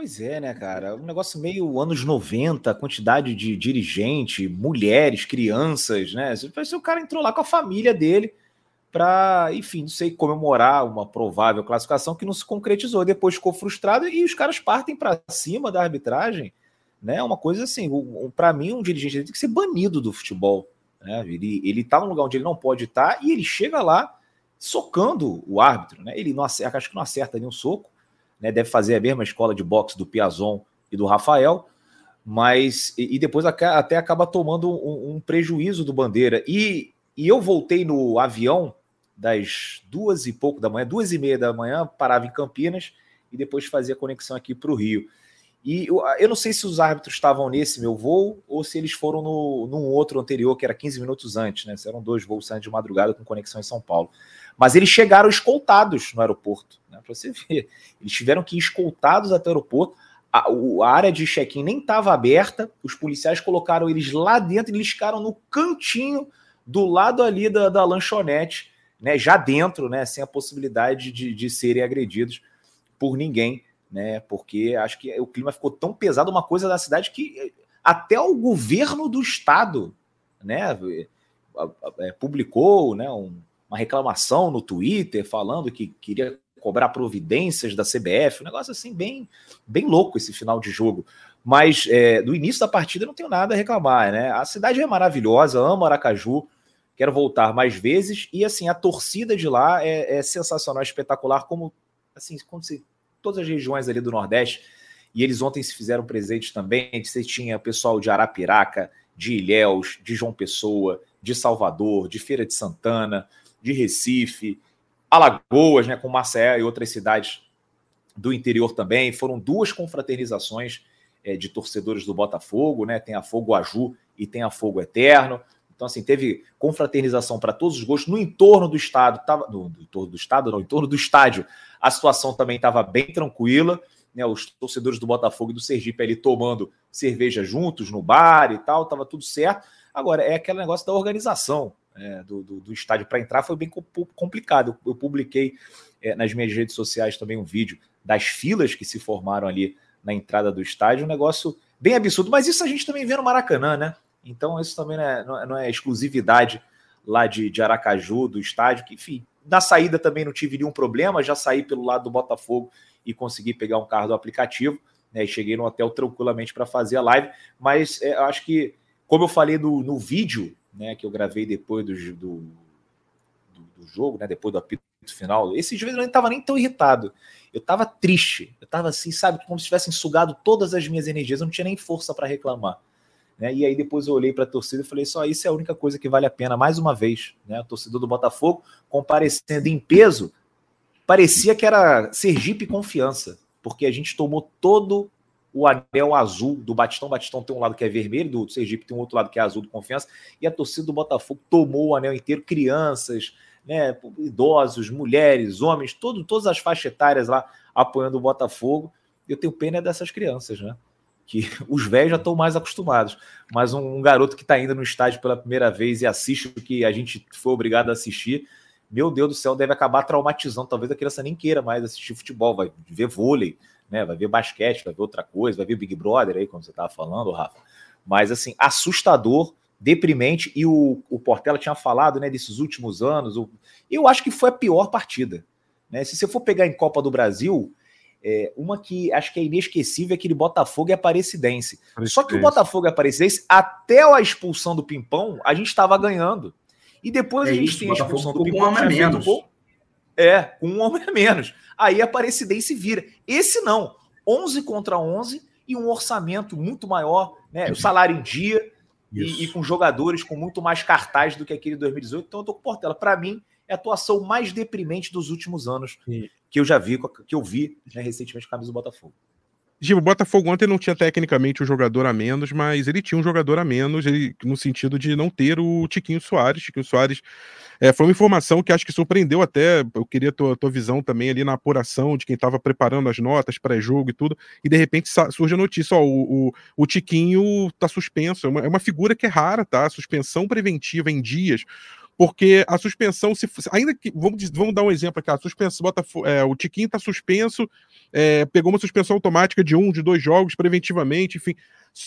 Pois 0.00 0.18
é, 0.18 0.40
né, 0.40 0.54
cara? 0.54 0.96
Um 0.96 1.04
negócio 1.04 1.38
meio 1.38 1.78
anos 1.78 2.06
90, 2.06 2.74
quantidade 2.74 3.34
de 3.34 3.54
dirigente, 3.54 4.48
mulheres, 4.48 5.26
crianças, 5.26 6.14
né? 6.14 6.32
Parece 6.54 6.70
que 6.70 6.76
o 6.76 6.80
cara 6.80 7.02
entrou 7.02 7.22
lá 7.22 7.34
com 7.34 7.42
a 7.42 7.44
família 7.44 7.92
dele 7.92 8.32
para, 8.90 9.50
enfim, 9.52 9.82
não 9.82 9.88
sei, 9.88 10.10
comemorar 10.10 10.86
uma 10.86 11.04
provável 11.04 11.62
classificação 11.62 12.14
que 12.14 12.24
não 12.24 12.32
se 12.32 12.42
concretizou. 12.46 13.04
Depois 13.04 13.34
ficou 13.34 13.52
frustrado 13.52 14.08
e 14.08 14.24
os 14.24 14.32
caras 14.32 14.58
partem 14.58 14.96
para 14.96 15.20
cima 15.28 15.70
da 15.70 15.82
arbitragem, 15.82 16.50
né? 17.02 17.22
Uma 17.22 17.36
coisa 17.36 17.64
assim, 17.64 17.90
para 18.34 18.54
mim, 18.54 18.72
um 18.72 18.82
dirigente 18.82 19.24
tem 19.24 19.32
que 19.32 19.38
ser 19.38 19.48
banido 19.48 20.00
do 20.00 20.14
futebol. 20.14 20.66
Né? 21.02 21.26
Ele, 21.26 21.60
ele 21.62 21.84
tá 21.84 22.00
num 22.00 22.06
lugar 22.06 22.24
onde 22.24 22.38
ele 22.38 22.44
não 22.44 22.56
pode 22.56 22.84
estar 22.84 23.22
e 23.22 23.32
ele 23.32 23.44
chega 23.44 23.82
lá 23.82 24.18
socando 24.58 25.44
o 25.46 25.60
árbitro, 25.60 26.02
né? 26.02 26.14
Ele 26.16 26.32
não 26.32 26.42
acerta, 26.42 26.78
acho 26.78 26.88
que 26.88 26.94
não 26.94 27.02
acerta 27.02 27.38
nenhum 27.38 27.52
soco 27.52 27.90
né, 28.40 28.50
deve 28.50 28.68
fazer 28.68 28.94
a 28.94 29.00
mesma 29.00 29.22
escola 29.22 29.54
de 29.54 29.62
boxe 29.62 29.98
do 29.98 30.06
Piazon 30.06 30.62
e 30.90 30.96
do 30.96 31.06
Rafael, 31.06 31.68
mas 32.24 32.94
e, 32.96 33.16
e 33.16 33.18
depois 33.18 33.44
até 33.44 33.96
acaba 33.96 34.26
tomando 34.26 34.70
um, 34.70 35.16
um, 35.16 35.20
prejuízo 35.20 35.84
do 35.84 35.92
Bandeira. 35.92 36.42
E, 36.46 36.92
e 37.16 37.28
eu 37.28 37.40
voltei 37.40 37.84
no 37.84 38.18
avião 38.18 38.74
das 39.16 39.82
duas 39.88 40.26
e 40.26 40.32
pouco 40.32 40.60
da 40.60 40.70
manhã, 40.70 40.86
duas 40.86 41.12
e 41.12 41.18
meia 41.18 41.38
da 41.38 41.52
manhã, 41.52 41.86
parava 41.86 42.26
em 42.26 42.32
Campinas 42.32 42.92
e 43.30 43.36
depois 43.36 43.66
fazia 43.66 43.94
conexão 43.94 44.36
aqui 44.36 44.54
para 44.54 44.72
o 44.72 44.74
Rio. 44.74 45.06
E 45.62 45.86
eu, 45.86 46.02
eu, 46.18 46.28
não 46.28 46.34
sei 46.34 46.54
se 46.54 46.66
os 46.66 46.80
árbitros 46.80 47.14
estavam 47.14 47.50
nesse 47.50 47.80
meu 47.80 47.94
voo 47.94 48.42
ou 48.48 48.64
se 48.64 48.78
eles 48.78 48.92
foram 48.92 49.20
no, 49.20 49.66
num 49.70 49.84
outro 49.88 50.18
anterior, 50.18 50.56
que 50.56 50.64
era 50.64 50.72
15 50.72 51.00
minutos 51.00 51.36
antes, 51.36 51.66
né? 51.66 51.74
Eram 51.86 52.02
dois 52.02 52.24
voos 52.24 52.46
saindo 52.46 52.62
de 52.62 52.70
madrugada 52.70 53.12
com 53.12 53.22
conexão 53.22 53.60
em 53.60 53.64
São 53.64 53.78
Paulo. 53.78 54.10
Mas 54.56 54.74
eles 54.74 54.88
chegaram 54.88 55.28
escoltados 55.28 56.14
no 56.14 56.22
aeroporto? 56.22 56.80
Para 57.10 57.14
você 57.14 57.32
ver. 57.32 57.68
Eles 58.00 58.12
tiveram 58.12 58.42
que 58.42 58.56
ir 58.56 58.60
escoltados 58.60 59.32
até 59.32 59.48
o 59.48 59.52
aeroporto. 59.52 59.96
A, 60.32 60.46
a 60.48 60.88
área 60.88 61.10
de 61.10 61.26
check-in 61.26 61.64
nem 61.64 61.78
estava 61.78 62.12
aberta, 62.12 62.70
os 62.84 62.94
policiais 62.94 63.40
colocaram 63.40 63.90
eles 63.90 64.12
lá 64.12 64.38
dentro 64.38 64.72
e 64.72 64.76
eles 64.76 64.90
ficaram 64.90 65.20
no 65.20 65.34
cantinho 65.50 66.28
do 66.64 66.86
lado 66.86 67.22
ali 67.22 67.48
da, 67.48 67.68
da 67.68 67.84
lanchonete, 67.84 68.70
né? 69.00 69.18
Já 69.18 69.36
dentro, 69.36 69.88
né? 69.88 70.06
Sem 70.06 70.22
a 70.22 70.26
possibilidade 70.26 71.10
de, 71.10 71.34
de 71.34 71.50
serem 71.50 71.82
agredidos 71.82 72.40
por 72.96 73.16
ninguém, 73.16 73.64
né? 73.90 74.20
Porque 74.20 74.76
acho 74.78 75.00
que 75.00 75.18
o 75.20 75.26
clima 75.26 75.50
ficou 75.50 75.70
tão 75.70 75.92
pesado, 75.92 76.30
uma 76.30 76.44
coisa 76.44 76.68
da 76.68 76.78
cidade 76.78 77.10
que 77.10 77.52
até 77.82 78.20
o 78.20 78.36
governo 78.36 79.08
do 79.08 79.20
estado, 79.20 79.92
né? 80.44 80.78
É, 81.98 82.12
publicou, 82.12 82.94
né? 82.94 83.10
Um, 83.10 83.34
uma 83.70 83.78
reclamação 83.78 84.50
no 84.50 84.60
Twitter 84.60 85.24
falando 85.24 85.70
que 85.70 85.86
queria 86.00 86.36
cobrar 86.60 86.90
providências 86.90 87.74
da 87.74 87.82
CBF, 87.82 88.42
um 88.42 88.44
negócio 88.44 88.70
assim 88.70 88.94
bem, 88.94 89.28
bem 89.66 89.86
louco 89.86 90.18
esse 90.18 90.32
final 90.32 90.60
de 90.60 90.70
jogo. 90.70 91.04
Mas 91.44 91.86
é, 91.88 92.22
do 92.22 92.34
início 92.34 92.60
da 92.60 92.68
partida 92.68 93.06
não 93.06 93.14
tenho 93.14 93.28
nada 93.28 93.54
a 93.54 93.56
reclamar, 93.56 94.12
né? 94.12 94.30
A 94.30 94.44
cidade 94.44 94.80
é 94.80 94.86
maravilhosa, 94.86 95.58
amo 95.58 95.84
Aracaju, 95.84 96.46
quero 96.94 97.12
voltar 97.12 97.54
mais 97.54 97.74
vezes 97.74 98.28
e 98.32 98.44
assim 98.44 98.68
a 98.68 98.74
torcida 98.74 99.36
de 99.36 99.48
lá 99.48 99.84
é, 99.84 100.18
é 100.18 100.22
sensacional, 100.22 100.82
espetacular, 100.82 101.46
como 101.46 101.72
assim, 102.14 102.36
como 102.46 102.62
se 102.62 102.84
todas 103.22 103.38
as 103.38 103.48
regiões 103.48 103.88
ali 103.88 104.00
do 104.00 104.10
Nordeste. 104.10 104.62
E 105.14 105.24
eles 105.24 105.42
ontem 105.42 105.62
se 105.62 105.74
fizeram 105.74 106.04
presentes 106.04 106.52
também. 106.52 107.02
Você 107.02 107.24
tinha 107.24 107.58
pessoal 107.58 107.98
de 107.98 108.10
Arapiraca, 108.10 108.90
de 109.16 109.34
Ilhéus, 109.34 109.98
de 110.02 110.14
João 110.14 110.32
Pessoa, 110.32 111.00
de 111.22 111.34
Salvador, 111.34 112.08
de 112.08 112.18
Feira 112.18 112.46
de 112.46 112.54
Santana, 112.54 113.28
de 113.60 113.72
Recife, 113.72 114.60
Alagoas, 115.10 115.86
né, 115.86 115.96
com 115.96 116.08
Maceió 116.08 116.56
e 116.56 116.62
outras 116.62 116.90
cidades 116.90 117.42
do 118.16 118.32
interior 118.32 118.72
também. 118.72 119.12
Foram 119.12 119.38
duas 119.38 119.72
confraternizações 119.72 120.84
é, 121.24 121.36
de 121.36 121.48
torcedores 121.48 122.06
do 122.06 122.14
Botafogo, 122.14 122.84
né? 122.84 122.98
Tem 123.00 123.14
a 123.14 123.22
Fogo 123.22 123.54
Aju 123.54 123.96
e 124.16 124.26
tem 124.26 124.42
a 124.42 124.50
Fogo 124.50 124.80
Eterno. 124.80 125.40
Então, 125.74 125.86
assim, 125.86 126.02
teve 126.02 126.44
confraternização 126.58 127.38
para 127.38 127.52
todos 127.52 127.78
os 127.78 127.84
gostos. 127.84 128.12
No 128.12 128.18
entorno 128.18 128.68
do 128.68 128.76
estado, 128.76 129.24
tava, 129.24 129.48
no, 129.48 129.70
no 129.70 129.80
entorno 129.80 130.10
do 130.10 130.16
estado, 130.16 130.50
não, 130.50 130.58
no 130.58 130.64
entorno 130.64 130.86
do 130.86 130.94
estádio, 130.94 131.46
a 131.80 131.90
situação 131.90 132.34
também 132.34 132.56
estava 132.56 132.82
bem 132.82 133.12
tranquila. 133.12 133.80
Né, 134.14 134.26
os 134.26 134.46
torcedores 134.46 134.98
do 134.98 135.06
Botafogo 135.06 135.52
e 135.52 135.54
do 135.54 135.60
Sergipe 135.60 136.02
ali 136.02 136.16
tomando 136.16 136.72
cerveja 136.90 137.44
juntos 137.44 137.90
no 137.92 138.02
bar 138.02 138.52
e 138.52 138.58
tal, 138.58 138.82
estava 138.82 139.06
tudo 139.06 139.22
certo. 139.22 139.66
Agora, 139.94 140.22
é 140.22 140.34
aquele 140.34 140.58
negócio 140.58 140.84
da 140.84 140.92
organização 140.92 141.72
é, 142.00 142.22
do, 142.22 142.42
do, 142.42 142.60
do, 142.60 142.72
estádio 142.72 143.06
para 143.06 143.20
entrar 143.20 143.42
foi 143.42 143.56
bem 143.56 143.70
complicado. 144.16 144.76
Eu, 144.84 144.92
eu 144.92 144.94
publiquei 144.94 145.54
é, 146.02 146.14
nas 146.14 146.32
minhas 146.32 146.52
redes 146.52 146.74
sociais 146.74 147.16
também 147.16 147.36
um 147.36 147.44
vídeo 147.44 147.78
das 148.04 148.24
filas 148.24 148.74
que 148.74 148.84
se 148.84 148.98
formaram 148.98 149.46
ali 149.46 149.76
na 150.02 150.14
entrada 150.14 150.50
do 150.50 150.62
estádio, 150.62 151.04
um 151.04 151.08
negócio 151.08 151.56
bem 151.78 151.94
absurdo, 151.94 152.30
mas 152.30 152.46
isso 152.46 152.64
a 152.64 152.66
gente 152.66 152.86
também 152.86 153.04
vê 153.04 153.16
no 153.16 153.22
Maracanã, 153.22 153.76
né? 153.76 153.94
Então, 154.24 154.58
isso 154.58 154.74
também 154.74 154.96
não 154.96 155.04
é, 155.04 155.46
não 155.46 155.56
é, 155.58 155.66
é 155.66 155.70
exclusividade 155.70 156.62
lá 157.06 157.26
de, 157.26 157.50
de 157.50 157.62
Aracaju, 157.62 158.28
do 158.28 158.38
estádio, 158.38 158.84
que, 158.84 158.94
enfim, 158.94 159.26
na 159.44 159.60
saída 159.60 159.98
também 159.98 160.24
não 160.24 160.32
tive 160.32 160.56
nenhum 160.56 160.72
problema, 160.72 161.22
já 161.22 161.34
saí 161.34 161.62
pelo 161.62 161.84
lado 161.84 162.04
do 162.04 162.10
Botafogo 162.10 162.70
e 163.04 163.12
consegui 163.12 163.54
pegar 163.54 163.78
um 163.78 163.86
carro 163.86 164.08
do 164.08 164.14
aplicativo, 164.14 164.78
né? 165.12 165.24
E 165.24 165.26
cheguei 165.26 165.56
no 165.56 165.64
hotel 165.64 165.90
tranquilamente 165.90 166.54
para 166.54 166.64
fazer 166.64 166.96
a 166.96 167.02
live, 167.02 167.28
mas 167.58 168.00
é, 168.00 168.14
acho 168.14 168.44
que, 168.44 168.74
como 169.06 169.24
eu 169.24 169.28
falei 169.28 169.58
no, 169.58 169.82
no 169.82 169.98
vídeo, 169.98 170.56
né, 170.72 170.94
que 170.94 171.04
eu 171.04 171.10
gravei 171.10 171.44
depois 171.44 171.84
do, 171.84 171.94
do, 172.14 172.42
do 173.76 173.86
jogo, 173.86 174.18
né, 174.18 174.26
depois 174.26 174.52
do 174.52 174.58
apito 174.58 174.82
final. 175.06 175.56
Esse 175.56 175.80
eu 175.80 175.92
não 175.92 176.04
estava 176.04 176.28
nem 176.28 176.40
tão 176.40 176.58
irritado. 176.58 177.12
Eu 177.52 177.60
estava 177.60 177.86
triste. 177.86 178.54
Eu 178.60 178.64
estava 178.64 178.88
assim, 178.88 179.10
sabe, 179.10 179.44
como 179.46 179.58
se 179.58 179.64
tivessem 179.66 179.92
sugado 179.92 180.36
todas 180.44 180.74
as 180.74 180.86
minhas 180.86 181.06
energias. 181.06 181.40
Eu 181.40 181.46
não 181.46 181.50
tinha 181.50 181.64
nem 181.64 181.76
força 181.76 182.14
para 182.14 182.26
reclamar. 182.26 182.78
Né? 183.38 183.54
E 183.54 183.64
aí 183.64 183.74
depois 183.74 184.06
eu 184.06 184.14
olhei 184.14 184.32
para 184.32 184.44
a 184.44 184.46
torcida 184.46 184.82
e 184.82 184.86
falei: 184.86 185.06
só 185.06 185.24
isso 185.24 185.46
é 185.46 185.50
a 185.50 185.52
única 185.52 185.74
coisa 185.74 185.98
que 185.98 186.08
vale 186.08 186.26
a 186.26 186.30
pena, 186.30 186.56
mais 186.56 186.78
uma 186.78 186.94
vez. 186.94 187.34
Né? 187.46 187.58
A 187.58 187.64
torcida 187.64 187.98
do 187.98 188.06
Botafogo 188.06 188.62
comparecendo 188.88 189.66
em 189.66 189.78
peso, 189.78 190.32
parecia 191.06 191.54
que 191.54 191.64
era 191.64 192.12
Sergipe 192.12 192.66
Confiança, 192.66 193.38
porque 193.62 193.86
a 193.86 193.92
gente 193.92 194.16
tomou 194.16 194.50
todo 194.60 195.10
o 195.52 195.66
anel 195.66 196.14
azul 196.14 196.56
do 196.56 196.74
Batistão. 196.74 197.08
Batistão 197.08 197.42
tem 197.42 197.54
um 197.54 197.60
lado 197.60 197.74
que 197.74 197.84
é 197.84 197.88
vermelho, 197.88 198.30
do 198.30 198.48
Sergipe 198.48 198.86
tem 198.86 198.96
um 198.96 199.00
outro 199.00 199.16
lado 199.16 199.30
que 199.30 199.38
é 199.38 199.42
azul 199.42 199.62
do 199.62 199.68
Confiança, 199.68 200.08
e 200.40 200.46
a 200.46 200.50
torcida 200.50 200.86
do 200.86 200.92
Botafogo 200.92 201.40
tomou 201.48 201.88
o 201.88 201.96
anel 201.96 202.14
inteiro, 202.14 202.42
crianças, 202.42 203.34
né, 203.66 203.96
idosos, 204.18 204.90
mulheres, 204.90 205.60
homens, 205.60 205.92
todo, 205.92 206.24
todas 206.24 206.46
as 206.46 206.58
faixas 206.58 206.92
etárias 206.92 207.28
lá 207.28 207.44
apoiando 207.74 208.16
o 208.16 208.20
Botafogo. 208.20 208.92
Eu 209.28 209.36
tenho 209.36 209.52
pena 209.52 209.80
dessas 209.80 210.10
crianças, 210.10 210.60
né? 210.60 210.76
Que 211.26 211.48
os 211.68 211.86
velhos 211.86 212.10
já 212.10 212.16
estão 212.16 212.34
mais 212.34 212.56
acostumados. 212.56 213.18
Mas 213.52 213.74
um, 213.74 213.96
um 213.96 214.02
garoto 214.02 214.36
que 214.36 214.42
está 214.42 214.58
indo 214.58 214.74
no 214.74 214.82
estádio 214.82 215.20
pela 215.20 215.36
primeira 215.36 215.70
vez 215.70 216.02
e 216.02 216.06
assiste 216.06 216.48
o 216.48 216.54
que 216.54 216.84
a 216.84 216.92
gente 216.92 217.24
foi 217.32 217.52
obrigado 217.52 217.90
a 217.90 217.92
assistir, 217.92 218.48
meu 218.90 219.08
Deus 219.10 219.28
do 219.28 219.34
céu, 219.34 219.54
deve 219.54 219.72
acabar 219.72 220.02
traumatizando. 220.02 220.66
Talvez 220.66 220.90
a 220.90 220.96
criança 220.96 221.22
nem 221.22 221.34
queira 221.34 221.62
mais 221.62 221.84
assistir 221.84 222.14
futebol, 222.14 222.56
vai 222.56 222.72
ver 222.88 223.06
vôlei, 223.06 223.56
né? 223.90 224.04
Vai 224.04 224.16
ver 224.16 224.28
basquete, 224.28 224.84
vai 224.84 224.94
ver 224.94 225.02
outra 225.02 225.22
coisa, 225.22 225.58
vai 225.58 225.66
ver 225.66 225.76
Big 225.76 225.94
Brother 225.94 226.36
aí, 226.36 226.46
como 226.46 226.62
você 226.62 226.70
estava 226.70 226.88
falando, 226.88 227.30
Rafa. 227.30 227.58
Mas 228.06 228.30
assim, 228.30 228.54
assustador, 228.58 229.54
deprimente, 229.78 230.52
e 230.54 230.64
o, 230.64 231.02
o 231.08 231.18
Portela 231.18 231.58
tinha 231.58 231.74
falado, 231.74 232.20
né, 232.20 232.30
desses 232.30 232.58
últimos 232.58 233.02
anos. 233.02 233.36
O, 233.36 233.48
eu 233.90 234.06
acho 234.06 234.22
que 234.22 234.30
foi 234.30 234.50
a 234.50 234.52
pior 234.52 234.88
partida. 234.88 235.44
Né? 235.90 236.04
Se 236.04 236.16
você 236.16 236.28
for 236.28 236.40
pegar 236.40 236.66
em 236.66 236.72
Copa 236.72 237.02
do 237.02 237.10
Brasil, 237.10 237.74
é, 238.22 238.52
uma 238.56 238.78
que 238.78 239.10
acho 239.12 239.32
que 239.32 239.40
é 239.40 239.44
inesquecível 239.44 240.14
é 240.14 240.14
aquele 240.14 240.34
Botafogo 240.34 240.90
e 240.90 240.92
Aparecidense. 240.92 241.80
Só 242.04 242.22
que 242.22 242.34
o 242.34 242.40
Botafogo 242.40 242.86
e 242.86 242.90
Aparecidense, 242.90 243.44
até 243.48 244.02
a 244.02 244.20
expulsão 244.20 244.76
do 244.76 244.82
Pimpão, 244.82 245.40
a 245.44 245.54
gente 245.54 245.68
estava 245.68 245.96
ganhando. 245.96 246.54
E 247.02 247.10
depois 247.10 247.48
é 247.48 247.52
a 247.52 247.54
gente 247.54 247.68
isso, 247.70 247.78
tem 247.78 247.90
a 247.90 247.94
expulsão 247.94 248.32
do 248.32 248.42
Pimpão. 248.42 248.70
Um 248.72 248.76
a 248.76 248.84
menos. 248.84 249.24
Gol, 249.24 249.49
é, 250.20 250.42
com 250.60 250.68
um 250.68 250.80
homem 250.80 251.02
a 251.06 251.12
menos. 251.12 251.54
Aí 251.76 252.00
a 252.02 252.04
Aparecidense 252.04 252.74
vira. 252.74 253.04
Esse 253.26 253.60
não. 253.62 253.96
11 254.26 254.62
contra 254.62 254.98
11 254.98 255.42
e 255.66 255.76
um 255.76 255.88
orçamento 255.88 256.56
muito 256.56 256.86
maior, 256.86 257.36
né? 257.52 257.70
O 257.70 257.74
salário 257.74 258.16
em 258.16 258.22
dia 258.22 258.60
e, 259.12 259.44
e, 259.44 259.48
com 259.48 259.62
jogadores 259.62 260.22
com 260.22 260.36
muito 260.36 260.60
mais 260.60 260.82
cartaz 260.82 261.36
do 261.36 261.44
que 261.44 261.52
aquele 261.52 261.74
de 261.74 261.80
2018. 261.80 262.26
Então 262.26 262.40
eu 262.40 262.44
tô 262.44 262.54
com 262.54 262.60
Portela. 262.60 262.94
Para 262.94 263.16
mim, 263.16 263.42
é 263.66 263.72
a 263.72 263.76
atuação 263.76 264.20
mais 264.20 264.52
deprimente 264.52 265.12
dos 265.12 265.30
últimos 265.30 265.66
anos 265.66 265.98
que 266.50 266.60
eu 266.60 266.64
já 266.64 266.78
vi, 266.78 266.98
que 267.26 267.34
eu 267.34 267.42
vi 267.42 267.78
né, 267.94 268.02
recentemente 268.02 268.46
com 268.46 268.54
a 268.54 268.58
camisa 268.58 268.70
do 268.70 268.74
Botafogo. 268.74 269.14
Gil, 269.80 269.96
o 269.96 270.00
Botafogo 270.00 270.50
ontem 270.50 270.66
não 270.66 270.78
tinha 270.78 270.94
tecnicamente 270.94 271.62
um 271.62 271.66
jogador 271.66 272.04
a 272.04 272.12
menos, 272.12 272.52
mas 272.52 272.86
ele 272.86 273.00
tinha 273.00 273.18
um 273.18 273.22
jogador 273.22 273.58
a 273.58 273.64
menos, 273.64 274.04
ele, 274.04 274.36
no 274.44 274.54
sentido 274.54 274.98
de 274.98 275.16
não 275.16 275.30
ter 275.30 275.58
o 275.58 275.88
Tiquinho 275.88 276.20
Soares. 276.20 276.62
Tiquinho 276.62 276.84
Soares 276.84 277.22
é, 277.80 277.92
foi 277.92 278.06
uma 278.06 278.12
informação 278.12 278.62
que 278.62 278.72
acho 278.72 278.84
que 278.84 278.92
surpreendeu 278.92 279.40
até. 279.40 279.80
Eu 279.94 280.04
queria 280.04 280.28
a 280.28 280.32
tua, 280.32 280.56
tua 280.56 280.70
visão 280.70 281.02
também 281.02 281.30
ali 281.30 281.42
na 281.42 281.54
apuração 281.54 282.16
de 282.16 282.26
quem 282.26 282.34
estava 282.34 282.60
preparando 282.60 283.08
as 283.08 283.18
notas, 283.18 283.56
pré-jogo 283.56 284.10
e 284.10 284.12
tudo. 284.12 284.36
E 284.62 284.68
de 284.68 284.76
repente 284.76 285.08
surge 285.30 285.54
a 285.54 285.56
notícia: 285.56 285.96
ó, 285.96 286.04
o, 286.04 286.48
o, 286.48 286.52
o 286.76 286.86
Tiquinho 286.86 287.70
tá 287.78 287.88
suspenso. 287.88 288.46
É 288.46 288.50
uma, 288.50 288.60
é 288.60 288.68
uma 288.68 288.78
figura 288.78 289.16
que 289.16 289.24
é 289.24 289.28
rara, 289.28 289.64
tá? 289.64 289.88
Suspensão 289.88 290.46
preventiva 290.46 291.10
em 291.10 291.22
dias 291.22 291.64
porque 292.20 292.66
a 292.68 292.76
suspensão, 292.76 293.34
se 293.34 293.48
ainda 293.72 293.94
que 293.94 294.12
vamos, 294.14 294.50
vamos 294.50 294.74
dar 294.74 294.82
um 294.82 294.90
exemplo 294.90 295.20
aqui, 295.20 295.30
a 295.30 295.38
suspensão, 295.38 295.82
Botafogo, 295.84 296.26
é, 296.26 296.44
o 296.44 296.54
Tiquinho 296.54 296.84
está 296.84 296.98
suspenso, 296.98 297.66
é, 298.12 298.44
pegou 298.44 298.70
uma 298.70 298.78
suspensão 298.78 299.16
automática 299.16 299.64
de 299.64 299.74
um, 299.74 299.90
de 299.90 300.02
dois 300.02 300.22
jogos 300.22 300.54
preventivamente, 300.54 301.38
enfim. 301.38 301.54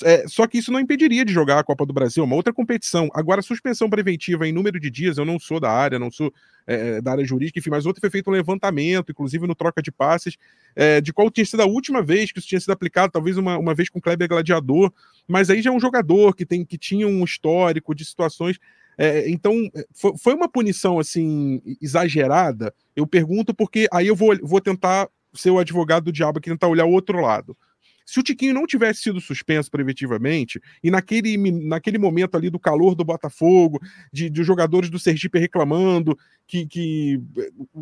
É, 0.03 0.27
só 0.27 0.47
que 0.47 0.57
isso 0.57 0.71
não 0.71 0.79
impediria 0.79 1.25
de 1.25 1.31
jogar 1.33 1.59
a 1.59 1.63
Copa 1.63 1.85
do 1.85 1.93
Brasil, 1.93 2.23
uma 2.23 2.35
outra 2.35 2.53
competição. 2.53 3.09
Agora, 3.13 3.41
suspensão 3.41 3.89
preventiva 3.89 4.47
em 4.47 4.51
número 4.51 4.79
de 4.79 4.89
dias, 4.89 5.17
eu 5.17 5.25
não 5.25 5.39
sou 5.39 5.59
da 5.59 5.69
área, 5.69 5.99
não 5.99 6.09
sou 6.09 6.33
é, 6.65 7.01
da 7.01 7.11
área 7.11 7.25
jurídica, 7.25 7.59
enfim, 7.59 7.69
mas 7.69 7.85
outro 7.85 8.01
foi 8.01 8.09
feito 8.09 8.29
um 8.29 8.33
levantamento, 8.33 9.11
inclusive 9.11 9.45
no 9.45 9.53
troca 9.53 9.81
de 9.81 9.91
passes, 9.91 10.37
é, 10.75 11.01
de 11.01 11.11
qual 11.11 11.29
tinha 11.29 11.45
sido 11.45 11.61
a 11.61 11.65
última 11.65 12.01
vez 12.01 12.31
que 12.31 12.39
isso 12.39 12.47
tinha 12.47 12.59
sido 12.59 12.71
aplicado, 12.71 13.11
talvez 13.11 13.37
uma, 13.37 13.57
uma 13.57 13.75
vez 13.75 13.89
com 13.89 14.01
Kleber 14.01 14.27
Gladiador, 14.27 14.91
mas 15.27 15.49
aí 15.49 15.61
já 15.61 15.69
é 15.69 15.73
um 15.73 15.79
jogador 15.79 16.35
que, 16.35 16.45
tem, 16.45 16.65
que 16.65 16.77
tinha 16.77 17.07
um 17.07 17.23
histórico 17.23 17.93
de 17.93 18.05
situações 18.05 18.57
é, 18.97 19.29
então, 19.29 19.69
é, 19.75 19.85
foi 20.17 20.33
uma 20.33 20.47
punição 20.47 20.99
assim 20.99 21.61
exagerada. 21.81 22.73
Eu 22.95 23.07
pergunto 23.07 23.53
porque 23.53 23.87
aí 23.91 24.07
eu 24.07 24.15
vou, 24.15 24.37
vou 24.41 24.61
tentar 24.61 25.09
ser 25.33 25.49
o 25.49 25.59
advogado 25.59 26.05
do 26.05 26.11
diabo 26.11 26.37
aqui, 26.37 26.49
tentar 26.49 26.67
olhar 26.67 26.85
o 26.85 26.91
outro 26.91 27.19
lado. 27.19 27.57
Se 28.05 28.19
o 28.19 28.23
Tiquinho 28.23 28.53
não 28.53 28.65
tivesse 28.65 29.01
sido 29.01 29.19
suspenso 29.21 29.69
preventivamente, 29.71 30.61
e 30.83 30.91
naquele, 30.91 31.37
naquele 31.37 31.97
momento 31.97 32.35
ali 32.35 32.49
do 32.49 32.59
calor 32.59 32.95
do 32.95 33.03
Botafogo, 33.03 33.79
de, 34.11 34.29
de 34.29 34.43
jogadores 34.43 34.89
do 34.89 34.99
Sergipe 34.99 35.39
reclamando 35.39 36.17
que, 36.47 36.65
que 36.65 37.21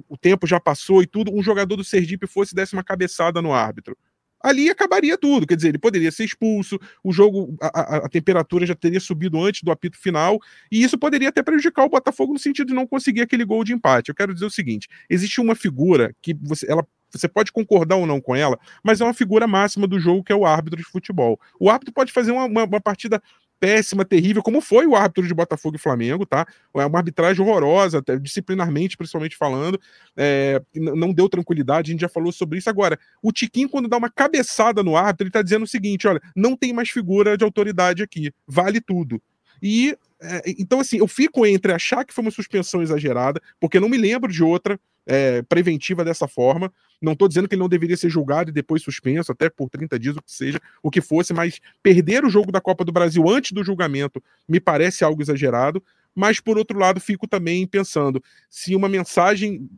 o 0.07 0.17
tempo 0.17 0.45
já 0.45 0.59
passou 0.59 1.01
e 1.01 1.07
tudo, 1.07 1.33
um 1.33 1.41
jogador 1.41 1.75
do 1.75 1.83
Sergipe 1.83 2.27
fosse 2.27 2.53
desse 2.53 2.73
uma 2.73 2.83
cabeçada 2.83 3.41
no 3.41 3.53
árbitro 3.53 3.97
ali 4.43 4.69
acabaria 4.69 5.17
tudo. 5.17 5.45
Quer 5.47 5.55
dizer, 5.55 5.69
ele 5.69 5.77
poderia 5.77 6.11
ser 6.11 6.23
expulso, 6.23 6.79
o 7.03 7.11
jogo, 7.11 7.55
a, 7.61 7.67
a, 7.67 7.97
a, 7.97 8.09
temperatura 8.09 8.65
já 8.65 8.75
teria 8.75 8.99
subido 8.99 9.39
antes 9.39 9.63
do 9.63 9.71
apito 9.71 9.97
final, 9.97 10.39
e 10.71 10.83
isso 10.83 10.97
poderia 10.97 11.29
até 11.29 11.43
prejudicar 11.43 11.85
o 11.85 11.89
Botafogo 11.89 12.33
no 12.33 12.39
sentido 12.39 12.67
de 12.67 12.73
não 12.73 12.87
conseguir 12.87 13.21
aquele 13.21 13.45
gol 13.45 13.63
de 13.63 13.73
empate. 13.73 14.09
Eu 14.09 14.15
quero 14.15 14.33
dizer 14.33 14.45
o 14.45 14.51
seguinte: 14.51 14.87
existe 15.09 15.39
uma 15.39 15.55
figura 15.55 16.15
que 16.21 16.33
você, 16.33 16.69
ela, 16.69 16.85
você 17.17 17.27
pode 17.27 17.51
concordar 17.51 17.95
ou 17.95 18.05
não 18.05 18.21
com 18.21 18.35
ela, 18.35 18.59
mas 18.83 19.01
é 19.01 19.03
uma 19.03 19.13
figura 19.13 19.47
máxima 19.47 19.87
do 19.87 19.99
jogo 19.99 20.23
que 20.23 20.31
é 20.31 20.35
o 20.35 20.45
árbitro 20.45 20.77
de 20.77 20.85
futebol. 20.85 21.39
O 21.59 21.69
árbitro 21.69 21.93
pode 21.93 22.11
fazer 22.11 22.31
uma, 22.31 22.45
uma, 22.45 22.63
uma 22.63 22.81
partida 22.81 23.21
péssima, 23.61 24.03
terrível, 24.03 24.41
como 24.41 24.59
foi 24.59 24.87
o 24.87 24.95
árbitro 24.95 25.27
de 25.27 25.33
Botafogo 25.35 25.75
e 25.75 25.79
Flamengo, 25.79 26.25
tá? 26.25 26.47
É 26.75 26.83
uma 26.83 26.97
arbitragem 26.97 27.45
horrorosa, 27.45 28.01
disciplinarmente, 28.19 28.97
principalmente 28.97 29.37
falando, 29.37 29.79
é, 30.17 30.59
não 30.73 31.13
deu 31.13 31.29
tranquilidade, 31.29 31.91
a 31.91 31.93
gente 31.93 32.01
já 32.01 32.09
falou 32.09 32.31
sobre 32.31 32.57
isso. 32.57 32.71
Agora, 32.71 32.97
o 33.21 33.31
Tiquinho, 33.31 33.69
quando 33.69 33.87
dá 33.87 33.97
uma 33.97 34.09
cabeçada 34.09 34.81
no 34.81 34.97
árbitro, 34.97 35.25
ele 35.25 35.31
tá 35.31 35.43
dizendo 35.43 35.63
o 35.63 35.67
seguinte: 35.67 36.07
olha, 36.07 36.19
não 36.35 36.57
tem 36.57 36.73
mais 36.73 36.89
figura 36.89 37.37
de 37.37 37.43
autoridade 37.43 38.01
aqui, 38.01 38.33
vale 38.47 38.81
tudo. 38.81 39.21
E 39.61 39.95
é, 40.19 40.41
então, 40.57 40.79
assim, 40.79 40.97
eu 40.97 41.07
fico 41.07 41.45
entre 41.45 41.71
achar 41.71 42.03
que 42.03 42.13
foi 42.13 42.23
uma 42.23 42.31
suspensão 42.31 42.81
exagerada, 42.81 43.39
porque 43.59 43.79
não 43.79 43.89
me 43.89 43.97
lembro 43.97 44.31
de 44.31 44.43
outra 44.43 44.79
é, 45.05 45.41
preventiva 45.43 46.03
dessa 46.03 46.27
forma. 46.27 46.71
Não 47.01 47.13
estou 47.13 47.27
dizendo 47.27 47.47
que 47.47 47.55
ele 47.55 47.61
não 47.61 47.69
deveria 47.69 47.97
ser 47.97 48.09
julgado 48.09 48.49
e 48.49 48.53
depois 48.53 48.83
suspenso, 48.83 49.31
até 49.31 49.49
por 49.49 49.69
30 49.69 49.97
dias, 49.97 50.15
o 50.15 50.21
que 50.21 50.31
seja, 50.31 50.59
o 50.83 50.91
que 50.91 51.01
fosse, 51.01 51.33
mas 51.33 51.59
perder 51.81 52.23
o 52.23 52.29
jogo 52.29 52.51
da 52.51 52.61
Copa 52.61 52.85
do 52.85 52.91
Brasil 52.91 53.27
antes 53.27 53.51
do 53.51 53.63
julgamento 53.63 54.21
me 54.47 54.59
parece 54.59 55.03
algo 55.03 55.21
exagerado. 55.21 55.83
Mas, 56.13 56.39
por 56.41 56.57
outro 56.57 56.77
lado, 56.77 56.99
fico 56.99 57.27
também 57.27 57.65
pensando: 57.65 58.21
se 58.49 58.75
uma 58.75 58.89
mensagem 58.89 59.69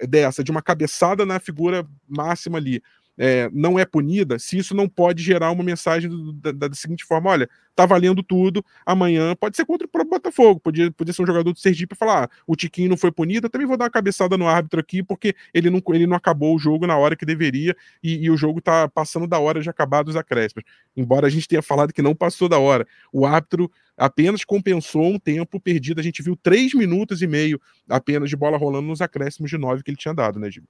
é, 0.00 0.06
dessa, 0.06 0.44
de 0.44 0.50
uma 0.50 0.62
cabeçada 0.62 1.24
na 1.24 1.40
figura 1.40 1.88
máxima 2.06 2.58
ali, 2.58 2.82
é, 3.18 3.50
não 3.52 3.76
é 3.78 3.84
punida, 3.84 4.38
se 4.38 4.56
isso 4.56 4.74
não 4.74 4.88
pode 4.88 5.22
gerar 5.22 5.50
uma 5.50 5.64
mensagem 5.64 6.08
do, 6.08 6.32
da, 6.32 6.52
da, 6.52 6.74
seguinte 6.74 7.04
forma: 7.04 7.30
olha, 7.30 7.50
tá 7.74 7.84
valendo 7.84 8.22
tudo, 8.22 8.64
amanhã 8.86 9.34
pode 9.34 9.56
ser 9.56 9.66
contra 9.66 9.86
o 9.86 9.90
próprio 9.90 10.10
Botafogo, 10.10 10.60
podia, 10.60 10.90
podia 10.92 11.12
ser 11.12 11.22
um 11.22 11.26
jogador 11.26 11.52
do 11.52 11.58
Sergipe 11.58 11.94
e 11.94 11.98
falar: 11.98 12.24
ah, 12.24 12.28
o 12.46 12.54
Tiquinho 12.54 12.90
não 12.90 12.96
foi 12.96 13.10
punido, 13.10 13.46
eu 13.46 13.50
também 13.50 13.66
vou 13.66 13.76
dar 13.76 13.86
uma 13.86 13.90
cabeçada 13.90 14.38
no 14.38 14.46
árbitro 14.46 14.78
aqui, 14.78 15.02
porque 15.02 15.34
ele 15.52 15.68
não, 15.68 15.82
ele 15.88 16.06
não 16.06 16.16
acabou 16.16 16.54
o 16.54 16.58
jogo 16.58 16.86
na 16.86 16.96
hora 16.96 17.16
que 17.16 17.26
deveria 17.26 17.76
e, 18.02 18.24
e 18.24 18.30
o 18.30 18.36
jogo 18.36 18.60
tá 18.60 18.88
passando 18.88 19.26
da 19.26 19.38
hora 19.40 19.60
de 19.60 19.68
acabar 19.68 20.04
dos 20.04 20.14
acréscimos. 20.14 20.64
Embora 20.96 21.26
a 21.26 21.30
gente 21.30 21.48
tenha 21.48 21.62
falado 21.62 21.92
que 21.92 22.02
não 22.02 22.14
passou 22.14 22.48
da 22.48 22.58
hora, 22.58 22.86
o 23.12 23.26
árbitro 23.26 23.70
apenas 23.96 24.44
compensou 24.44 25.04
um 25.04 25.18
tempo 25.18 25.58
perdido. 25.58 25.98
A 25.98 26.04
gente 26.04 26.22
viu 26.22 26.36
três 26.36 26.72
minutos 26.72 27.20
e 27.20 27.26
meio 27.26 27.60
apenas 27.88 28.30
de 28.30 28.36
bola 28.36 28.56
rolando 28.56 28.86
nos 28.86 29.00
acréscimos 29.00 29.50
de 29.50 29.58
nove 29.58 29.82
que 29.82 29.90
ele 29.90 29.98
tinha 29.98 30.14
dado, 30.14 30.38
né, 30.38 30.48
Gil? 30.50 30.62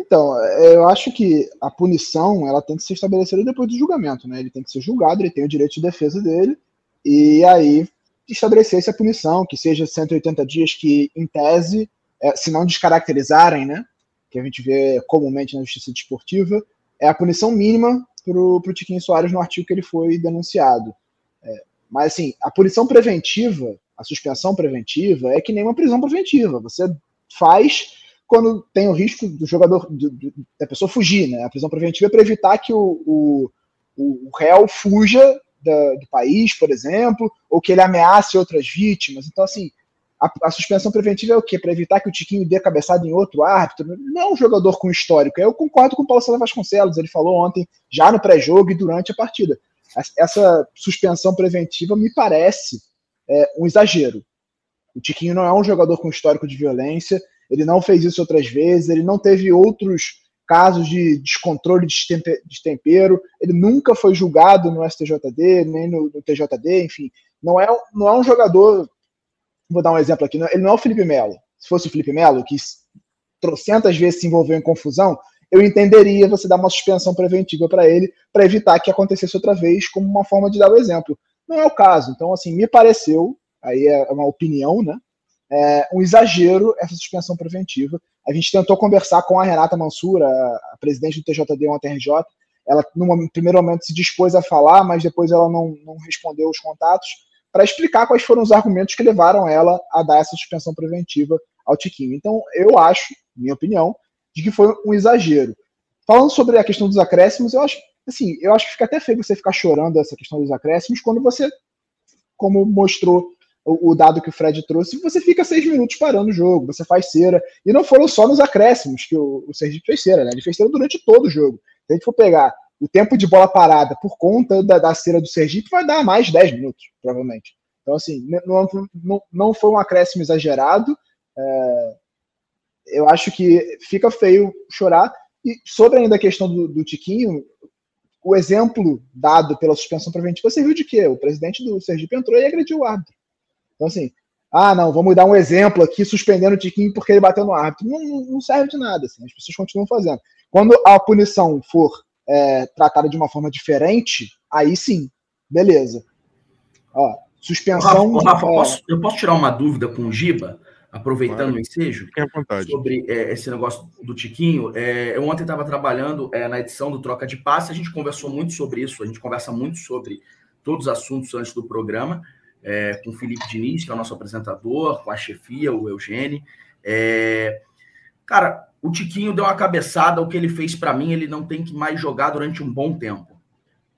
Então, 0.00 0.42
é, 0.42 0.74
eu 0.74 0.88
acho 0.88 1.12
que 1.12 1.48
a 1.60 1.70
punição 1.70 2.48
ela 2.48 2.62
tem 2.62 2.76
que 2.76 2.82
ser 2.82 2.94
estabelecida 2.94 3.44
depois 3.44 3.68
do 3.68 3.78
julgamento, 3.78 4.26
né? 4.26 4.40
Ele 4.40 4.50
tem 4.50 4.62
que 4.62 4.70
ser 4.70 4.80
julgado, 4.80 5.20
ele 5.20 5.30
tem 5.30 5.44
o 5.44 5.48
direito 5.48 5.74
de 5.74 5.82
defesa 5.82 6.22
dele, 6.22 6.56
e 7.04 7.44
aí 7.44 7.86
estabelecer 8.26 8.78
essa 8.78 8.92
punição, 8.92 9.44
que 9.44 9.56
seja 9.56 9.86
180 9.86 10.46
dias, 10.46 10.72
que 10.74 11.10
em 11.14 11.26
tese, 11.26 11.90
é, 12.22 12.34
se 12.34 12.50
não 12.50 12.64
descaracterizarem, 12.64 13.66
né? 13.66 13.84
Que 14.30 14.38
a 14.38 14.44
gente 14.44 14.62
vê 14.62 15.02
comumente 15.06 15.54
na 15.54 15.62
justiça 15.62 15.92
desportiva, 15.92 16.62
é 16.98 17.08
a 17.08 17.14
punição 17.14 17.50
mínima 17.50 18.06
para 18.24 18.38
o 18.38 18.74
Tiquinho 18.74 19.00
Soares 19.00 19.32
no 19.32 19.40
artigo 19.40 19.66
que 19.66 19.72
ele 19.72 19.82
foi 19.82 20.16
denunciado. 20.18 20.94
É, 21.42 21.64
mas 21.90 22.12
assim, 22.12 22.32
a 22.42 22.50
punição 22.50 22.86
preventiva, 22.86 23.76
a 23.98 24.04
suspensão 24.04 24.54
preventiva, 24.54 25.32
é 25.32 25.40
que 25.40 25.52
nem 25.52 25.64
uma 25.64 25.74
prisão 25.74 26.00
preventiva. 26.00 26.60
Você 26.60 26.90
faz 27.36 28.00
quando 28.30 28.64
tem 28.72 28.86
o 28.86 28.92
risco 28.92 29.26
do 29.28 29.44
jogador, 29.44 29.88
do, 29.90 30.08
do, 30.08 30.32
da 30.56 30.64
pessoa 30.64 30.88
fugir, 30.88 31.26
né? 31.26 31.42
A 31.42 31.50
prisão 31.50 31.68
preventiva 31.68 32.06
é 32.06 32.08
para 32.08 32.20
evitar 32.20 32.56
que 32.58 32.72
o, 32.72 33.02
o, 33.04 33.50
o 33.96 34.30
réu 34.38 34.68
fuja 34.68 35.20
da, 35.60 35.94
do 35.94 36.06
país, 36.08 36.56
por 36.56 36.70
exemplo, 36.70 37.28
ou 37.50 37.60
que 37.60 37.72
ele 37.72 37.80
ameace 37.80 38.38
outras 38.38 38.68
vítimas. 38.68 39.26
Então, 39.26 39.42
assim, 39.42 39.72
a, 40.20 40.30
a, 40.44 40.50
suspensão 40.52 40.92
preventiva 40.92 41.32
é 41.32 41.36
o 41.36 41.42
quê? 41.42 41.58
Para 41.58 41.72
evitar 41.72 41.98
que 41.98 42.08
o 42.08 42.12
Tiquinho 42.12 42.48
dê 42.48 42.60
cabeçada 42.60 43.04
em 43.04 43.12
outro 43.12 43.42
árbitro? 43.42 43.96
Não 43.98 44.22
é 44.22 44.32
um 44.32 44.36
jogador 44.36 44.78
com 44.78 44.92
histórico. 44.92 45.40
Eu 45.40 45.52
concordo 45.52 45.96
com 45.96 46.04
o 46.04 46.06
Paulo 46.06 46.22
César 46.22 46.38
Vasconcelos, 46.38 46.98
ele 46.98 47.08
falou 47.08 47.44
ontem, 47.44 47.68
já 47.90 48.12
no 48.12 48.20
pré-jogo 48.20 48.70
e 48.70 48.76
durante 48.76 49.10
a 49.10 49.16
partida. 49.16 49.58
Essa 50.16 50.68
suspensão 50.72 51.34
preventiva 51.34 51.96
me 51.96 52.14
parece 52.14 52.80
é, 53.28 53.50
um 53.58 53.66
exagero. 53.66 54.24
O 54.94 55.00
Tiquinho 55.00 55.34
não 55.34 55.42
é 55.42 55.52
um 55.52 55.64
jogador 55.64 55.98
com 55.98 56.08
histórico 56.08 56.46
de 56.46 56.56
violência, 56.56 57.20
ele 57.50 57.64
não 57.64 57.82
fez 57.82 58.04
isso 58.04 58.20
outras 58.20 58.46
vezes, 58.46 58.88
ele 58.88 59.02
não 59.02 59.18
teve 59.18 59.52
outros 59.52 60.20
casos 60.46 60.88
de 60.88 61.18
descontrole 61.18 61.86
de 61.86 62.62
tempero, 62.62 63.20
ele 63.40 63.52
nunca 63.52 63.94
foi 63.94 64.14
julgado 64.14 64.70
no 64.70 64.88
STJD, 64.88 65.64
nem 65.64 65.88
no, 65.88 66.10
no 66.12 66.22
TJD, 66.22 66.84
enfim. 66.84 67.10
Não 67.42 67.60
é, 67.60 67.66
não 67.94 68.08
é 68.08 68.18
um 68.18 68.24
jogador 68.24 68.88
vou 69.70 69.82
dar 69.82 69.92
um 69.92 69.98
exemplo 69.98 70.26
aqui, 70.26 70.36
ele 70.36 70.62
não 70.62 70.70
é 70.70 70.74
o 70.74 70.78
Felipe 70.78 71.04
Melo. 71.04 71.36
Se 71.56 71.68
fosse 71.68 71.86
o 71.86 71.90
Felipe 71.90 72.12
Melo, 72.12 72.44
que 72.44 72.56
trocentas 73.40 73.96
vezes 73.96 74.20
se 74.20 74.26
envolveu 74.26 74.58
em 74.58 74.62
confusão, 74.62 75.16
eu 75.50 75.62
entenderia 75.62 76.28
você 76.28 76.48
dar 76.48 76.56
uma 76.56 76.68
suspensão 76.70 77.14
preventiva 77.14 77.68
para 77.68 77.88
ele, 77.88 78.12
para 78.32 78.44
evitar 78.44 78.78
que 78.80 78.90
acontecesse 78.90 79.36
outra 79.36 79.54
vez, 79.54 79.88
como 79.88 80.06
uma 80.06 80.24
forma 80.24 80.50
de 80.50 80.58
dar 80.58 80.70
o 80.70 80.76
exemplo. 80.76 81.18
Não 81.48 81.60
é 81.60 81.66
o 81.66 81.70
caso. 81.70 82.12
Então, 82.12 82.32
assim, 82.32 82.54
me 82.54 82.66
pareceu, 82.66 83.36
aí 83.62 83.86
é 83.86 84.10
uma 84.10 84.26
opinião, 84.26 84.82
né? 84.82 84.96
É 85.52 85.88
um 85.92 86.00
exagero 86.00 86.74
essa 86.78 86.94
suspensão 86.94 87.36
preventiva. 87.36 88.00
A 88.28 88.32
gente 88.32 88.52
tentou 88.52 88.76
conversar 88.76 89.22
com 89.22 89.40
a 89.40 89.44
Renata 89.44 89.76
Mansura, 89.76 90.26
a 90.26 90.76
presidente 90.78 91.20
do 91.20 91.24
TJD 91.24 91.68
ontem 91.68 91.94
RJ. 91.94 92.24
Ela, 92.68 92.84
no 92.94 93.30
primeiro 93.32 93.60
momento, 93.60 93.84
se 93.84 93.92
dispôs 93.92 94.34
a 94.34 94.42
falar, 94.42 94.84
mas 94.84 95.02
depois 95.02 95.32
ela 95.32 95.48
não, 95.48 95.74
não 95.84 95.96
respondeu 96.04 96.48
os 96.48 96.58
contatos 96.58 97.08
para 97.52 97.64
explicar 97.64 98.06
quais 98.06 98.22
foram 98.22 98.42
os 98.42 98.52
argumentos 98.52 98.94
que 98.94 99.02
levaram 99.02 99.48
ela 99.48 99.80
a 99.92 100.02
dar 100.02 100.18
essa 100.18 100.36
suspensão 100.36 100.72
preventiva 100.72 101.36
ao 101.66 101.76
Tiquinho. 101.76 102.14
Então, 102.14 102.40
eu 102.54 102.78
acho, 102.78 103.12
minha 103.36 103.54
opinião, 103.54 103.94
de 104.34 104.42
que 104.42 104.50
foi 104.50 104.72
um 104.86 104.94
exagero. 104.94 105.56
Falando 106.06 106.30
sobre 106.30 106.58
a 106.58 106.64
questão 106.64 106.86
dos 106.86 106.98
acréscimos, 106.98 107.54
eu 107.54 107.62
acho, 107.62 107.76
assim, 108.06 108.36
eu 108.40 108.54
acho 108.54 108.66
que 108.66 108.72
fica 108.72 108.84
até 108.84 109.00
feio 109.00 109.22
você 109.22 109.34
ficar 109.34 109.52
chorando 109.52 109.98
essa 109.98 110.16
questão 110.16 110.40
dos 110.40 110.52
acréscimos 110.52 111.00
quando 111.00 111.20
você, 111.20 111.48
como 112.36 112.64
mostrou 112.64 113.30
o, 113.90 113.94
dado 113.94 114.20
que 114.20 114.28
o 114.28 114.32
Fred 114.32 114.66
trouxe, 114.66 115.00
você 115.00 115.20
fica 115.20 115.44
seis 115.44 115.64
minutos 115.66 115.96
parando 115.96 116.30
o 116.30 116.32
jogo, 116.32 116.66
você 116.66 116.84
faz 116.84 117.10
cera. 117.10 117.42
E 117.64 117.72
não 117.72 117.84
foram 117.84 118.08
só 118.08 118.26
nos 118.26 118.40
acréscimos 118.40 119.04
que 119.06 119.16
o, 119.16 119.44
o 119.46 119.54
Sergipe 119.54 119.86
fez 119.86 120.02
cera, 120.02 120.24
né? 120.24 120.30
Ele 120.32 120.42
fez 120.42 120.56
cera 120.56 120.68
durante 120.68 121.02
todo 121.04 121.26
o 121.26 121.30
jogo. 121.30 121.60
Se 121.86 121.92
a 121.92 121.94
gente 121.94 122.04
for 122.04 122.12
pegar 122.12 122.54
o 122.80 122.88
tempo 122.88 123.16
de 123.16 123.26
bola 123.26 123.46
parada 123.46 123.94
por 124.00 124.16
conta 124.16 124.62
da, 124.62 124.78
da 124.78 124.94
cera 124.94 125.20
do 125.20 125.26
Sergipe 125.26 125.68
vai 125.70 125.86
dar 125.86 126.02
mais 126.02 126.26
de 126.26 126.32
10 126.32 126.52
minutos, 126.52 126.82
provavelmente. 127.02 127.54
Então, 127.82 127.94
assim, 127.94 128.26
não, 128.46 128.66
não, 128.94 129.22
não 129.30 129.54
foi 129.54 129.70
um 129.70 129.78
acréscimo 129.78 130.22
exagerado. 130.22 130.96
É, 131.36 131.96
eu 132.86 133.08
acho 133.08 133.30
que 133.30 133.78
fica 133.82 134.10
feio 134.10 134.52
chorar. 134.70 135.12
E 135.44 135.56
sobre 135.66 135.98
ainda 135.98 136.16
a 136.16 136.18
questão 136.18 136.48
do, 136.48 136.68
do 136.68 136.84
Tiquinho, 136.84 137.44
o 138.22 138.36
exemplo 138.36 139.02
dado 139.14 139.56
pela 139.58 139.76
suspensão 139.76 140.12
preventiva 140.12 140.50
serviu 140.50 140.74
de 140.74 140.84
quê? 140.84 141.06
O 141.06 141.16
presidente 141.16 141.64
do 141.64 141.80
Sergipe 141.80 142.16
entrou 142.16 142.38
e 142.38 142.44
agrediu 142.44 142.78
o 142.78 142.84
árbitro. 142.84 143.14
Então, 143.80 143.88
assim, 143.88 144.10
ah, 144.52 144.74
não, 144.74 144.92
vamos 144.92 145.16
dar 145.16 145.24
um 145.24 145.34
exemplo 145.34 145.82
aqui 145.82 146.04
suspendendo 146.04 146.54
o 146.54 146.58
Tiquinho 146.58 146.92
porque 146.92 147.12
ele 147.12 147.20
bateu 147.20 147.46
no 147.46 147.54
árbitro. 147.54 147.88
Não, 147.88 148.26
não 148.26 148.40
serve 148.40 148.68
de 148.68 148.76
nada, 148.76 149.06
assim, 149.06 149.24
as 149.24 149.32
pessoas 149.32 149.56
continuam 149.56 149.86
fazendo. 149.86 150.20
Quando 150.50 150.76
a 150.86 151.00
punição 151.00 151.62
for 151.70 151.90
é, 152.28 152.66
tratada 152.66 153.08
de 153.08 153.16
uma 153.16 153.28
forma 153.28 153.50
diferente, 153.50 154.28
aí 154.52 154.76
sim, 154.76 155.08
beleza. 155.48 156.04
Ó, 156.92 157.16
suspensão. 157.40 158.12
Rafa, 158.12 158.30
Rafa, 158.30 158.46
é... 158.46 158.50
posso, 158.50 158.82
eu 158.86 159.00
posso 159.00 159.16
tirar 159.16 159.32
uma 159.32 159.50
dúvida 159.50 159.88
com 159.88 160.02
o 160.02 160.12
Giba, 160.12 160.60
aproveitando 160.92 161.54
o 161.54 161.58
ensejo? 161.58 162.08
Sobre 162.68 163.06
é, 163.08 163.32
esse 163.32 163.48
negócio 163.50 163.88
do 164.02 164.14
Tiquinho. 164.14 164.76
É, 164.76 165.16
eu 165.16 165.26
ontem 165.26 165.44
estava 165.44 165.64
trabalhando 165.64 166.28
é, 166.34 166.46
na 166.48 166.60
edição 166.60 166.90
do 166.90 167.00
Troca 167.00 167.26
de 167.26 167.38
Passe, 167.38 167.72
a 167.72 167.74
gente 167.74 167.92
conversou 167.92 168.28
muito 168.28 168.52
sobre 168.52 168.82
isso, 168.82 169.02
a 169.02 169.06
gente 169.06 169.20
conversa 169.20 169.50
muito 169.50 169.78
sobre 169.78 170.20
todos 170.62 170.86
os 170.86 170.92
assuntos 170.92 171.32
antes 171.34 171.54
do 171.54 171.62
programa, 171.62 172.20
é, 172.62 173.00
com 173.04 173.10
o 173.10 173.12
Felipe 173.12 173.46
Diniz, 173.48 173.84
que 173.84 173.90
é 173.90 173.94
o 173.94 173.96
nosso 173.96 174.14
apresentador, 174.14 175.02
com 175.02 175.10
a 175.10 175.16
chefia, 175.16 175.72
o 175.72 175.88
Eugênio. 175.88 176.42
É, 176.82 177.62
cara, 178.26 178.68
o 178.82 178.90
Tiquinho 178.90 179.34
deu 179.34 179.44
uma 179.44 179.54
cabeçada, 179.54 180.20
o 180.20 180.28
que 180.28 180.36
ele 180.36 180.48
fez 180.48 180.74
para 180.74 180.92
mim, 180.92 181.12
ele 181.12 181.26
não 181.26 181.46
tem 181.46 181.62
que 181.62 181.74
mais 181.74 182.00
jogar 182.00 182.30
durante 182.30 182.62
um 182.62 182.72
bom 182.72 182.98
tempo, 182.98 183.40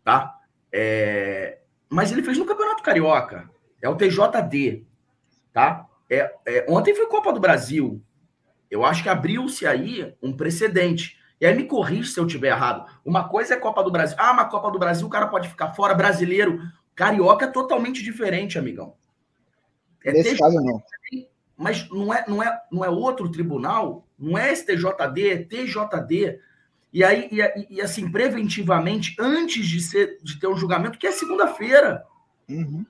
tá? 0.02 0.36
É... 0.72 1.58
Mas 1.88 2.10
ele 2.10 2.22
fez 2.22 2.38
no 2.38 2.46
Campeonato 2.46 2.82
Carioca, 2.82 3.48
é 3.80 3.88
o 3.88 3.94
TJD, 3.94 4.84
tá? 5.52 5.86
É, 6.10 6.34
é... 6.46 6.66
Ontem 6.68 6.94
foi 6.94 7.06
Copa 7.06 7.32
do 7.32 7.40
Brasil, 7.40 8.02
eu 8.70 8.84
acho 8.84 9.02
que 9.02 9.08
abriu-se 9.08 9.66
aí 9.66 10.14
um 10.22 10.32
precedente. 10.32 11.20
E 11.38 11.44
aí 11.44 11.54
me 11.54 11.64
corrija 11.64 12.10
se 12.10 12.18
eu 12.18 12.26
estiver 12.26 12.48
errado. 12.48 12.86
Uma 13.04 13.28
coisa 13.28 13.54
é 13.54 13.56
Copa 13.56 13.82
do 13.82 13.90
Brasil. 13.90 14.16
Ah, 14.18 14.32
uma 14.32 14.46
Copa 14.46 14.70
do 14.70 14.78
Brasil 14.78 15.06
o 15.06 15.10
cara 15.10 15.26
pode 15.26 15.48
ficar 15.48 15.74
fora. 15.74 15.92
Brasileiro, 15.92 16.58
carioca 17.02 17.46
é 17.46 17.50
totalmente 17.50 18.02
diferente, 18.02 18.58
amigão. 18.58 18.94
É 20.04 20.12
Nesse 20.12 20.36
caso, 20.36 20.56
não 20.60 20.82
mas 21.56 21.88
não 21.90 22.12
é, 22.12 22.24
não 22.26 22.42
é, 22.42 22.60
não 22.72 22.84
é 22.84 22.90
outro 22.90 23.30
tribunal, 23.30 24.04
não 24.18 24.36
é 24.36 24.52
STJD, 24.52 25.30
é 25.30 25.38
TJD. 25.44 26.40
E 26.92 27.04
aí, 27.04 27.28
e, 27.30 27.76
e 27.76 27.80
assim, 27.80 28.10
preventivamente, 28.10 29.14
antes 29.18 29.66
de, 29.66 29.80
ser, 29.80 30.18
de 30.22 30.40
ter 30.40 30.48
um 30.48 30.56
julgamento, 30.56 30.98
que 30.98 31.06
é 31.06 31.12
segunda-feira. 31.12 32.04
Uhum. 32.48 32.84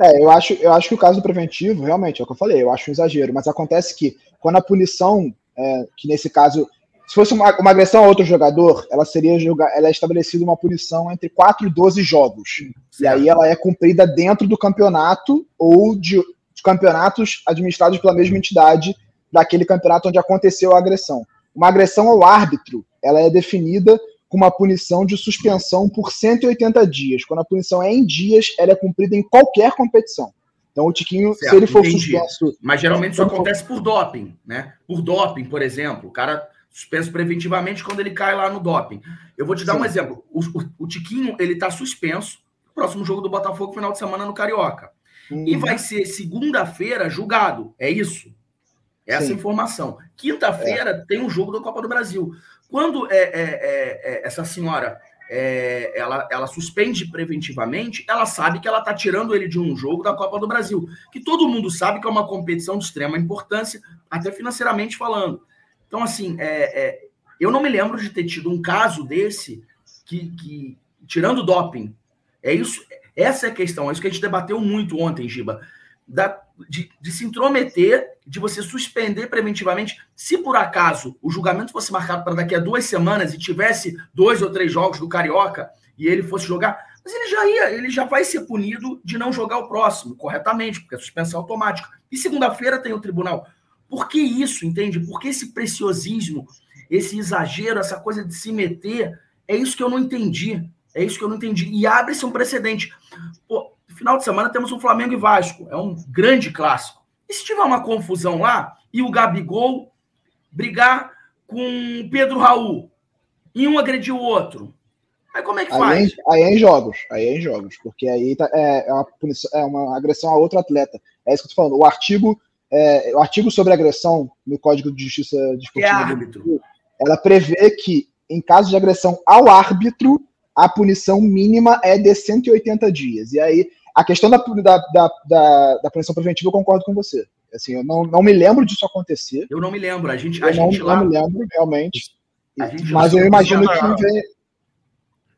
É, 0.00 0.22
eu 0.22 0.30
acho, 0.30 0.54
eu 0.54 0.72
acho 0.72 0.88
que 0.88 0.94
o 0.94 0.98
caso 0.98 1.22
preventivo, 1.22 1.84
realmente, 1.84 2.20
é 2.20 2.24
o 2.24 2.26
que 2.26 2.32
eu 2.32 2.36
falei, 2.36 2.62
eu 2.62 2.72
acho 2.72 2.90
um 2.90 2.92
exagero, 2.92 3.32
mas 3.32 3.46
acontece 3.46 3.94
que 3.96 4.16
quando 4.40 4.56
a 4.56 4.62
punição, 4.62 5.32
é, 5.56 5.88
que 5.96 6.08
nesse 6.08 6.28
caso, 6.28 6.68
se 7.06 7.14
fosse 7.14 7.32
uma, 7.32 7.56
uma, 7.58 7.70
agressão 7.70 8.04
a 8.04 8.08
outro 8.08 8.24
jogador, 8.24 8.86
ela 8.90 9.04
seria 9.04 9.36
ela 9.74 9.88
é 9.88 9.90
estabelecida 9.90 10.44
uma 10.44 10.56
punição 10.56 11.10
entre 11.10 11.28
4 11.28 11.66
e 11.66 11.70
12 11.70 12.02
jogos. 12.02 12.48
Certo. 12.90 13.00
E 13.00 13.06
aí 13.06 13.28
ela 13.28 13.46
é 13.46 13.54
cumprida 13.54 14.06
dentro 14.06 14.48
do 14.48 14.58
campeonato 14.58 15.46
ou 15.58 15.96
de 15.96 16.20
de 16.56 16.62
campeonatos 16.62 17.42
administrados 17.46 17.98
pela 17.98 18.14
mesma 18.14 18.38
entidade 18.38 18.96
daquele 19.30 19.64
campeonato 19.64 20.08
onde 20.08 20.18
aconteceu 20.18 20.74
a 20.74 20.78
agressão. 20.78 21.24
Uma 21.54 21.68
agressão 21.68 22.08
ao 22.08 22.24
árbitro, 22.24 22.84
ela 23.04 23.20
é 23.20 23.28
definida 23.28 24.00
com 24.28 24.38
uma 24.38 24.50
punição 24.50 25.04
de 25.04 25.16
suspensão 25.16 25.88
por 25.88 26.10
180 26.10 26.86
dias. 26.86 27.24
Quando 27.24 27.40
a 27.40 27.44
punição 27.44 27.82
é 27.82 27.92
em 27.92 28.04
dias, 28.04 28.54
ela 28.58 28.72
é 28.72 28.74
cumprida 28.74 29.14
em 29.14 29.22
qualquer 29.22 29.72
competição. 29.72 30.32
Então 30.72 30.86
o 30.86 30.92
Tiquinho, 30.92 31.34
certo, 31.34 31.50
se 31.50 31.56
ele 31.56 31.66
for 31.66 31.80
entendi. 31.80 31.98
suspenso. 31.98 32.56
Mas 32.60 32.80
geralmente 32.80 33.12
isso 33.12 33.22
acontece 33.22 33.64
por 33.64 33.80
doping, 33.80 34.34
né? 34.44 34.74
Por 34.86 35.00
doping, 35.02 35.44
por 35.44 35.62
exemplo. 35.62 36.08
O 36.08 36.12
cara 36.12 36.46
suspenso 36.76 37.10
preventivamente 37.10 37.82
quando 37.82 38.00
ele 38.00 38.10
cai 38.10 38.34
lá 38.34 38.50
no 38.50 38.60
doping. 38.60 39.00
Eu 39.34 39.46
vou 39.46 39.56
te 39.56 39.64
dar 39.64 39.72
Sim. 39.72 39.80
um 39.80 39.84
exemplo. 39.86 40.22
O, 40.30 40.40
o, 40.40 40.70
o 40.80 40.86
Tiquinho, 40.86 41.34
ele 41.40 41.56
tá 41.56 41.70
suspenso. 41.70 42.38
Próximo 42.74 43.02
jogo 43.02 43.22
do 43.22 43.30
Botafogo, 43.30 43.72
final 43.72 43.92
de 43.92 43.98
semana 43.98 44.26
no 44.26 44.34
Carioca. 44.34 44.90
Uhum. 45.30 45.48
E 45.48 45.56
vai 45.56 45.78
ser 45.78 46.04
segunda-feira 46.04 47.08
julgado. 47.08 47.74
É 47.78 47.88
isso. 47.88 48.30
Essa 49.06 49.28
Sim. 49.28 49.32
informação. 49.32 49.96
Quinta-feira 50.18 50.90
é. 50.90 51.04
tem 51.06 51.18
um 51.18 51.30
jogo 51.30 51.50
da 51.50 51.60
Copa 51.60 51.80
do 51.80 51.88
Brasil. 51.88 52.32
Quando 52.68 53.10
é, 53.10 53.16
é, 53.16 53.30
é, 53.32 54.00
é 54.02 54.26
essa 54.26 54.44
senhora 54.44 55.00
é, 55.30 55.98
ela, 55.98 56.28
ela 56.30 56.46
suspende 56.46 57.06
preventivamente, 57.06 58.04
ela 58.06 58.26
sabe 58.26 58.60
que 58.60 58.68
ela 58.68 58.80
está 58.80 58.92
tirando 58.92 59.34
ele 59.34 59.48
de 59.48 59.58
um 59.58 59.74
jogo 59.74 60.02
da 60.02 60.12
Copa 60.12 60.38
do 60.38 60.46
Brasil, 60.46 60.86
que 61.10 61.20
todo 61.20 61.48
mundo 61.48 61.70
sabe 61.70 62.00
que 62.02 62.06
é 62.06 62.10
uma 62.10 62.28
competição 62.28 62.76
de 62.76 62.84
extrema 62.84 63.16
importância, 63.16 63.80
até 64.10 64.30
financeiramente 64.30 64.94
falando. 64.94 65.40
Então, 65.86 66.02
assim, 66.02 66.36
é, 66.38 67.06
eu 67.38 67.50
não 67.50 67.62
me 67.62 67.68
lembro 67.68 67.98
de 68.00 68.10
ter 68.10 68.24
tido 68.24 68.50
um 68.50 68.60
caso 68.60 69.04
desse 69.04 69.62
que, 70.04 70.30
que 70.30 70.78
tirando 71.06 71.44
doping, 71.44 71.94
é 72.42 72.52
isso, 72.52 72.84
essa 73.14 73.46
é 73.46 73.50
a 73.50 73.54
questão, 73.54 73.88
é 73.88 73.92
isso 73.92 74.00
que 74.00 74.06
a 74.06 74.10
gente 74.10 74.22
debateu 74.22 74.60
muito 74.60 74.98
ontem, 74.98 75.28
Giba. 75.28 75.60
Da, 76.06 76.40
de, 76.68 76.90
de, 77.00 77.10
se 77.10 77.24
intrometer, 77.24 78.06
de 78.24 78.38
você 78.38 78.62
suspender 78.62 79.26
preventivamente. 79.26 80.00
Se 80.14 80.38
por 80.38 80.54
acaso 80.54 81.16
o 81.20 81.30
julgamento 81.30 81.72
fosse 81.72 81.90
marcado 81.90 82.22
para 82.22 82.34
daqui 82.34 82.54
a 82.54 82.60
duas 82.60 82.84
semanas 82.84 83.34
e 83.34 83.38
tivesse 83.38 83.96
dois 84.14 84.40
ou 84.40 84.50
três 84.50 84.72
jogos 84.72 85.00
do 85.00 85.08
Carioca 85.08 85.68
e 85.98 86.06
ele 86.06 86.22
fosse 86.22 86.46
jogar, 86.46 86.78
mas 87.04 87.12
ele 87.12 87.28
já 87.28 87.46
ia, 87.46 87.70
ele 87.72 87.90
já 87.90 88.04
vai 88.04 88.24
ser 88.24 88.42
punido 88.42 89.00
de 89.04 89.18
não 89.18 89.32
jogar 89.32 89.58
o 89.58 89.68
próximo, 89.68 90.14
corretamente, 90.14 90.80
porque 90.80 90.94
é 90.94 90.98
suspensão 90.98 91.40
automática. 91.40 91.88
E 92.10 92.16
segunda-feira 92.16 92.78
tem 92.78 92.92
o 92.92 93.00
tribunal. 93.00 93.48
Por 93.88 94.08
que 94.08 94.18
isso, 94.18 94.66
entende? 94.66 94.98
Por 95.00 95.20
que 95.20 95.28
esse 95.28 95.52
preciosismo, 95.52 96.46
esse 96.90 97.18
exagero, 97.18 97.78
essa 97.78 97.98
coisa 98.00 98.24
de 98.24 98.34
se 98.34 98.50
meter? 98.52 99.18
É 99.46 99.54
isso 99.56 99.76
que 99.76 99.82
eu 99.82 99.88
não 99.90 99.98
entendi. 99.98 100.68
É 100.94 101.04
isso 101.04 101.18
que 101.18 101.24
eu 101.24 101.28
não 101.28 101.36
entendi. 101.36 101.68
E 101.70 101.86
abre-se 101.86 102.24
um 102.24 102.32
precedente. 102.32 102.92
Pô, 103.46 103.72
no 103.88 103.94
final 103.96 104.16
de 104.18 104.24
semana 104.24 104.48
temos 104.50 104.72
um 104.72 104.80
Flamengo 104.80 105.12
e 105.12 105.16
Vasco. 105.16 105.68
É 105.70 105.76
um 105.76 105.94
grande 106.08 106.50
clássico. 106.50 107.00
E 107.28 107.34
se 107.34 107.44
tiver 107.44 107.62
uma 107.62 107.82
confusão 107.82 108.40
lá 108.40 108.76
e 108.92 109.02
o 109.02 109.10
Gabigol 109.10 109.92
brigar 110.50 111.12
com 111.46 112.08
Pedro 112.10 112.38
Raul 112.38 112.90
e 113.54 113.66
um 113.68 113.78
agredir 113.78 114.14
o 114.14 114.18
outro? 114.20 114.74
Aí 115.34 115.42
como 115.42 115.58
é 115.60 115.66
que 115.66 115.72
Aí, 115.72 115.78
faz? 115.78 116.12
é- 116.12 116.22
aí 116.32 116.42
é 116.42 116.54
em 116.54 116.58
jogos, 116.58 116.96
aí 117.10 117.26
é 117.26 117.36
em 117.36 117.40
jogos, 117.42 117.76
porque 117.82 118.08
aí 118.08 118.34
tá- 118.34 118.48
é, 118.54 118.88
é 118.88 118.92
uma, 118.92 119.04
punição- 119.04 119.50
é 119.52 119.62
uma 119.64 119.94
agressão 119.96 120.30
a 120.30 120.36
outro 120.36 120.58
atleta. 120.58 120.98
É 121.26 121.34
isso 121.34 121.42
que 121.42 121.48
eu 121.50 121.54
tô 121.54 121.62
falando. 121.62 121.78
O 121.78 121.84
artigo, 121.84 122.40
é, 122.72 123.12
o 123.14 123.20
artigo 123.20 123.50
sobre 123.50 123.72
agressão 123.72 124.30
no 124.46 124.58
Código 124.58 124.90
de 124.92 125.04
Justiça 125.04 125.36
Que 125.72 125.82
é 125.82 125.86
Desportiva 125.88 126.14
do. 126.14 126.16
Brasil, 126.16 126.60
ela 127.00 127.16
prevê 127.16 127.70
que, 127.70 128.08
em 128.28 128.40
caso 128.40 128.70
de 128.70 128.76
agressão 128.76 129.18
ao 129.26 129.48
árbitro, 129.48 130.20
a 130.54 130.68
punição 130.68 131.20
mínima 131.20 131.80
é 131.84 131.98
de 131.98 132.14
180 132.14 132.90
dias. 132.90 133.32
E 133.32 133.40
aí, 133.40 133.68
a 133.94 134.04
questão 134.04 134.30
da, 134.30 134.38
da, 134.38 134.78
da, 134.92 135.10
da, 135.28 135.78
da 135.78 135.90
punição 135.90 136.14
preventiva, 136.14 136.48
eu 136.48 136.52
concordo 136.52 136.84
com 136.84 136.94
você. 136.94 137.26
Assim, 137.54 137.74
eu 137.74 137.84
não, 137.84 138.04
não 138.04 138.22
me 138.22 138.32
lembro 138.32 138.64
disso 138.64 138.84
acontecer. 138.84 139.46
Eu 139.48 139.60
não 139.60 139.70
me 139.70 139.78
lembro. 139.78 140.10
A 140.10 140.16
gente, 140.16 140.42
a 140.42 140.50
Eu 140.50 140.56
não, 140.56 140.70
gente 140.70 140.82
lá. 140.82 140.96
não 140.96 141.06
me 141.06 141.12
lembro, 141.12 141.46
realmente. 141.52 142.16
Mas 142.90 143.12
eu 143.12 143.24
imagino 143.24 143.66
que 143.68 144.02
vem, 144.02 144.22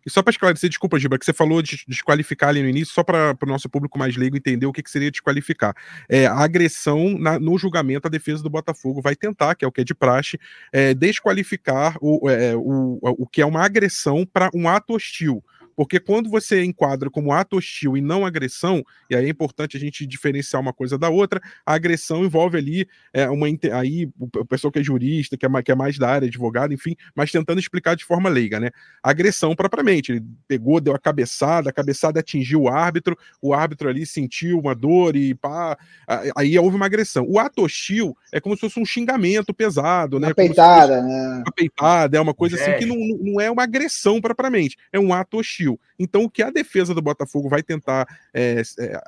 E 0.07 0.11
só 0.11 0.22
para 0.22 0.30
esclarecer, 0.30 0.68
desculpa, 0.70 0.99
Giba, 0.99 1.18
que 1.18 1.24
você 1.24 1.32
falou 1.32 1.61
de 1.61 1.84
desqualificar 1.86 2.49
ali 2.51 2.62
no 2.62 2.68
início, 2.68 2.94
só 2.94 3.03
para 3.03 3.36
o 3.42 3.46
nosso 3.46 3.68
público 3.68 3.99
mais 3.99 4.16
leigo 4.16 4.36
entender 4.36 4.66
o 4.66 4.72
que, 4.72 4.82
que 4.82 4.90
seria 4.90 5.11
desqualificar. 5.11 5.74
É, 6.09 6.26
a 6.26 6.38
agressão 6.38 7.18
na- 7.18 7.38
no 7.38 7.59
julgamento, 7.59 8.07
a 8.07 8.11
defesa 8.11 8.42
do 8.42 8.51
Botafogo 8.51 9.03
vai 9.03 9.14
tentar, 9.14 9.55
que 9.55 9.64
é 9.64 9.68
o 9.68 9.72
que 9.72 9.80
é 9.80 9.84
de 9.84 9.94
praxe, 9.94 10.38
é, 10.72 10.94
desqualificar 10.94 11.96
o, 12.01 12.28
é, 12.30 12.57
o, 12.57 12.99
o 13.03 13.26
que 13.26 13.42
é 13.42 13.46
uma 13.46 13.64
agressão 13.64 14.24
para 14.24 14.51
um 14.55 14.68
ato 14.68 14.94
hostil. 14.94 15.42
Porque 15.79 16.01
quando 16.01 16.29
você 16.29 16.64
enquadra 16.64 17.09
como 17.09 17.33
ato 17.33 17.57
hostil 17.57 17.97
e 17.97 18.01
não 18.01 18.26
agressão, 18.26 18.83
e 19.09 19.14
aí 19.14 19.26
é 19.26 19.29
importante 19.29 19.76
a 19.76 19.81
gente 19.81 20.05
diferenciar 20.05 20.61
uma 20.61 20.72
coisa 20.72 20.99
da 20.99 21.09
outra, 21.09 21.41
a 21.64 21.74
agressão 21.74 22.24
envolve 22.24 22.59
ali 22.59 22.89
é, 23.12 23.31
uma. 23.31 23.47
Aí 23.72 24.11
o 24.18 24.45
pessoal 24.45 24.72
que 24.72 24.81
é 24.81 24.83
jurista, 24.83 25.37
que 25.37 25.47
é, 25.47 25.49
mais, 25.49 25.64
que 25.64 25.70
é 25.70 25.76
mais 25.76 25.97
da 25.97 26.09
área, 26.11 26.26
advogado, 26.26 26.74
enfim, 26.74 26.97
mas 27.14 27.31
tentando 27.31 27.61
explicar 27.61 27.95
de 27.95 28.05
forma 28.05 28.29
leiga, 28.29 28.59
né? 28.59 28.70
agressão 29.01 29.55
propriamente. 29.55 30.11
Ele 30.11 30.24
pegou, 30.49 30.81
deu 30.81 30.97
a 30.97 30.99
cabeçada, 30.99 31.70
a 31.70 31.72
cabeçada 31.72 32.18
atingiu 32.18 32.62
o 32.62 32.68
árbitro, 32.68 33.16
o 33.41 33.55
árbitro 33.55 33.89
ali 33.89 34.05
sentiu 34.05 34.59
uma 34.59 34.74
dor 34.74 35.14
e 35.14 35.33
pá, 35.37 35.79
aí 36.37 36.59
houve 36.59 36.74
uma 36.74 36.87
agressão. 36.87 37.24
O 37.29 37.39
ato 37.39 37.62
hostil 37.62 38.16
é 38.33 38.41
como 38.41 38.57
se 38.57 38.62
fosse 38.62 38.81
um 38.81 38.85
xingamento 38.85 39.55
pesado, 39.55 40.18
né? 40.18 40.26
uma 40.26 40.31
se 40.31 40.35
peitada, 40.35 41.03
né? 41.03 41.43
uma 41.45 41.53
peitada, 41.55 42.18
é 42.18 42.20
uma 42.20 42.35
coisa 42.35 42.57
assim 42.57 42.72
que 42.79 42.87
Gesto. 42.87 42.97
não, 42.97 43.33
não 43.33 43.41
é 43.41 43.49
uma 43.49 43.62
agressão 43.62 44.20
propriamente, 44.20 44.76
é 44.93 44.99
um 44.99 45.14
ato 45.14 45.39
hostil. 45.39 45.68
Então, 45.99 46.23
o 46.23 46.31
que 46.31 46.43
a 46.43 46.51
defesa 46.51 46.95
do 46.95 47.03
Botafogo 47.03 47.49
vai 47.49 47.62
tentar, 47.62 48.07
é, 48.33 48.62
é, 48.79 49.01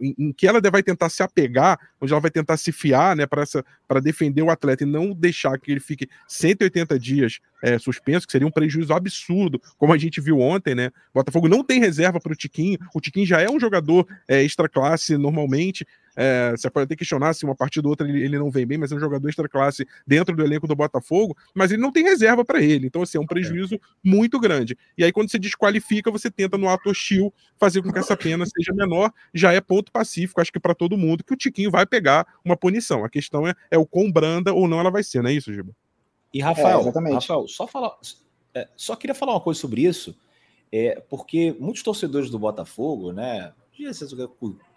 em 0.00 0.32
que 0.32 0.46
ela 0.46 0.60
vai 0.70 0.82
tentar 0.82 1.08
se 1.08 1.22
apegar, 1.22 1.78
onde 2.00 2.12
ela 2.12 2.20
vai 2.20 2.30
tentar 2.30 2.56
se 2.56 2.72
fiar, 2.72 3.14
né, 3.14 3.24
para 3.26 4.00
defender 4.00 4.42
o 4.42 4.50
atleta 4.50 4.82
e 4.82 4.86
não 4.86 5.12
deixar 5.12 5.56
que 5.58 5.70
ele 5.70 5.80
fique 5.80 6.08
180 6.26 6.98
dias 6.98 7.38
é, 7.62 7.78
suspenso, 7.78 8.26
que 8.26 8.32
seria 8.32 8.46
um 8.46 8.50
prejuízo 8.50 8.92
absurdo, 8.92 9.62
como 9.78 9.92
a 9.92 9.98
gente 9.98 10.20
viu 10.20 10.40
ontem, 10.40 10.74
né? 10.74 10.88
O 11.14 11.20
Botafogo 11.20 11.48
não 11.48 11.62
tem 11.62 11.78
reserva 11.78 12.18
para 12.18 12.32
o 12.32 12.36
Tiquinho, 12.36 12.78
o 12.92 13.00
Tiquinho 13.00 13.26
já 13.26 13.40
é 13.40 13.48
um 13.48 13.60
jogador 13.60 14.06
é, 14.26 14.42
extra 14.42 14.68
classe 14.68 15.16
normalmente. 15.16 15.86
É, 16.16 16.50
você 16.50 16.70
pode 16.70 16.84
até 16.84 16.96
questionar 16.96 17.32
se 17.34 17.44
uma 17.44 17.54
partida 17.54 17.86
ou 17.86 17.90
outra 17.90 18.08
ele, 18.08 18.22
ele 18.22 18.38
não 18.38 18.50
vem 18.50 18.66
bem, 18.66 18.78
mas 18.78 18.92
é 18.92 18.94
um 18.94 19.00
jogador 19.00 19.28
extra 19.28 19.48
classe 19.48 19.86
dentro 20.06 20.36
do 20.36 20.42
elenco 20.42 20.66
do 20.66 20.76
Botafogo, 20.76 21.36
mas 21.54 21.72
ele 21.72 21.80
não 21.80 21.90
tem 21.90 22.04
reserva 22.04 22.44
para 22.44 22.60
ele. 22.60 22.86
Então, 22.86 23.02
assim, 23.02 23.18
é 23.18 23.20
um 23.20 23.26
prejuízo 23.26 23.80
muito 24.04 24.38
grande. 24.38 24.76
E 24.96 25.04
aí, 25.04 25.12
quando 25.12 25.30
você 25.30 25.38
desqualifica, 25.38 26.10
você 26.10 26.30
tenta, 26.30 26.58
no 26.58 26.68
ato 26.68 26.90
hostil, 26.90 27.32
fazer 27.58 27.82
com 27.82 27.92
que 27.92 27.98
essa 27.98 28.16
pena 28.16 28.44
seja 28.46 28.72
menor. 28.74 29.12
Já 29.32 29.52
é 29.52 29.60
ponto 29.60 29.90
pacífico, 29.90 30.40
acho 30.40 30.52
que 30.52 30.60
para 30.60 30.74
todo 30.74 30.96
mundo, 30.96 31.24
que 31.24 31.32
o 31.32 31.36
Tiquinho 31.36 31.70
vai 31.70 31.86
pegar 31.86 32.26
uma 32.44 32.56
punição. 32.56 33.04
A 33.04 33.08
questão 33.08 33.46
é, 33.46 33.54
é 33.70 33.78
o 33.78 33.86
quão 33.86 34.10
branda 34.10 34.52
ou 34.52 34.68
não 34.68 34.80
ela 34.80 34.90
vai 34.90 35.02
ser, 35.02 35.22
não 35.22 35.30
é 35.30 35.32
isso, 35.32 35.52
Giba? 35.52 35.72
E 36.34 36.40
Rafael, 36.40 36.80
É. 36.80 37.12
Rafael, 37.12 37.46
só 37.46 37.66
falar, 37.66 37.92
é, 38.54 38.68
só 38.76 38.96
queria 38.96 39.14
falar 39.14 39.32
uma 39.34 39.40
coisa 39.40 39.60
sobre 39.60 39.82
isso, 39.82 40.16
é, 40.70 41.02
porque 41.08 41.54
muitos 41.58 41.82
torcedores 41.82 42.30
do 42.30 42.38
Botafogo, 42.38 43.12
né, 43.12 43.52
é 43.78 43.92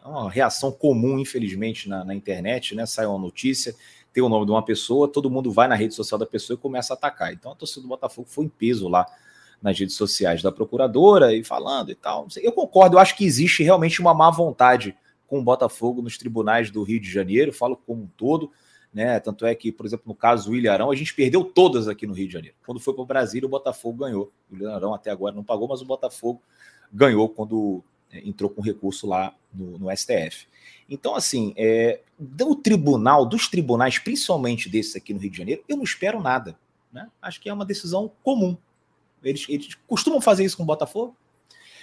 uma 0.10 0.30
reação 0.30 0.72
comum, 0.72 1.20
infelizmente, 1.20 1.90
na, 1.90 2.04
na 2.04 2.14
internet, 2.14 2.76
né, 2.76 2.86
sai 2.86 3.06
uma 3.06 3.18
notícia, 3.18 3.76
tem 4.14 4.24
o 4.24 4.30
nome 4.30 4.46
de 4.46 4.52
uma 4.52 4.64
pessoa, 4.64 5.08
todo 5.08 5.30
mundo 5.30 5.52
vai 5.52 5.68
na 5.68 5.76
rede 5.76 5.94
social 5.94 6.18
da 6.18 6.26
pessoa 6.26 6.56
e 6.56 6.60
começa 6.60 6.94
a 6.94 6.96
atacar. 6.96 7.34
Então 7.34 7.52
a 7.52 7.56
torcida 7.56 7.82
do 7.82 7.88
Botafogo 7.88 8.28
foi 8.30 8.46
em 8.46 8.50
peso 8.50 8.88
lá 8.88 9.06
nas 9.62 9.78
redes 9.78 9.96
sociais 9.96 10.42
da 10.42 10.52
procuradora 10.52 11.36
e 11.36 11.44
falando 11.44 11.92
e 11.92 11.96
tal. 11.96 12.28
Eu 12.42 12.52
concordo, 12.52 12.96
eu 12.96 13.00
acho 13.00 13.16
que 13.16 13.26
existe 13.26 13.64
realmente 13.64 14.00
uma 14.00 14.14
má 14.14 14.30
vontade 14.30 14.96
com 15.28 15.40
o 15.40 15.44
Botafogo 15.44 16.02
nos 16.02 16.18
tribunais 16.18 16.70
do 16.70 16.84
Rio 16.84 17.00
de 17.00 17.10
Janeiro, 17.12 17.52
falo 17.52 17.76
como 17.76 18.04
um 18.04 18.08
todo 18.16 18.52
né? 18.96 19.20
Tanto 19.20 19.46
é 19.46 19.54
que, 19.54 19.74
por 19.74 19.86
exemplo, 19.86 20.06
no 20.08 20.16
caso 20.16 20.50
do 20.50 20.56
Ilharão, 20.56 20.90
a 20.90 20.96
gente 20.96 21.14
perdeu 21.14 21.44
todas 21.44 21.90
aqui 21.90 22.08
no 22.08 22.14
Rio 22.14 22.28
de 22.28 22.34
Janeiro. 22.34 22.56
Quando 22.66 22.80
foi 22.80 22.94
para 22.94 23.04
o 23.04 23.06
Brasília, 23.06 23.46
o 23.46 23.50
Botafogo 23.50 24.06
ganhou. 24.06 24.32
O 24.50 24.56
Ilharão 24.56 24.94
até 24.94 25.12
agora 25.12 25.36
não 25.36 25.44
pagou, 25.44 25.68
mas 25.68 25.82
o 25.82 25.86
Botafogo 25.86 26.42
ganhou 26.94 27.28
quando 27.28 27.84
é, 27.84 27.95
entrou 28.12 28.50
com 28.50 28.62
recurso 28.62 29.08
lá 29.08 29.36
no, 29.54 29.78
no 29.78 29.96
STF. 29.96 30.48
Então, 30.90 31.16
assim, 31.16 31.54
é, 31.58 32.02
do 32.18 32.56
tribunal, 32.56 33.26
dos 33.26 33.48
tribunais, 33.48 33.98
principalmente 33.98 34.70
desses 34.70 34.96
aqui 34.96 35.14
no 35.14 35.20
Rio 35.20 35.32
de 35.32 35.38
Janeiro, 35.38 35.64
eu 35.68 35.76
não 35.76 35.84
espero 35.84 36.22
nada. 36.22 36.58
Né? 36.92 37.08
Acho 37.22 37.42
que 37.42 37.50
é 37.50 37.54
uma 37.54 37.66
decisão 37.66 38.12
comum. 38.24 38.56
Eles, 39.24 39.46
eles 39.50 39.76
costumam 39.88 40.22
fazer 40.22 40.46
isso 40.46 40.56
com 40.56 40.64
o 40.64 40.68
Botafogo, 40.68 41.16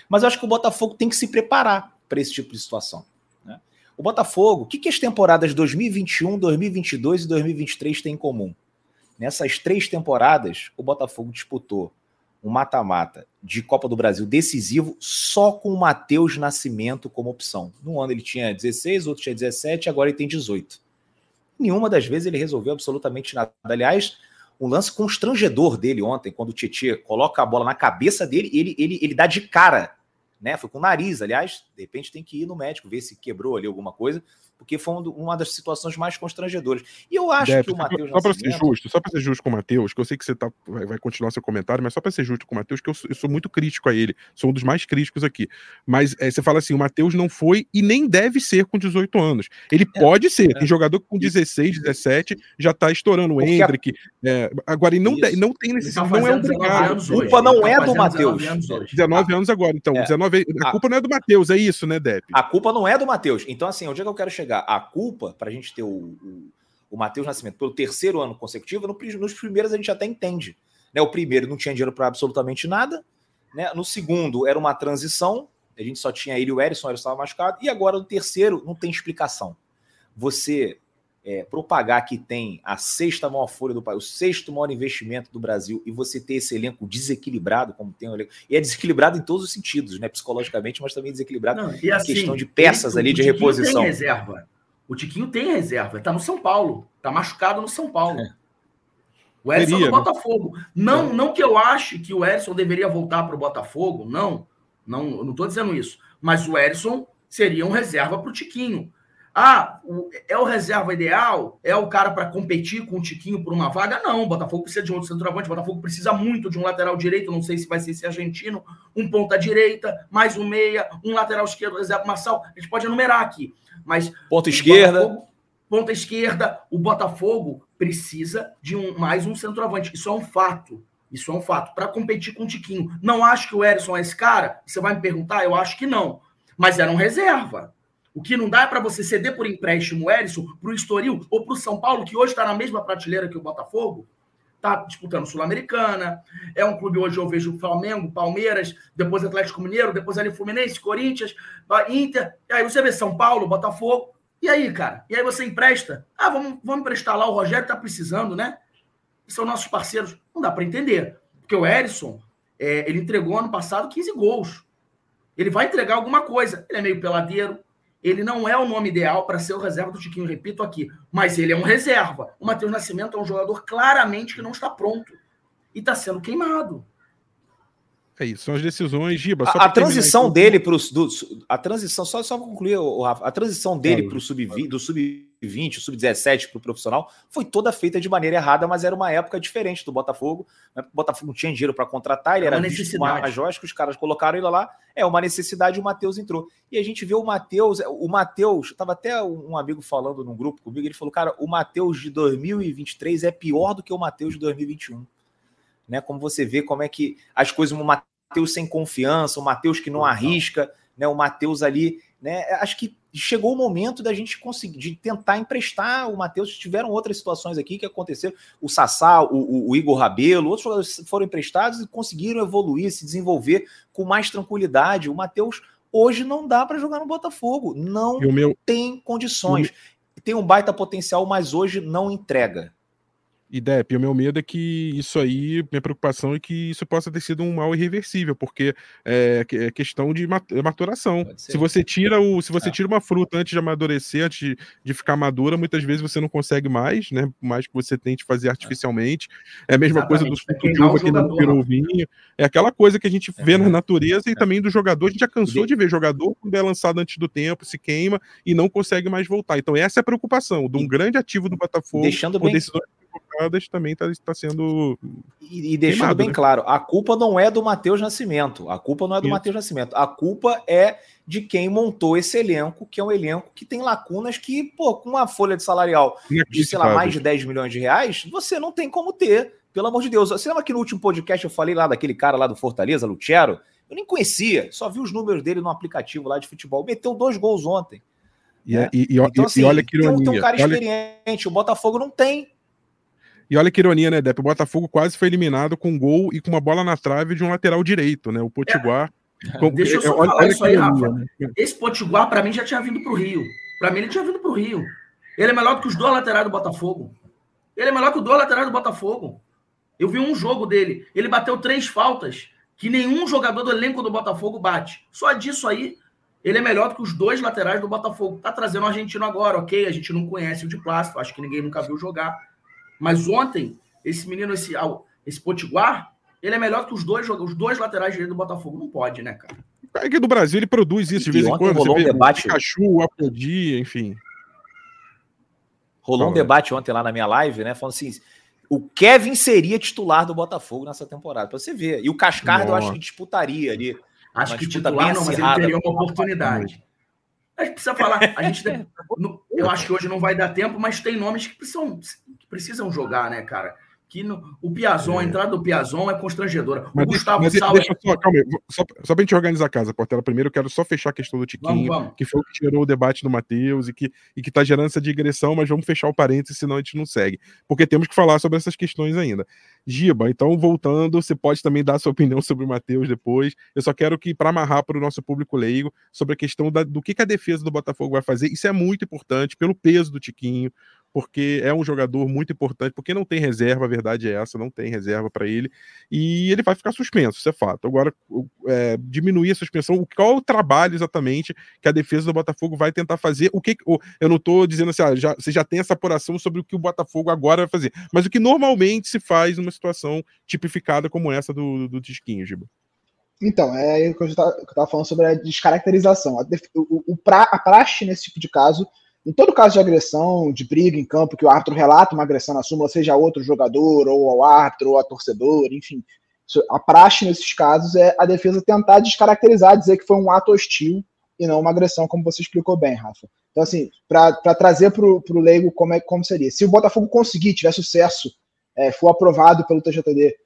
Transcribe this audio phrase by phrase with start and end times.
[0.09, 3.05] mas eu acho que o Botafogo tem que se preparar para esse tipo de situação.
[3.45, 3.61] Né?
[3.97, 8.55] O Botafogo, o que, que as temporadas 2021, 2022 e 2023 têm em comum?
[9.19, 11.93] Nessas três temporadas, o Botafogo disputou
[12.43, 17.73] um mata-mata de Copa do Brasil decisivo só com o Matheus Nascimento como opção.
[17.83, 20.81] No ano ele tinha 16, outro tinha 17, agora ele tem 18.
[21.59, 23.53] Nenhuma das vezes ele resolveu absolutamente nada.
[23.63, 24.17] Aliás,
[24.61, 28.75] um lance constrangedor dele ontem, quando o Tietchan coloca a bola na cabeça dele, ele,
[28.79, 29.95] ele, ele dá de cara
[30.43, 30.57] né?
[30.57, 33.57] Foi com o nariz, aliás, de repente tem que ir no médico ver se quebrou
[33.57, 34.21] ali alguma coisa,
[34.63, 36.83] porque foi uma das situações mais constrangedoras.
[37.11, 39.43] E eu acho Deve, que o Matheus Só para ser justo, só para ser justo
[39.43, 41.93] com o Matheus, que eu sei que você tá, vai, vai continuar seu comentário, mas
[41.93, 44.15] só para ser justo com o Matheus, que eu, eu, sou muito crítico a ele,
[44.35, 45.49] sou um dos mais críticos aqui.
[45.85, 49.19] Mas é, você fala assim: o Matheus não foi e nem deve ser com 18
[49.19, 49.49] anos.
[49.71, 50.59] Ele é, pode ser, é.
[50.61, 53.93] tem jogador com 16, 17 já tá estourando o Hendrick.
[54.25, 57.03] É, agora, ele não, de, não tem necessidade, tá não é obrigado.
[57.03, 58.43] A culpa não tá é do Matheus.
[58.93, 59.95] 19 anos agora, então.
[59.95, 62.27] 19, a, a culpa não é do Matheus, é isso, né, Depp?
[62.33, 63.45] A culpa não é do Matheus.
[63.49, 64.52] Então, assim, onde é que eu quero chegar?
[64.61, 66.53] A culpa, para a gente ter o, o,
[66.91, 70.57] o Matheus Nascimento pelo terceiro ano consecutivo, no, nos primeiros a gente até entende.
[70.95, 71.01] Né?
[71.01, 73.05] O primeiro não tinha dinheiro para absolutamente nada.
[73.55, 73.73] Né?
[73.75, 75.49] No segundo era uma transição,
[75.79, 77.59] a gente só tinha ele e o Erisson, o Erisson estava machucado.
[77.63, 79.57] E agora no terceiro não tem explicação.
[80.15, 80.79] Você
[81.25, 85.39] é, propagar que tem a sexta maior folha do país, o sexto maior investimento do
[85.39, 89.23] Brasil, e você ter esse elenco desequilibrado, como tem o elenco, e é desequilibrado em
[89.23, 90.09] todos os sentidos, né?
[90.09, 93.83] Psicologicamente, mas também desequilibrado Não, e assim, em questão de peças ele, ali de reposição.
[93.83, 94.49] Tem reserva.
[94.89, 98.21] O Tiquinho tem reserva, tá no São Paulo, tá machucado no São Paulo.
[98.21, 98.35] É.
[99.45, 100.57] O Edson no Botafogo.
[100.75, 101.13] Não, é.
[101.13, 104.47] não que eu ache que o Edson deveria voltar para o Botafogo, não.
[104.87, 105.99] Não, não tô dizendo isso.
[106.21, 108.93] Mas o Edson seria um reserva para o Tiquinho.
[109.35, 109.81] Ah,
[110.29, 111.59] é o reserva ideal?
[111.65, 114.01] É o cara para competir com o Tiquinho por uma vaga?
[114.03, 116.97] Não, o Botafogo precisa de um outro centroavante, o Botafogo precisa muito de um lateral
[116.97, 118.63] direito, não sei se vai ser esse argentino,
[118.95, 123.23] um ponta direita, mais um meia, um lateral esquerdo, reserva Marçal, a gente pode enumerar
[123.23, 123.55] aqui,
[123.85, 124.13] mas...
[124.29, 125.19] Ponta esquerda.
[125.67, 130.85] Ponta esquerda, o Botafogo precisa de um, mais um centroavante, isso é um fato.
[131.11, 131.75] Isso é um fato.
[131.75, 132.91] Para competir com o Tiquinho.
[133.03, 134.61] Não acho que o Erisson é esse cara?
[134.67, 135.45] Você vai me perguntar?
[135.45, 136.21] Eu acho que não.
[136.57, 137.75] Mas era um reserva.
[138.15, 141.27] O que não dá é para você ceder por empréstimo o Erisson para o Estoril
[141.31, 144.07] ou para o São Paulo, que hoje está na mesma prateleira que o Botafogo,
[144.57, 146.23] está disputando Sul-Americana.
[146.55, 151.35] É um clube hoje eu vejo Flamengo, Palmeiras, depois Atlético Mineiro, depois ali Fluminense, Corinthians,
[151.89, 152.35] Inter.
[152.49, 154.13] E aí você vê São Paulo, Botafogo.
[154.41, 155.05] E aí, cara?
[155.09, 156.07] E aí você empresta?
[156.17, 158.59] Ah, vamos, vamos emprestar lá, o Rogério está precisando, né?
[159.33, 160.19] são nossos parceiros.
[160.35, 161.19] Não dá para entender.
[161.41, 162.21] Porque o Erisson,
[162.59, 164.65] é, ele entregou ano passado 15 gols.
[165.37, 166.67] Ele vai entregar alguma coisa.
[166.69, 167.59] Ele é meio peladeiro.
[168.03, 170.89] Ele não é o nome ideal para ser o reserva do Tiquinho, repito aqui.
[171.11, 172.35] Mas ele é um reserva.
[172.41, 175.13] O Matheus Nascimento é um jogador claramente que não está pronto.
[175.75, 176.85] E está sendo queimado.
[178.19, 179.45] É isso, são as decisões, Giba.
[179.49, 180.77] a, a transição dele para
[181.49, 184.79] a transição, só, só concluir, o Rafa, a transição dele para o sub do
[185.43, 189.41] sub-20, sub-17 para o profissional foi toda feita de maneira errada, mas era uma época
[189.41, 190.47] diferente do Botafogo.
[190.75, 190.83] Né?
[190.83, 193.73] O Botafogo não tinha dinheiro para contratar, ele era, era visto como uma que os
[193.73, 194.71] caras colocaram ele lá.
[194.95, 196.49] É uma necessidade, o Matheus entrou.
[196.71, 200.63] E a gente vê o Matheus, o Matheus, estava até um amigo falando num grupo
[200.63, 204.41] comigo, ele falou: cara, o Matheus de 2023 é pior do que o Matheus de
[204.41, 205.07] 2021
[205.93, 206.01] né?
[206.01, 209.91] Como você vê como é que as coisas, o Matheus sem confiança, o Matheus que
[209.91, 211.07] não arrisca, né?
[211.07, 212.45] O Matheus ali, né?
[212.61, 216.57] Acho que chegou o momento da gente conseguir de tentar emprestar o Matheus.
[216.57, 218.35] Tiveram outras situações aqui que aconteceram.
[218.61, 223.05] O Sassá, o, o, o, Igor Rabelo, outros jogadores foram emprestados e conseguiram evoluir, se
[223.05, 225.11] desenvolver com mais tranquilidade.
[225.11, 225.61] O Matheus
[225.91, 227.75] hoje não dá para jogar no Botafogo.
[227.75, 228.57] Não meu...
[228.65, 229.73] tem condições.
[230.23, 232.73] Tem um baita potencial, mas hoje não entrega.
[233.53, 237.11] E Depp, o meu medo é que isso aí, minha preocupação é que isso possa
[237.11, 238.75] ter sido um mal irreversível, porque
[239.05, 241.31] é, é questão de é maturação.
[241.37, 242.73] Se você tira o, se você é.
[242.73, 246.67] tira uma fruta antes de amadurecer, antes de, ficar madura, muitas vezes você não consegue
[246.67, 247.31] mais, né?
[247.43, 249.29] Mais que você tente fazer artificialmente.
[249.69, 250.09] É a mesma Exatamente.
[250.09, 252.09] coisa do fruto de uva que não virou vinho.
[252.39, 255.09] É aquela coisa que a gente vê na natureza e também do jogador.
[255.09, 258.19] A gente já cansou de ver jogador quando é lançado antes do tempo, se queima
[258.47, 259.59] e não consegue mais voltar.
[259.59, 262.05] Então essa é a preocupação de um grande ativo do Botafogo.
[262.05, 262.55] Deixando bem
[263.71, 264.99] também está tá sendo.
[265.41, 266.35] E, e deixando queimado, bem né?
[266.35, 268.71] claro, a culpa não é do Matheus Nascimento.
[268.71, 269.95] A culpa não é do Matheus Nascimento.
[269.95, 274.39] A culpa é de quem montou esse elenco, que é um elenco que tem lacunas
[274.39, 276.19] que, pô, com uma folha de salarial
[276.51, 279.61] de, sei lá, mais de 10 milhões de reais, você não tem como ter.
[279.73, 280.29] Pelo amor de Deus.
[280.29, 283.59] Você lembra que no último podcast eu falei lá daquele cara lá do Fortaleza, Lutiero?
[283.89, 286.85] Eu nem conhecia, só vi os números dele no aplicativo lá de futebol.
[286.85, 288.03] Meteu dois gols ontem.
[288.65, 290.25] E, é, e, e, então, assim, e olha que ironia.
[290.25, 291.49] Tem um cara experiente, olha...
[291.49, 292.52] o Botafogo não tem.
[293.51, 294.41] E olha que ironia, né, Depp?
[294.41, 297.45] O Botafogo quase foi eliminado com um gol e com uma bola na trave de
[297.45, 298.41] um lateral direito, né?
[298.41, 299.13] O Potiguar.
[299.55, 299.59] É.
[299.59, 299.71] Com...
[299.71, 301.19] Deixa eu só olha, falar olha isso aí, ironia, Rafa.
[301.19, 301.27] Né?
[301.57, 303.45] Esse Potiguar, para mim, já tinha vindo para o Rio.
[303.79, 304.85] Para mim, ele tinha vindo para o Rio.
[305.37, 307.15] Ele é melhor do que os dois laterais do Botafogo.
[307.77, 309.41] Ele é melhor que os dois laterais do Botafogo.
[309.99, 311.07] Eu vi um jogo dele.
[311.15, 315.07] Ele bateu três faltas que nenhum jogador do elenco do Botafogo bate.
[315.11, 315.97] Só disso aí,
[316.45, 318.41] ele é melhor do que os dois laterais do Botafogo.
[318.41, 319.87] Tá trazendo um argentino agora, ok?
[319.87, 322.37] A gente não conhece o de plástico, acho que ninguém nunca viu jogar.
[322.99, 324.75] Mas ontem, esse menino, esse,
[325.27, 328.79] esse Potiguar, ele é melhor que os dois, os dois laterais direitos do Botafogo.
[328.79, 329.57] Não pode, né, cara?
[329.95, 331.77] Aqui do Brasil ele produz isso de vez em quando.
[331.77, 332.43] Rolou um debate.
[332.43, 334.17] Pikachu, Apodi, enfim.
[336.01, 337.75] Rolou um debate ontem lá na minha live, né?
[337.75, 338.13] Falando assim:
[338.69, 342.03] o Kevin seria titular do Botafogo nessa temporada, pra você ver.
[342.03, 343.97] E o Cascardo eu acho que disputaria ali.
[344.35, 346.83] Acho que titular não, mas ele teria uma oportunidade.
[347.63, 348.21] A gente precisa falar.
[348.37, 348.65] A gente,
[349.51, 351.99] eu acho que hoje não vai dar tempo, mas tem nomes que precisam,
[352.39, 353.77] que precisam jogar, né, cara?
[354.13, 355.25] Que no, o Piazon, a é.
[355.25, 356.91] entrada do Piazon é constrangedora.
[356.95, 359.95] Mas, o Gustavo mas, deixa só, calma aí, só, só pra gente organizar a casa,
[359.95, 362.15] Portela, primeiro eu quero só fechar a questão do Tiquinho, vamos, vamos.
[362.15, 364.85] que foi o que gerou o debate do Matheus e que, e que tá gerando
[364.85, 367.41] essa digressão, mas vamos fechar o parênteses, senão a gente não segue.
[367.67, 369.47] Porque temos que falar sobre essas questões ainda.
[369.87, 373.55] Giba, então voltando, você pode também dar sua opinião sobre o Matheus depois.
[373.75, 376.85] Eu só quero que, para amarrar para o nosso público leigo, sobre a questão da,
[376.85, 380.13] do que, que a defesa do Botafogo vai fazer, isso é muito importante, pelo peso
[380.13, 380.71] do Tiquinho,
[381.13, 384.71] porque é um jogador muito importante, porque não tem reserva, a verdade é essa, não
[384.71, 385.71] tem reserva para ele,
[386.11, 387.87] e ele vai ficar suspenso, isso é fato.
[387.87, 388.13] Agora,
[388.67, 393.17] é, diminuir a suspensão, qual o trabalho exatamente que a defesa do Botafogo vai tentar
[393.17, 393.51] fazer?
[393.53, 393.77] O que
[394.21, 396.77] eu não estou dizendo assim, ah, já, você já tem essa apuração sobre o que
[396.77, 401.31] o Botafogo agora vai fazer, mas o que normalmente se faz numa situação tipificada como
[401.31, 402.67] essa do, do Tisquinho, Giba.
[403.43, 406.39] Então, é o que eu estava falando sobre a descaracterização.
[406.39, 406.45] A,
[406.75, 408.87] o, o pra, a praxe nesse tipo de caso
[409.25, 412.55] em todo caso de agressão, de briga em campo, que o árbitro relata uma agressão
[412.55, 416.03] na súmula, seja outro jogador, ou ao árbitro, ou a torcedor, enfim.
[416.71, 421.05] A praxe nesses casos é a defesa tentar descaracterizar, dizer que foi um ato hostil
[421.39, 423.29] e não uma agressão, como você explicou bem, Rafa.
[423.53, 426.51] Então, assim, para trazer para o leigo como, é, como seria.
[426.51, 428.31] Se o Botafogo conseguir, tiver sucesso,
[428.77, 430.37] é, for aprovado pelo TJD,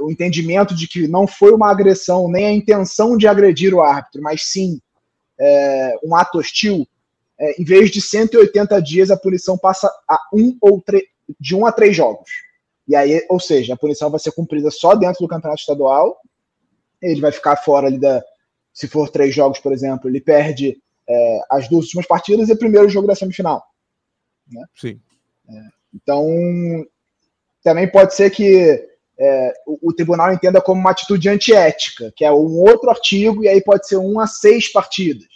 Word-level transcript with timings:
o 0.00 0.10
entendimento 0.10 0.74
de 0.74 0.88
que 0.88 1.06
não 1.06 1.26
foi 1.26 1.52
uma 1.52 1.70
agressão, 1.70 2.28
nem 2.28 2.46
a 2.46 2.52
intenção 2.52 3.16
de 3.16 3.26
agredir 3.26 3.74
o 3.74 3.80
árbitro, 3.80 4.20
mas 4.20 4.42
sim 4.44 4.80
é, 5.38 5.94
um 6.04 6.14
ato 6.14 6.38
hostil, 6.38 6.86
é, 7.42 7.60
em 7.60 7.64
vez 7.64 7.90
de 7.90 8.00
180 8.00 8.80
dias, 8.80 9.10
a 9.10 9.16
punição 9.16 9.58
passa 9.58 9.88
a 10.08 10.16
um 10.32 10.56
ou 10.60 10.82
de 11.40 11.56
um 11.56 11.66
a 11.66 11.72
três 11.72 11.96
jogos. 11.96 12.30
E 12.86 12.94
aí, 12.94 13.26
ou 13.28 13.40
seja, 13.40 13.74
a 13.74 13.76
punição 13.76 14.10
vai 14.10 14.20
ser 14.20 14.30
cumprida 14.30 14.70
só 14.70 14.94
dentro 14.94 15.20
do 15.20 15.28
campeonato 15.28 15.60
estadual. 15.60 16.20
Ele 17.02 17.20
vai 17.20 17.32
ficar 17.32 17.56
fora 17.56 17.88
ali 17.88 17.98
da. 17.98 18.22
Se 18.72 18.86
for 18.86 19.10
três 19.10 19.34
jogos, 19.34 19.58
por 19.58 19.72
exemplo, 19.72 20.08
ele 20.08 20.20
perde 20.20 20.80
é, 21.08 21.40
as 21.50 21.68
duas 21.68 21.86
últimas 21.86 22.06
partidas 22.06 22.48
e 22.48 22.52
o 22.52 22.58
primeiro 22.58 22.88
jogo 22.88 23.08
da 23.08 23.14
semifinal. 23.14 23.62
Né? 24.50 24.64
Sim. 24.76 25.00
É, 25.48 25.54
então, 25.94 26.26
também 27.62 27.90
pode 27.90 28.14
ser 28.14 28.30
que 28.30 28.88
é, 29.18 29.52
o, 29.66 29.90
o, 29.90 29.92
tribunal 29.92 30.32
entenda 30.32 30.60
como 30.60 30.80
uma 30.80 30.92
atitude 30.92 31.28
antiética, 31.28 32.12
que 32.16 32.24
é 32.24 32.32
um 32.32 32.60
outro 32.60 32.88
artigo, 32.88 33.44
e 33.44 33.48
aí 33.48 33.62
pode 33.62 33.86
ser 33.86 33.96
um 33.96 34.18
a 34.18 34.26
seis 34.26 34.70
partidas. 34.72 35.31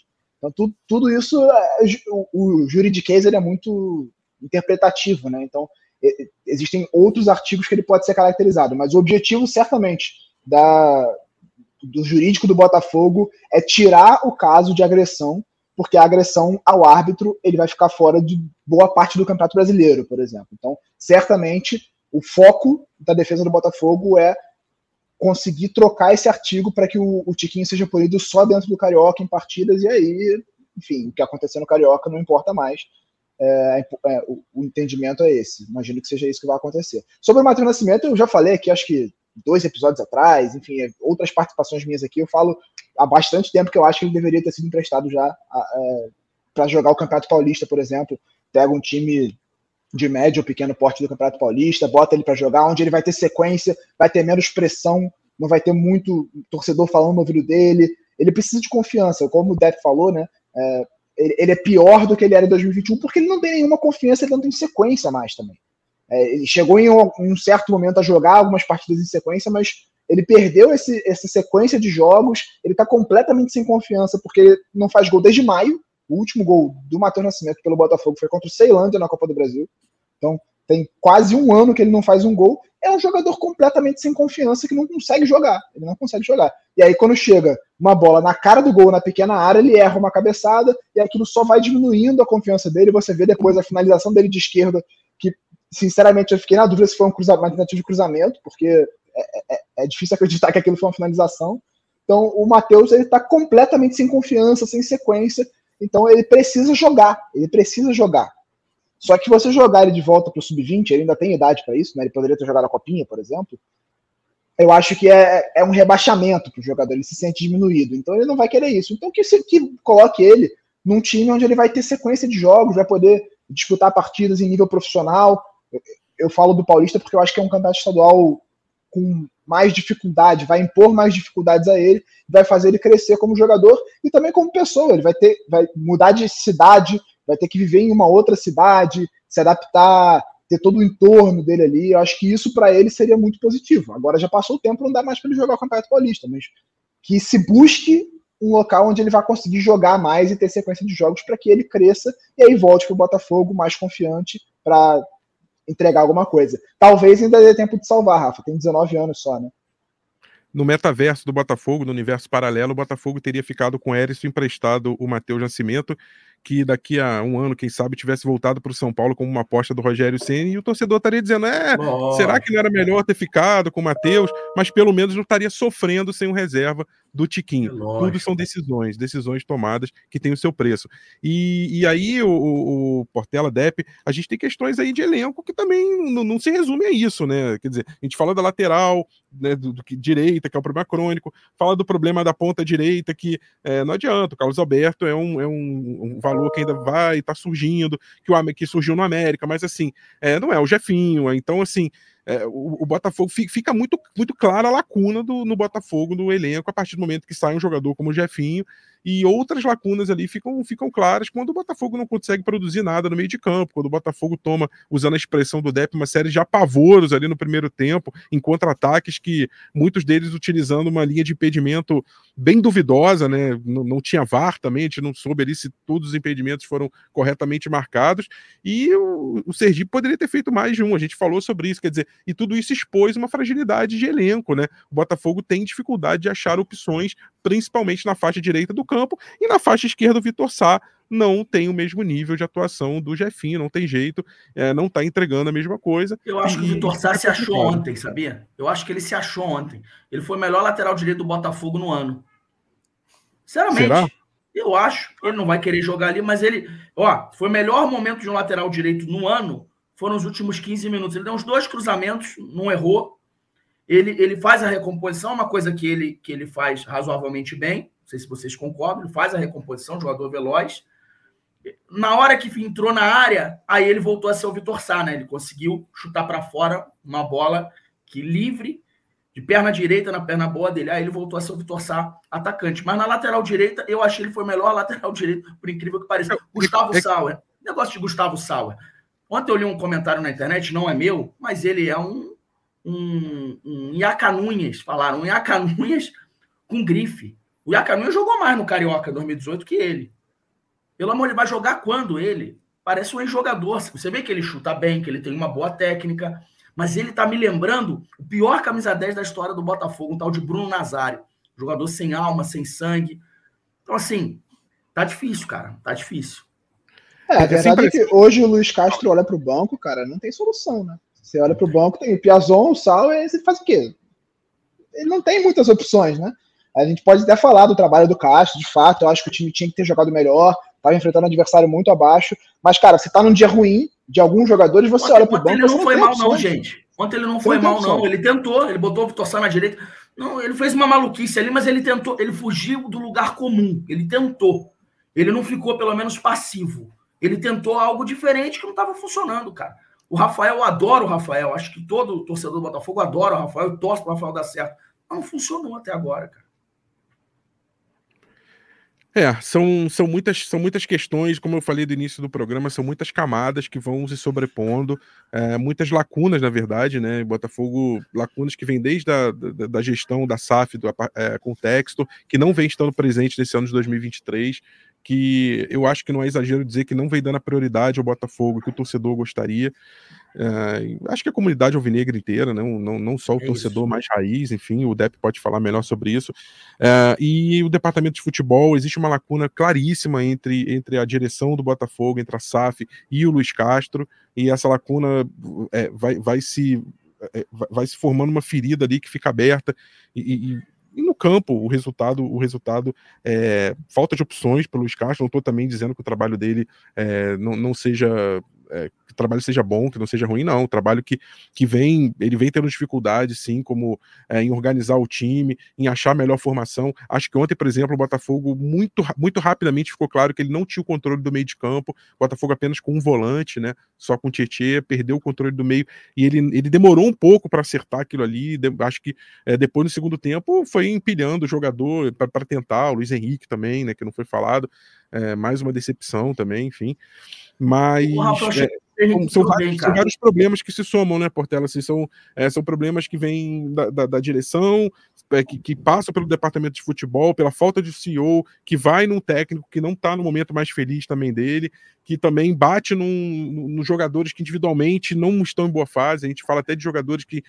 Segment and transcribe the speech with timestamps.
[0.49, 1.79] Então, tudo, tudo isso, é,
[2.11, 2.27] o,
[2.65, 4.11] o juridiquês ele é muito
[4.43, 5.43] interpretativo, né?
[5.43, 5.69] Então,
[6.47, 10.13] existem outros artigos que ele pode ser caracterizado, mas o objetivo, certamente,
[10.47, 11.17] da,
[11.83, 15.45] do jurídico do Botafogo é tirar o caso de agressão,
[15.77, 20.05] porque a agressão ao árbitro ele vai ficar fora de boa parte do Campeonato Brasileiro,
[20.07, 20.49] por exemplo.
[20.53, 24.35] Então, certamente, o foco da defesa do Botafogo é
[25.19, 29.23] conseguir trocar esse artigo para que o, o Tiquinho seja punido só dentro do Carioca
[29.23, 30.43] em partidas, e aí,
[30.77, 32.83] enfim, o que acontecer no Carioca não importa mais.
[33.39, 35.69] É, é, o, o, entendimento é esse.
[35.69, 37.05] Imagino que seja isso que vai acontecer.
[37.21, 39.13] Sobre o Matheus Nascimento, eu já falei aqui, acho que
[39.45, 42.57] dois episódios atrás, enfim, é, outras participações minhas aqui, eu falo
[42.99, 46.09] há bastante tempo que eu acho que ele deveria ter sido emprestado já é,
[46.55, 48.19] para jogar o Campeonato Paulista, por exemplo.
[48.53, 49.39] Pega um time
[49.97, 53.03] de médio ou pequeno porte do Campeonato Paulista, bota ele para jogar, onde ele vai
[53.03, 57.89] ter sequência, vai ter menos pressão, não vai ter muito torcedor falando no ouvido dele.
[58.19, 60.27] Ele precisa de confiança, como o Depp falou, né?
[60.57, 60.83] É,
[61.19, 63.79] ele, ele, é pior do que ele era em 2021 porque ele não tem nenhuma
[63.79, 65.57] confiança, ele não tem sequência mais também.
[66.11, 69.71] É, ele chegou em um, um, certo momento a jogar algumas partidas em sequência, mas
[70.09, 75.09] ele perdeu esse, essa sequência de jogos, ele está completamente sem confiança porque não faz
[75.09, 75.81] gol desde maio.
[76.09, 79.35] O último gol do Matheus Nascimento pelo Botafogo foi contra o Ceilândia na Copa do
[79.35, 79.69] Brasil.
[80.19, 82.61] Então, tem quase um ano que ele não faz um gol.
[82.83, 85.61] É um jogador completamente sem confiança que não consegue jogar.
[85.75, 86.53] Ele não consegue jogar.
[86.77, 89.99] E aí, quando chega uma bola na cara do gol, na pequena área, ele erra
[89.99, 92.93] uma cabeçada e aquilo só vai diminuindo a confiança dele.
[92.93, 94.83] Você vê depois a finalização dele de esquerda,
[95.19, 95.33] que,
[95.73, 99.55] sinceramente, eu fiquei na dúvida se foi um cruzamento, uma tentativa de cruzamento, porque é,
[99.55, 101.61] é, é difícil acreditar que aquilo foi uma finalização.
[102.05, 105.47] Então, o Matheus está completamente sem confiança, sem sequência.
[105.81, 107.21] Então, ele precisa jogar.
[107.35, 108.33] Ele precisa jogar.
[108.99, 111.77] Só que você jogar ele de volta para o sub-20, ele ainda tem idade para
[111.77, 112.05] isso, né?
[112.05, 113.59] Ele poderia ter jogado a copinha, por exemplo.
[114.59, 117.95] Eu acho que é, é um rebaixamento para o jogador, ele se sente diminuído.
[117.95, 118.95] Então ele não vai querer isso.
[118.95, 120.51] Então que, se, que coloque ele
[120.85, 124.67] num time onde ele vai ter sequência de jogos, vai poder disputar partidas em nível
[124.67, 125.43] profissional.
[125.71, 125.81] Eu,
[126.19, 128.41] eu falo do Paulista porque eu acho que é um campeonato estadual
[128.91, 133.79] com mais dificuldade, vai impor mais dificuldades a ele, vai fazer ele crescer como jogador
[134.03, 134.93] e também como pessoa.
[134.93, 139.09] Ele vai ter, vai mudar de cidade, vai ter que viver em uma outra cidade,
[139.29, 141.93] se adaptar, ter todo o entorno dele ali.
[141.93, 143.93] Eu acho que isso para ele seria muito positivo.
[143.93, 146.45] Agora já passou o tempo, não dá mais para ele jogar o Campeonato Paulista, mas
[147.03, 148.07] que se busque
[148.41, 151.51] um local onde ele vai conseguir jogar mais e ter sequência de jogos para que
[151.51, 155.03] ele cresça e aí volte para o Botafogo mais confiante para
[155.67, 156.59] entregar alguma coisa.
[156.79, 158.43] Talvez ainda dê tempo de salvar, Rafa.
[158.45, 159.49] Tem 19 anos só, né?
[160.53, 164.97] No metaverso do Botafogo, no universo paralelo, o Botafogo teria ficado com o Erisson emprestado
[164.99, 165.97] o Matheus Nascimento
[166.47, 169.41] que daqui a um ano, quem sabe, tivesse voltado para o São Paulo como uma
[169.41, 171.77] aposta do Rogério Senna e o torcedor estaria dizendo: é,
[172.17, 174.31] será que não era melhor ter ficado com o Matheus?
[174.57, 176.87] Mas pelo menos não estaria sofrendo sem o reserva
[177.17, 177.75] do Tiquinho.
[177.75, 178.05] Lógico.
[178.07, 180.89] Tudo são decisões, decisões tomadas que têm o seu preço.
[181.23, 185.53] E, e aí, o, o Portela, Depp, a gente tem questões aí de elenco que
[185.53, 187.59] também não, não, se resume a isso, né?
[187.59, 190.85] Quer dizer, a gente fala da lateral, né, do, do direita, que é o problema
[190.85, 195.15] crônico, fala do problema da ponta direita, que é, não adianta, o Carlos Alberto é
[195.15, 199.03] um, é um, um valor que ainda vai, tá surgindo, que, o, que surgiu no
[199.03, 201.91] América, mas assim, é, não é o Jefinho, então assim,
[202.27, 206.69] é, o, o, Botafogo fica muito, muito clara a lacuna do, no Botafogo, no elenco,
[206.69, 208.67] a partir do momento que sai um jogador como o Jefinho,
[209.07, 213.15] e outras lacunas ali ficam, ficam claras quando o Botafogo não consegue produzir nada no
[213.15, 216.41] meio de campo, quando o Botafogo toma, usando a expressão do Depp, uma série de
[216.41, 222.05] apavoros ali no primeiro tempo, em contra-ataques que muitos deles utilizando uma linha de impedimento
[222.37, 223.57] bem duvidosa, né?
[223.65, 226.91] Não, não tinha VAR também, a gente não soube ali se todos os impedimentos foram
[227.13, 228.27] corretamente marcados,
[228.65, 231.81] e o, o Sergipe poderia ter feito mais de um, a gente falou sobre isso,
[231.81, 234.65] quer dizer, e tudo isso expôs uma fragilidade de elenco, né?
[234.91, 237.15] O Botafogo tem dificuldade de achar opções,
[237.47, 241.69] principalmente na faixa direita do campo, e na faixa esquerda o Vitor Sá não tem
[241.69, 245.53] o mesmo nível de atuação do Jefinho, não tem jeito, é, não está entregando a
[245.53, 246.19] mesma coisa.
[246.27, 248.49] Eu acho que o Vitor Sá se achou ontem, sabia?
[248.59, 249.81] Eu acho que ele se achou ontem.
[250.11, 252.25] Ele foi o melhor lateral direito do Botafogo no ano.
[253.45, 253.83] Sinceramente.
[253.83, 254.09] Será?
[254.53, 255.15] Eu acho.
[255.23, 256.69] Ele não vai querer jogar ali, mas ele.
[256.97, 260.91] Ó, foi o melhor momento de um lateral direito no ano foram os últimos 15
[260.91, 261.15] minutos.
[261.15, 263.16] Ele deu uns dois cruzamentos, não errou.
[263.89, 267.93] Ele, ele faz a recomposição, uma coisa que ele, que ele faz razoavelmente bem.
[268.03, 270.85] Não sei se vocês concordam, ele faz a recomposição, jogador veloz.
[271.91, 275.15] Na hora que entrou na área, aí ele voltou a ser o Vitor Sá, né?
[275.15, 277.71] Ele conseguiu chutar para fora uma bola
[278.05, 278.83] que livre,
[279.35, 280.91] de perna direita na perna boa dele.
[280.91, 282.85] Aí ele voltou a ser o Vitor Sá atacante.
[282.85, 286.37] Mas na lateral direita, eu achei ele foi melhor lateral direito, por incrível que pareça.
[286.55, 287.01] Gustavo é...
[287.01, 287.39] Sauer.
[287.65, 288.77] Negócio de Gustavo Sauer.
[289.29, 292.36] Ontem eu li um comentário na internet, não é meu, mas ele é um,
[292.87, 296.13] um, um Iacanunhas, falaram, um Iacanunhas
[296.69, 297.37] com grife.
[297.65, 300.13] O Iacanunhas jogou mais no Carioca 2018 que ele.
[300.97, 302.61] Pelo amor, ele vai jogar quando ele?
[302.85, 303.81] Parece um ex-jogador.
[303.81, 306.41] Você vê que ele chuta bem, que ele tem uma boa técnica,
[306.77, 310.31] mas ele tá me lembrando o pior camisa 10 da história do Botafogo, um tal
[310.31, 311.21] de Bruno Nazário.
[311.57, 313.21] Jogador sem alma, sem sangue.
[313.83, 314.41] Então, assim,
[314.95, 315.77] tá difícil, cara.
[315.83, 316.45] Tá difícil.
[317.29, 320.19] É, a verdade é que hoje o Luiz Castro olha para o banco, cara, não
[320.19, 320.97] tem solução, né?
[321.37, 323.95] Você olha para o banco, tem o Piazon, o Sal, e você faz o quê?
[324.95, 326.33] Ele não tem muitas opções, né?
[326.75, 329.33] A gente pode até falar do trabalho do Castro, de fato, eu acho que o
[329.33, 333.11] time tinha que ter jogado melhor, estava enfrentando um adversário muito abaixo, mas, cara, você
[333.11, 335.51] tá num dia ruim de alguns jogadores, você ontem, olha pro banco...
[335.51, 336.31] ele não foi mal opções.
[336.31, 336.87] não, gente.
[336.99, 339.77] Ontem ele não foi mal não, ele tentou, ele botou o Vitor Sá na direita,
[340.17, 344.09] não, ele fez uma maluquice ali, mas ele tentou, ele fugiu do lugar comum, ele
[344.09, 344.73] tentou.
[345.15, 346.91] Ele não ficou, pelo menos, passivo.
[347.21, 349.77] Ele tentou algo diferente que não estava funcionando, cara.
[350.09, 351.55] O Rafael, eu adoro o Rafael.
[351.55, 353.77] Acho que todo torcedor do Botafogo adora o Rafael.
[353.77, 354.77] Torço para o Rafael dar certo.
[355.11, 356.47] Não funcionou até agora, cara.
[359.19, 362.85] É, são, são, muitas, são muitas questões, como eu falei do início do programa, são
[362.85, 365.01] muitas camadas que vão se sobrepondo,
[365.33, 367.25] é, muitas lacunas, na verdade, né?
[367.25, 372.37] Botafogo, lacunas que vêm desde a da, da gestão da SAF, do é, contexto, que
[372.37, 374.61] não vem estando presente nesse ano de 2023
[375.07, 378.05] que eu acho que não é exagero dizer que não vem dando a prioridade ao
[378.05, 379.73] Botafogo que o torcedor gostaria.
[380.35, 382.61] Uh, acho que a comunidade alvinegra inteira, né?
[382.61, 383.89] não, não só o é torcedor isso.
[383.89, 386.33] mais raiz, enfim, o Dep pode falar melhor sobre isso.
[386.81, 391.63] Uh, e o departamento de futebol, existe uma lacuna claríssima entre, entre a direção do
[391.63, 395.25] Botafogo, entre a SAF e o Luiz Castro, e essa lacuna
[395.71, 396.83] é, vai, vai se
[397.33, 399.75] é, vai se formando uma ferida ali que fica aberta
[400.15, 400.63] e, e
[400.97, 405.25] e no campo, o resultado, o resultado é falta de opções pelo Castro.
[405.25, 406.67] Não estou também dizendo que o trabalho dele
[406.97, 410.65] é, não, não seja é, que o trabalho seja bom, que não seja ruim, não.
[410.65, 411.19] O trabalho que,
[411.55, 413.99] que vem, ele vem tendo dificuldade, sim, como
[414.29, 416.93] é, em organizar o time, em achar a melhor formação.
[417.09, 420.65] Acho que ontem, por exemplo, o Botafogo muito, muito rapidamente ficou claro que ele não
[420.65, 421.93] tinha o controle do meio de campo.
[421.93, 423.75] O Botafogo apenas com um volante, né?
[423.97, 425.87] Só com o Tietchan, perdeu o controle do meio
[426.17, 428.57] e ele, ele demorou um pouco para acertar aquilo ali.
[428.57, 429.15] De, acho que
[429.45, 433.85] é, depois no segundo tempo foi empilhando o jogador para tentar, o Luiz Henrique também,
[433.85, 433.95] né?
[433.95, 434.71] Que não foi falado.
[435.13, 436.97] É, mais uma decepção também, enfim.
[437.59, 438.09] Mas
[438.59, 438.69] é,
[438.99, 441.67] são, são, vários, são, vários, problemas que se somam, né, Portela?
[441.67, 444.91] Assim, são, é, são problemas que vêm da, da, da direção,
[445.31, 449.21] é, que, que passa pelo departamento de futebol, pela falta de CEO, que vai num
[449.21, 451.71] técnico que não está no momento mais feliz também dele,
[452.07, 456.25] que também bate num, nos jogadores que individualmente não estão em boa fase.
[456.25, 457.43] A gente fala até de jogadores que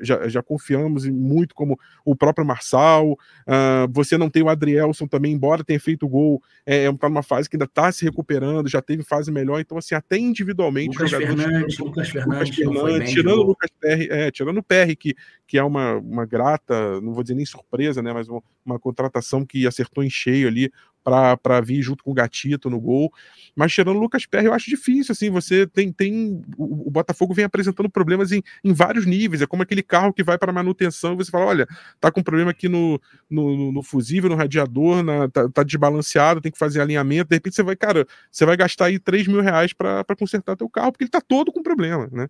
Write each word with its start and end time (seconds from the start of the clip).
já, 0.00 0.28
já 0.28 0.40
confiamos 0.40 1.04
muito, 1.08 1.52
como 1.52 1.76
o 2.04 2.14
próprio 2.14 2.46
Marçal. 2.46 3.10
Uh, 3.12 3.90
você 3.90 4.16
não 4.16 4.30
tem 4.30 4.42
o 4.42 4.48
Adrielson 4.48 5.08
também, 5.08 5.32
embora 5.32 5.64
tenha 5.64 5.80
feito 5.80 6.06
gol, 6.06 6.40
é, 6.64 6.84
é 6.84 6.92
tá 6.92 7.08
numa 7.08 7.24
fase 7.24 7.50
que 7.50 7.56
ainda 7.56 7.64
está 7.64 7.90
se 7.90 8.04
recuperando, 8.04 8.68
já 8.68 8.80
teve 8.80 9.02
fase 9.02 9.32
melhor. 9.32 9.60
Então, 9.60 9.76
assim, 9.76 9.96
até 9.96 10.16
individualmente. 10.16 10.77
Lucas 10.86 11.10
Fernandes, 11.10 11.78
Lucas 11.78 12.08
Fernandes, 12.08 12.54
Fernandes 12.54 13.10
tirando 13.10 13.40
o 13.40 13.42
Lucas 13.42 13.70
Perry, 13.80 14.08
é, 14.10 14.30
tirando 14.30 14.58
o 14.58 14.62
Perry, 14.62 14.96
que, 14.96 15.14
que 15.46 15.58
é 15.58 15.64
uma, 15.64 15.96
uma 15.96 16.24
grata, 16.24 17.00
não 17.00 17.12
vou 17.12 17.22
dizer 17.22 17.34
nem 17.34 17.44
surpresa, 17.44 18.02
né? 18.02 18.12
Mas 18.12 18.28
uma, 18.28 18.42
uma 18.64 18.78
contratação 18.78 19.44
que 19.44 19.66
acertou 19.66 20.04
em 20.04 20.10
cheio 20.10 20.48
ali 20.48 20.70
para 21.02 21.60
vir 21.60 21.82
junto 21.82 22.04
com 22.04 22.10
o 22.10 22.14
Gatito 22.14 22.68
no 22.68 22.80
gol. 22.80 23.12
Mas 23.56 23.72
tirando 23.72 23.96
o 23.96 24.00
Lucas 24.00 24.26
Perry, 24.26 24.46
eu 24.46 24.52
acho 24.52 24.68
difícil, 24.68 25.12
assim, 25.12 25.30
você 25.30 25.66
tem, 25.66 25.92
tem 25.92 26.42
o, 26.56 26.88
o 26.88 26.90
Botafogo 26.90 27.34
vem 27.34 27.44
apresentando 27.44 27.88
problemas 27.88 28.30
em, 28.30 28.42
em 28.62 28.72
vários 28.72 29.06
níveis, 29.06 29.42
é 29.42 29.46
como 29.46 29.62
aquele 29.62 29.82
carro 29.82 30.12
que 30.12 30.22
vai 30.22 30.38
para 30.38 30.52
manutenção 30.52 31.14
e 31.14 31.16
você 31.16 31.30
fala, 31.30 31.46
olha, 31.46 31.66
tá 32.00 32.10
com 32.10 32.22
problema 32.22 32.50
aqui 32.50 32.68
no, 32.68 33.00
no, 33.28 33.72
no 33.72 33.82
fusível, 33.82 34.30
no 34.30 34.36
radiador, 34.36 35.02
na, 35.02 35.28
tá, 35.28 35.48
tá, 35.48 35.62
desbalanceado, 35.62 36.40
tem 36.40 36.52
que 36.52 36.58
fazer 36.58 36.80
alinhamento, 36.80 37.30
de 37.30 37.36
repente 37.36 37.56
você 37.56 37.62
vai, 37.62 37.76
cara, 37.76 38.06
você 38.30 38.44
vai 38.44 38.56
gastar 38.56 38.86
aí 38.86 38.98
3 38.98 39.26
mil 39.26 39.40
reais 39.40 39.72
para 39.72 40.04
consertar 40.18 40.56
teu 40.56 40.68
carro, 40.68 40.92
porque 40.92 41.04
ele 41.04 41.10
tá 41.10 41.20
todo 41.20 41.52
com 41.52 41.62
problema, 41.62 42.08
né? 42.12 42.28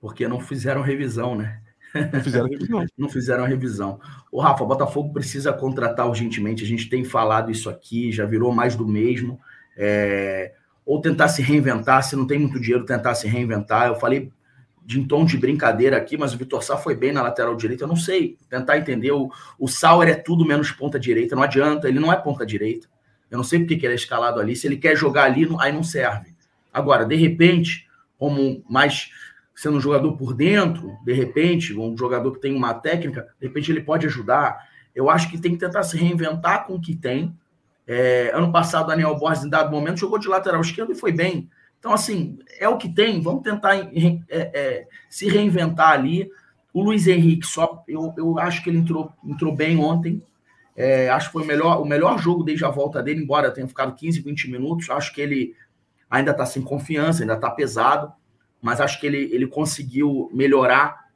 Porque 0.00 0.28
não 0.28 0.40
fizeram 0.40 0.82
revisão, 0.82 1.34
né? 1.34 1.60
Não 1.94 2.20
fizeram 2.20 2.48
revisão. 2.48 2.86
não 2.98 3.08
fizeram 3.08 3.44
a 3.44 3.46
revisão. 3.46 4.00
O 4.30 4.40
Rafa, 4.40 4.64
o 4.64 4.66
Botafogo 4.66 5.14
precisa 5.14 5.50
contratar 5.50 6.06
urgentemente. 6.06 6.62
A 6.62 6.66
gente 6.66 6.90
tem 6.90 7.04
falado 7.04 7.50
isso 7.50 7.70
aqui, 7.70 8.12
já 8.12 8.26
virou 8.26 8.52
mais 8.52 8.76
do 8.76 8.86
mesmo. 8.86 9.40
É... 9.74 10.52
Ou 10.84 11.00
tentar 11.00 11.28
se 11.28 11.40
reinventar, 11.40 12.02
se 12.02 12.14
não 12.14 12.26
tem 12.26 12.38
muito 12.38 12.60
dinheiro, 12.60 12.84
tentar 12.84 13.14
se 13.14 13.26
reinventar. 13.26 13.86
Eu 13.86 13.94
falei 13.94 14.30
de 14.84 15.00
em 15.00 15.04
tom 15.04 15.24
de 15.24 15.36
brincadeira 15.36 15.96
aqui, 15.96 16.16
mas 16.16 16.32
o 16.32 16.38
Vitor 16.38 16.62
Sá 16.62 16.76
foi 16.76 16.94
bem 16.94 17.12
na 17.12 17.22
lateral 17.22 17.56
direita. 17.56 17.84
Eu 17.84 17.88
não 17.88 17.96
sei, 17.96 18.36
tentar 18.48 18.78
entender. 18.78 19.10
O, 19.10 19.30
o 19.58 19.66
Sauer 19.66 20.08
é 20.08 20.14
tudo 20.14 20.44
menos 20.44 20.70
ponta 20.70 20.98
direita, 20.98 21.34
não 21.34 21.42
adianta, 21.42 21.88
ele 21.88 21.98
não 21.98 22.12
é 22.12 22.16
ponta 22.16 22.44
direita. 22.44 22.86
Eu 23.28 23.36
não 23.36 23.44
sei 23.44 23.58
porque 23.58 23.76
que 23.76 23.84
ele 23.84 23.94
é 23.94 23.96
escalado 23.96 24.38
ali. 24.38 24.54
Se 24.54 24.66
ele 24.66 24.76
quer 24.76 24.96
jogar 24.96 25.24
ali, 25.24 25.48
aí 25.58 25.72
não 25.72 25.82
serve. 25.82 26.34
Agora, 26.72 27.04
de 27.04 27.16
repente, 27.16 27.88
como 28.18 28.62
mais 28.68 29.10
sendo 29.56 29.78
um 29.78 29.80
jogador 29.80 30.12
por 30.18 30.34
dentro, 30.34 30.98
de 31.02 31.14
repente, 31.14 31.76
um 31.76 31.96
jogador 31.96 32.30
que 32.32 32.40
tem 32.40 32.54
uma 32.54 32.74
técnica, 32.74 33.26
de 33.40 33.46
repente 33.46 33.72
ele 33.72 33.80
pode 33.80 34.06
ajudar. 34.06 34.68
Eu 34.94 35.08
acho 35.08 35.30
que 35.30 35.38
tem 35.38 35.52
que 35.52 35.58
tentar 35.58 35.82
se 35.82 35.96
reinventar 35.96 36.66
com 36.66 36.74
o 36.74 36.80
que 36.80 36.94
tem. 36.94 37.34
É, 37.86 38.30
ano 38.34 38.52
passado, 38.52 38.88
Daniel 38.88 39.16
Borges, 39.16 39.44
em 39.44 39.48
dado 39.48 39.70
momento, 39.70 39.98
jogou 39.98 40.18
de 40.18 40.28
lateral 40.28 40.60
esquerdo 40.60 40.92
e 40.92 40.94
foi 40.94 41.10
bem. 41.10 41.48
Então, 41.78 41.94
assim, 41.94 42.38
é 42.60 42.68
o 42.68 42.76
que 42.76 42.86
tem. 42.86 43.22
Vamos 43.22 43.42
tentar 43.42 43.76
é, 43.76 44.20
é, 44.28 44.86
se 45.08 45.26
reinventar 45.26 45.92
ali. 45.92 46.30
O 46.70 46.82
Luiz 46.82 47.06
Henrique, 47.06 47.46
só 47.46 47.82
eu, 47.88 48.12
eu 48.18 48.38
acho 48.38 48.62
que 48.62 48.68
ele 48.68 48.78
entrou, 48.78 49.10
entrou 49.24 49.56
bem 49.56 49.78
ontem. 49.78 50.22
É, 50.76 51.08
acho 51.08 51.28
que 51.28 51.32
foi 51.32 51.44
o 51.44 51.46
melhor, 51.46 51.80
o 51.80 51.86
melhor 51.86 52.18
jogo 52.18 52.44
desde 52.44 52.66
a 52.66 52.68
volta 52.68 53.02
dele, 53.02 53.22
embora 53.22 53.50
tenha 53.50 53.66
ficado 53.66 53.94
15, 53.94 54.20
20 54.20 54.50
minutos. 54.50 54.90
Acho 54.90 55.14
que 55.14 55.22
ele 55.22 55.54
ainda 56.10 56.32
está 56.32 56.44
sem 56.44 56.60
confiança, 56.60 57.22
ainda 57.22 57.34
está 57.34 57.50
pesado 57.50 58.12
mas 58.60 58.80
acho 58.80 59.00
que 59.00 59.06
ele, 59.06 59.30
ele 59.32 59.46
conseguiu 59.46 60.30
melhorar 60.32 61.06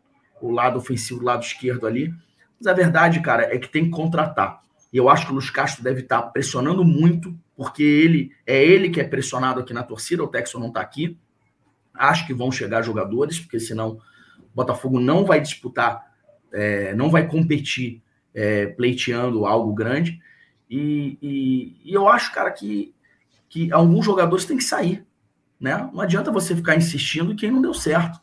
o 0.41 0.51
lado 0.51 0.78
ofensivo, 0.78 1.20
o 1.20 1.24
lado 1.24 1.43
esquerdo 1.43 1.86
ali. 1.86 2.12
Mas 2.59 2.66
a 2.66 2.72
verdade, 2.72 3.20
cara, 3.20 3.55
é 3.55 3.59
que 3.59 3.68
tem 3.68 3.84
que 3.84 3.91
contratar. 3.91 4.62
E 4.93 4.97
eu 4.97 5.09
acho 5.09 5.26
que 5.26 5.32
o 5.32 5.34
Luiz 5.34 5.51
Castro 5.51 5.84
deve 5.84 6.01
estar 6.01 6.20
pressionando 6.22 6.84
muito, 6.84 7.36
porque 7.57 7.82
ele 7.82 8.32
é 8.47 8.62
ele 8.62 8.91
que 8.91 9.01
é 9.01 9.05
pressionado 9.05 9.61
aqui 9.61 9.72
na 9.72 9.82
torcida, 9.82 10.24
o 10.24 10.28
Texon 10.28 10.59
não 10.59 10.68
está 10.68 10.80
aqui. 10.80 11.16
Acho 11.95 12.26
que 12.26 12.34
vão 12.34 12.51
chegar 12.51 12.82
jogadores, 12.82 13.38
porque 13.38 13.61
senão 13.61 13.99
o 14.38 14.55
Botafogo 14.55 14.99
não 14.99 15.24
vai 15.24 15.41
disputar, 15.41 16.05
é, 16.53 16.95
não 16.95 17.11
vai 17.11 17.26
competir 17.26 18.03
é, 18.34 18.66
pleiteando 18.66 19.47
algo 19.47 19.72
grande. 19.72 20.20
E, 20.68 21.18
e, 21.20 21.76
e, 21.84 21.95
eu 21.95 22.09
acho, 22.09 22.32
cara, 22.32 22.51
que, 22.51 22.95
que 23.49 23.72
alguns 23.72 24.05
jogadores 24.05 24.45
têm 24.45 24.57
que 24.57 24.64
sair. 24.64 25.05
Né? 25.61 25.90
Não 25.92 26.00
adianta 26.00 26.32
você 26.32 26.56
ficar 26.56 26.74
insistindo 26.76 27.36
quem 27.36 27.50
não 27.50 27.61
deu 27.61 27.74
certo. 27.74 28.18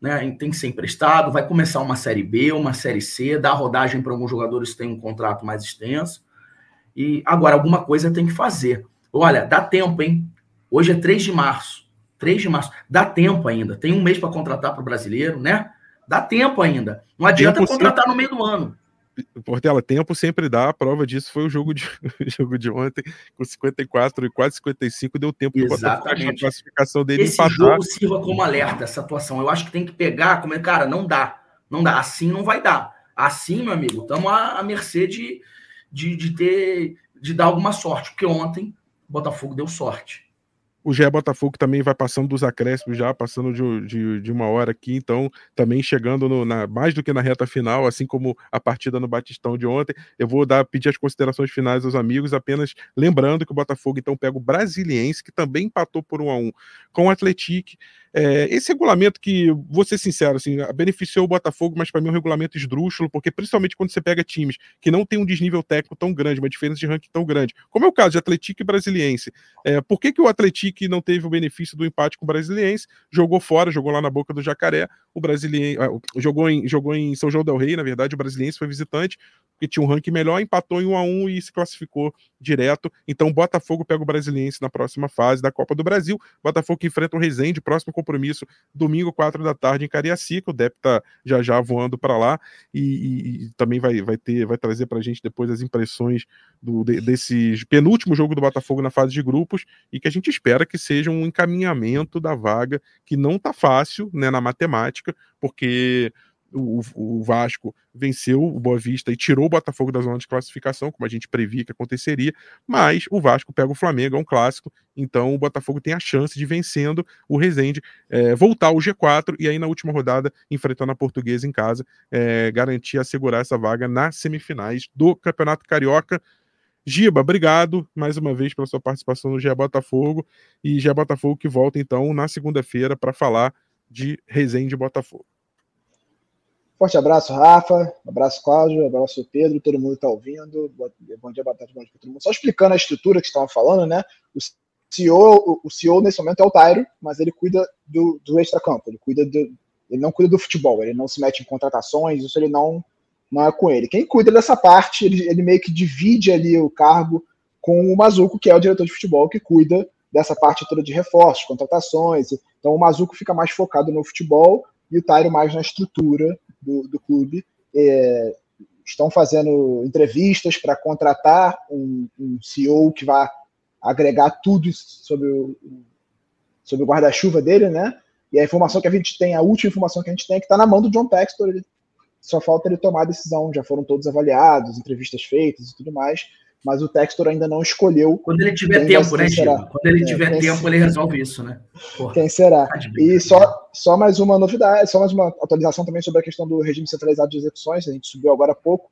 Né? 0.00 0.30
Tem 0.32 0.50
que 0.50 0.56
ser 0.56 0.66
emprestado, 0.66 1.30
vai 1.30 1.46
começar 1.46 1.80
uma 1.80 1.94
Série 1.94 2.22
B, 2.22 2.52
uma 2.52 2.72
Série 2.72 3.00
C, 3.00 3.38
dar 3.38 3.52
rodagem 3.52 4.02
para 4.02 4.12
alguns 4.12 4.30
jogadores 4.30 4.72
que 4.72 4.78
têm 4.78 4.90
um 4.90 4.98
contrato 4.98 5.46
mais 5.46 5.62
extenso. 5.62 6.24
E 6.96 7.22
agora, 7.24 7.54
alguma 7.54 7.84
coisa 7.84 8.10
tem 8.10 8.26
que 8.26 8.32
fazer. 8.32 8.84
Olha, 9.12 9.46
dá 9.46 9.60
tempo, 9.60 10.02
hein? 10.02 10.28
Hoje 10.70 10.92
é 10.92 10.94
3 10.94 11.22
de 11.22 11.32
março. 11.32 11.88
3 12.18 12.42
de 12.42 12.48
março. 12.48 12.70
Dá 12.88 13.04
tempo 13.04 13.46
ainda. 13.48 13.76
Tem 13.76 13.92
um 13.92 14.02
mês 14.02 14.18
para 14.18 14.28
contratar 14.28 14.72
para 14.72 14.80
o 14.80 14.84
brasileiro, 14.84 15.40
né? 15.40 15.70
Dá 16.08 16.20
tempo 16.20 16.60
ainda. 16.60 17.04
Não 17.18 17.26
adianta 17.26 17.60
tempo 17.60 17.70
contratar 17.70 18.04
sempre... 18.04 18.10
no 18.10 18.16
meio 18.16 18.30
do 18.30 18.44
ano. 18.44 18.76
Portela, 19.44 19.82
tempo 19.82 20.14
sempre 20.14 20.48
dá. 20.48 20.68
A 20.68 20.72
prova 20.72 21.06
disso 21.06 21.32
foi 21.32 21.44
o 21.44 21.50
jogo 21.50 21.74
de, 21.74 21.84
o 22.20 22.30
jogo 22.30 22.58
de 22.58 22.70
ontem, 22.70 23.02
com 23.36 23.44
54 23.44 24.26
e 24.26 24.30
quase 24.30 24.56
55, 24.56 25.18
deu 25.18 25.32
tempo 25.32 25.58
de 25.58 25.66
botar 25.66 25.94
a 25.94 26.36
classificação 26.38 27.04
dele 27.04 27.24
Esse 27.24 27.34
empatar. 27.34 27.56
jogo 27.56 27.82
sirva 27.82 28.20
como 28.20 28.42
alerta, 28.42 28.84
essa 28.84 29.00
atuação. 29.00 29.40
Eu 29.40 29.50
acho 29.50 29.66
que 29.66 29.72
tem 29.72 29.84
que 29.84 29.92
pegar, 29.92 30.40
como 30.40 30.54
é, 30.54 30.58
cara, 30.58 30.86
não 30.86 31.06
dá. 31.06 31.40
Não 31.68 31.82
dá. 31.82 31.98
Assim 31.98 32.28
não 32.30 32.44
vai 32.44 32.62
dar. 32.62 32.94
Assim, 33.14 33.62
meu 33.62 33.72
amigo, 33.72 34.02
estamos 34.02 34.30
à, 34.30 34.58
à 34.58 34.62
mercê 34.62 35.06
de, 35.06 35.42
de, 35.92 36.16
de 36.16 36.34
ter 36.34 36.96
de 37.20 37.34
dar 37.34 37.44
alguma 37.44 37.72
sorte, 37.72 38.10
porque 38.10 38.24
ontem 38.24 38.74
o 39.08 39.12
Botafogo 39.12 39.54
deu 39.54 39.68
sorte. 39.68 40.29
O 40.82 40.94
Gé 40.94 41.10
Botafogo 41.10 41.58
também 41.58 41.82
vai 41.82 41.94
passando 41.94 42.28
dos 42.28 42.42
acréscimos 42.42 42.96
já, 42.96 43.12
passando 43.12 43.52
de, 43.52 43.86
de, 43.86 44.20
de 44.22 44.32
uma 44.32 44.46
hora 44.46 44.70
aqui, 44.70 44.94
então 44.94 45.30
também 45.54 45.82
chegando 45.82 46.28
no, 46.28 46.44
na, 46.44 46.66
mais 46.66 46.94
do 46.94 47.02
que 47.02 47.12
na 47.12 47.20
reta 47.20 47.46
final, 47.46 47.86
assim 47.86 48.06
como 48.06 48.36
a 48.50 48.58
partida 48.58 48.98
no 48.98 49.06
Batistão 49.06 49.58
de 49.58 49.66
ontem. 49.66 49.94
Eu 50.18 50.26
vou 50.26 50.46
dar 50.46 50.64
pedir 50.64 50.88
as 50.88 50.96
considerações 50.96 51.50
finais 51.50 51.84
aos 51.84 51.94
amigos, 51.94 52.32
apenas 52.32 52.74
lembrando 52.96 53.44
que 53.44 53.52
o 53.52 53.54
Botafogo 53.54 53.98
então 53.98 54.16
pega 54.16 54.36
o 54.36 54.40
Brasiliense, 54.40 55.22
que 55.22 55.32
também 55.32 55.66
empatou 55.66 56.02
por 56.02 56.22
um 56.22 56.30
a 56.30 56.36
um 56.36 56.50
com 56.92 57.06
o 57.06 57.10
Atlético. 57.10 57.40
É, 58.12 58.48
esse 58.50 58.72
regulamento 58.72 59.20
que, 59.20 59.50
vou 59.68 59.84
ser 59.84 59.96
sincero, 59.96 60.36
assim, 60.36 60.56
beneficiou 60.74 61.24
o 61.24 61.28
Botafogo, 61.28 61.76
mas 61.78 61.90
para 61.90 62.00
mim 62.00 62.08
é 62.08 62.10
um 62.10 62.14
regulamento 62.14 62.56
esdrúxulo, 62.56 63.08
porque 63.08 63.30
principalmente 63.30 63.76
quando 63.76 63.90
você 63.90 64.00
pega 64.00 64.24
times 64.24 64.56
que 64.80 64.90
não 64.90 65.06
tem 65.06 65.18
um 65.18 65.24
desnível 65.24 65.62
técnico 65.62 65.94
tão 65.94 66.12
grande, 66.12 66.40
uma 66.40 66.48
diferença 66.48 66.80
de 66.80 66.86
ranking 66.86 67.08
tão 67.12 67.24
grande, 67.24 67.54
como 67.70 67.84
é 67.84 67.88
o 67.88 67.92
caso 67.92 68.10
de 68.10 68.18
Atlético 68.18 68.62
e 68.62 68.64
Brasiliense. 68.64 69.32
É, 69.64 69.80
por 69.80 70.00
que, 70.00 70.12
que 70.12 70.20
o 70.20 70.26
Atlético 70.26 70.88
não 70.88 71.00
teve 71.00 71.26
o 71.26 71.30
benefício 71.30 71.76
do 71.76 71.84
empate 71.84 72.18
com 72.18 72.24
o 72.24 72.26
Brasiliense? 72.26 72.86
Jogou 73.10 73.38
fora, 73.38 73.70
jogou 73.70 73.92
lá 73.92 74.02
na 74.02 74.10
boca 74.10 74.34
do 74.34 74.42
Jacaré, 74.42 74.88
o 75.14 75.20
Brasiliense 75.20 75.78
ah, 75.80 75.88
jogou 76.16 76.50
em, 76.50 76.66
jogou 76.66 76.94
em 76.94 77.14
São 77.14 77.30
João 77.30 77.44
del 77.44 77.56
Rei, 77.56 77.76
na 77.76 77.82
verdade, 77.82 78.14
o 78.14 78.18
Brasiliense 78.18 78.58
foi 78.58 78.66
visitante, 78.66 79.18
que 79.60 79.68
tinha 79.68 79.84
um 79.84 79.86
ranking 79.86 80.10
melhor, 80.10 80.40
empatou 80.40 80.80
em 80.80 80.86
1 80.86 80.96
a 80.96 81.02
1 81.02 81.28
e 81.28 81.42
se 81.42 81.52
classificou 81.52 82.14
direto. 82.40 82.90
Então, 83.06 83.28
o 83.28 83.32
Botafogo 83.32 83.84
pega 83.84 84.02
o 84.02 84.06
Brasiliense 84.06 84.60
na 84.62 84.70
próxima 84.70 85.08
fase 85.08 85.42
da 85.42 85.52
Copa 85.52 85.74
do 85.74 85.84
Brasil. 85.84 86.18
Botafogo 86.42 86.78
enfrenta 86.82 87.16
o 87.16 87.20
Resende, 87.20 87.60
próximo 87.60 87.92
compromisso, 88.00 88.46
domingo, 88.74 89.12
4 89.12 89.44
da 89.44 89.54
tarde, 89.54 89.84
em 89.84 89.88
Cariacica. 89.88 90.50
O 90.50 90.54
Dep 90.54 90.74
tá 90.80 91.02
já 91.24 91.42
já 91.42 91.60
voando 91.60 91.98
para 91.98 92.16
lá 92.16 92.40
e, 92.72 92.80
e, 92.80 93.44
e, 93.44 93.50
também 93.56 93.78
vai, 93.78 94.00
vai 94.00 94.16
ter, 94.16 94.46
vai 94.46 94.56
trazer 94.56 94.86
para 94.86 94.98
a 94.98 95.02
gente 95.02 95.22
depois 95.22 95.50
as 95.50 95.60
impressões 95.60 96.24
do, 96.62 96.82
de, 96.82 97.00
desse 97.00 97.64
penúltimo 97.68 98.14
jogo 98.14 98.34
do 98.34 98.40
Botafogo 98.40 98.82
na 98.82 98.90
fase 98.90 99.12
de 99.12 99.22
grupos 99.22 99.64
e 99.92 100.00
que 100.00 100.08
a 100.08 100.10
gente 100.10 100.30
espera 100.30 100.64
que 100.64 100.78
seja 100.78 101.10
um 101.10 101.26
encaminhamento 101.26 102.18
da 102.18 102.34
vaga, 102.34 102.80
que 103.04 103.16
não 103.16 103.38
tá 103.38 103.52
fácil 103.52 104.10
né, 104.12 104.30
na 104.30 104.40
matemática, 104.40 105.14
porque 105.38 106.12
o, 106.52 106.80
o, 106.94 107.22
Vasco 107.22 107.74
venceu 107.94 108.42
o 108.42 108.58
Boa 108.58 108.78
Vista 108.78 109.12
e 109.12 109.16
tirou 109.16 109.46
o 109.46 109.48
Botafogo 109.48 109.92
da 109.92 110.00
zona 110.00 110.18
de 110.18 110.26
classificação, 110.26 110.90
como 110.90 111.06
a 111.06 111.08
gente 111.08 111.28
previa 111.28 111.64
que 111.64 111.72
aconteceria, 111.72 112.32
mas 112.66 113.04
o 113.10 113.20
Vasco 113.20 113.52
pega 113.52 113.70
o 113.70 113.74
Flamengo, 113.74 114.16
é 114.16 114.18
um 114.18 114.24
clássico, 114.24 114.72
então 114.96 115.34
o 115.34 115.38
Botafogo 115.38 115.80
tem 115.80 115.92
a 115.92 116.00
chance 116.00 116.38
de 116.38 116.44
vencendo 116.46 117.06
o 117.28 117.36
Resende, 117.36 117.80
é, 118.08 118.34
voltar 118.34 118.68
ao 118.68 118.76
G4 118.76 119.36
e 119.38 119.48
aí 119.48 119.58
na 119.58 119.66
última 119.66 119.92
rodada, 119.92 120.32
enfrentando 120.50 120.92
a 120.92 120.96
Portuguesa 120.96 121.46
em 121.46 121.52
casa, 121.52 121.84
é, 122.10 122.50
garantir 122.50 122.98
assegurar 122.98 123.40
essa 123.40 123.56
vaga 123.56 123.86
nas 123.88 124.16
semifinais 124.16 124.88
do 124.94 125.14
Campeonato 125.16 125.64
Carioca. 125.66 126.20
Giba, 126.84 127.20
obrigado 127.20 127.86
mais 127.94 128.16
uma 128.16 128.34
vez 128.34 128.54
pela 128.54 128.66
sua 128.66 128.80
participação 128.80 129.30
no 129.30 129.38
GE 129.38 129.54
Botafogo 129.54 130.26
e 130.64 130.80
GE 130.80 130.92
Botafogo 130.92 131.36
que 131.36 131.48
volta 131.48 131.78
então 131.78 132.12
na 132.14 132.26
segunda-feira 132.26 132.96
para 132.96 133.12
falar 133.12 133.54
de 133.90 134.18
Resende 134.26 134.76
Botafogo. 134.76 135.29
Forte 136.80 136.96
abraço, 136.96 137.34
Rafa. 137.34 137.92
Abraço, 138.08 138.42
Cláudio. 138.42 138.86
Abraço, 138.86 139.22
Pedro. 139.30 139.60
Todo 139.60 139.78
mundo 139.78 139.96
está 139.96 140.08
ouvindo. 140.08 140.72
Bom 141.20 141.30
dia, 141.30 141.44
boa 141.44 141.54
tarde, 141.54 141.74
bom 141.74 141.82
dia 141.82 141.90
para 141.92 141.98
todo 142.00 142.08
mundo. 142.08 142.22
Só 142.22 142.30
explicando 142.30 142.72
a 142.72 142.76
estrutura 142.76 143.20
que 143.20 143.26
estavam 143.26 143.50
falando, 143.50 143.84
né? 143.84 144.02
O 144.34 144.38
CEO, 144.90 145.60
o 145.62 145.70
CEO 145.70 146.00
nesse 146.00 146.20
momento 146.20 146.42
é 146.42 146.46
o 146.46 146.50
Tairo, 146.50 146.86
mas 146.98 147.20
ele 147.20 147.32
cuida 147.32 147.68
do, 147.86 148.18
do 148.24 148.40
extra-campo. 148.40 148.84
Ele 148.86 148.96
cuida 148.96 149.20
ele 149.90 150.00
não 150.00 150.10
cuida 150.10 150.30
do 150.30 150.38
futebol. 150.38 150.82
Ele 150.82 150.94
não 150.94 151.06
se 151.06 151.20
mete 151.20 151.40
em 151.40 151.44
contratações. 151.44 152.24
Isso 152.24 152.38
ele 152.38 152.48
não, 152.48 152.82
não 153.30 153.46
é 153.46 153.52
com 153.52 153.70
ele. 153.70 153.86
Quem 153.86 154.06
cuida 154.06 154.32
dessa 154.32 154.56
parte, 154.56 155.04
ele, 155.04 155.28
ele 155.28 155.42
meio 155.42 155.60
que 155.60 155.70
divide 155.70 156.32
ali 156.32 156.58
o 156.58 156.70
cargo 156.70 157.22
com 157.60 157.92
o 157.92 157.94
Mazuco, 157.94 158.38
que 158.38 158.48
é 158.48 158.54
o 158.54 158.60
diretor 158.60 158.86
de 158.86 158.92
futebol, 158.92 159.28
que 159.28 159.38
cuida 159.38 159.86
dessa 160.10 160.34
parte 160.34 160.66
toda 160.66 160.82
de 160.82 160.94
reforços, 160.94 161.44
contratações. 161.44 162.28
Então 162.58 162.74
o 162.74 162.78
Mazuco 162.78 163.14
fica 163.14 163.34
mais 163.34 163.50
focado 163.50 163.92
no 163.92 164.02
futebol 164.02 164.64
e 164.90 164.98
o 164.98 165.02
Tairo 165.02 165.30
mais 165.30 165.54
na 165.54 165.60
estrutura 165.60 166.38
do, 166.60 166.88
do 166.88 166.98
clube. 166.98 167.44
É, 167.74 168.36
estão 168.84 169.10
fazendo 169.10 169.84
entrevistas 169.84 170.56
para 170.56 170.74
contratar 170.74 171.56
um, 171.70 172.08
um, 172.18 172.38
CEO 172.42 172.92
que 172.92 173.04
vai 173.04 173.28
agregar 173.80 174.30
tudo 174.42 174.68
sobre 174.72 175.28
o, 175.28 175.56
sobre 176.64 176.84
o 176.84 176.86
guarda-chuva 176.86 177.40
dele, 177.40 177.68
né? 177.68 177.96
E 178.32 178.38
a 178.38 178.44
informação 178.44 178.80
que 178.80 178.88
a 178.88 178.90
gente 178.90 179.16
tem, 179.16 179.34
a 179.34 179.40
última 179.40 179.70
informação 179.70 180.02
que 180.02 180.10
a 180.10 180.12
gente 180.12 180.26
tem 180.26 180.36
é 180.36 180.40
que 180.40 180.46
está 180.46 180.56
na 180.56 180.66
mão 180.66 180.82
do 180.82 180.90
John 180.90 181.06
Textor. 181.06 181.52
Só 182.20 182.40
falta 182.40 182.68
ele 182.68 182.76
tomar 182.76 183.02
a 183.02 183.06
decisão. 183.06 183.52
Já 183.54 183.64
foram 183.64 183.84
todos 183.84 184.06
avaliados, 184.06 184.76
entrevistas 184.76 185.22
feitas 185.22 185.70
e 185.70 185.76
tudo 185.76 185.92
mais 185.92 186.26
mas 186.64 186.82
o 186.82 186.88
Textor 186.88 187.28
ainda 187.28 187.48
não 187.48 187.62
escolheu. 187.62 188.18
Quando 188.18 188.40
ele 188.40 188.52
tiver 188.52 188.86
tempo, 188.86 189.16
né, 189.16 189.28
Chico? 189.28 189.68
Quando 189.70 189.86
ele 189.86 190.02
é, 190.02 190.06
tiver 190.06 190.30
tempo, 190.38 190.58
será? 190.58 190.68
ele 190.68 190.84
resolve 190.84 191.20
isso, 191.20 191.42
né? 191.42 191.60
Porra, 191.96 192.14
quem 192.14 192.28
será? 192.28 192.66
Tá 192.66 192.78
e 192.98 193.18
só, 193.18 193.68
só 193.72 193.96
mais 193.96 194.20
uma 194.20 194.38
novidade, 194.38 194.90
só 194.90 195.00
mais 195.00 195.12
uma 195.12 195.28
atualização 195.28 195.84
também 195.84 196.02
sobre 196.02 196.20
a 196.20 196.24
questão 196.24 196.46
do 196.46 196.60
regime 196.60 196.86
centralizado 196.86 197.30
de 197.30 197.38
execuções, 197.38 197.88
a 197.88 197.92
gente 197.92 198.08
subiu 198.08 198.32
agora 198.32 198.52
há 198.52 198.54
pouco. 198.54 198.90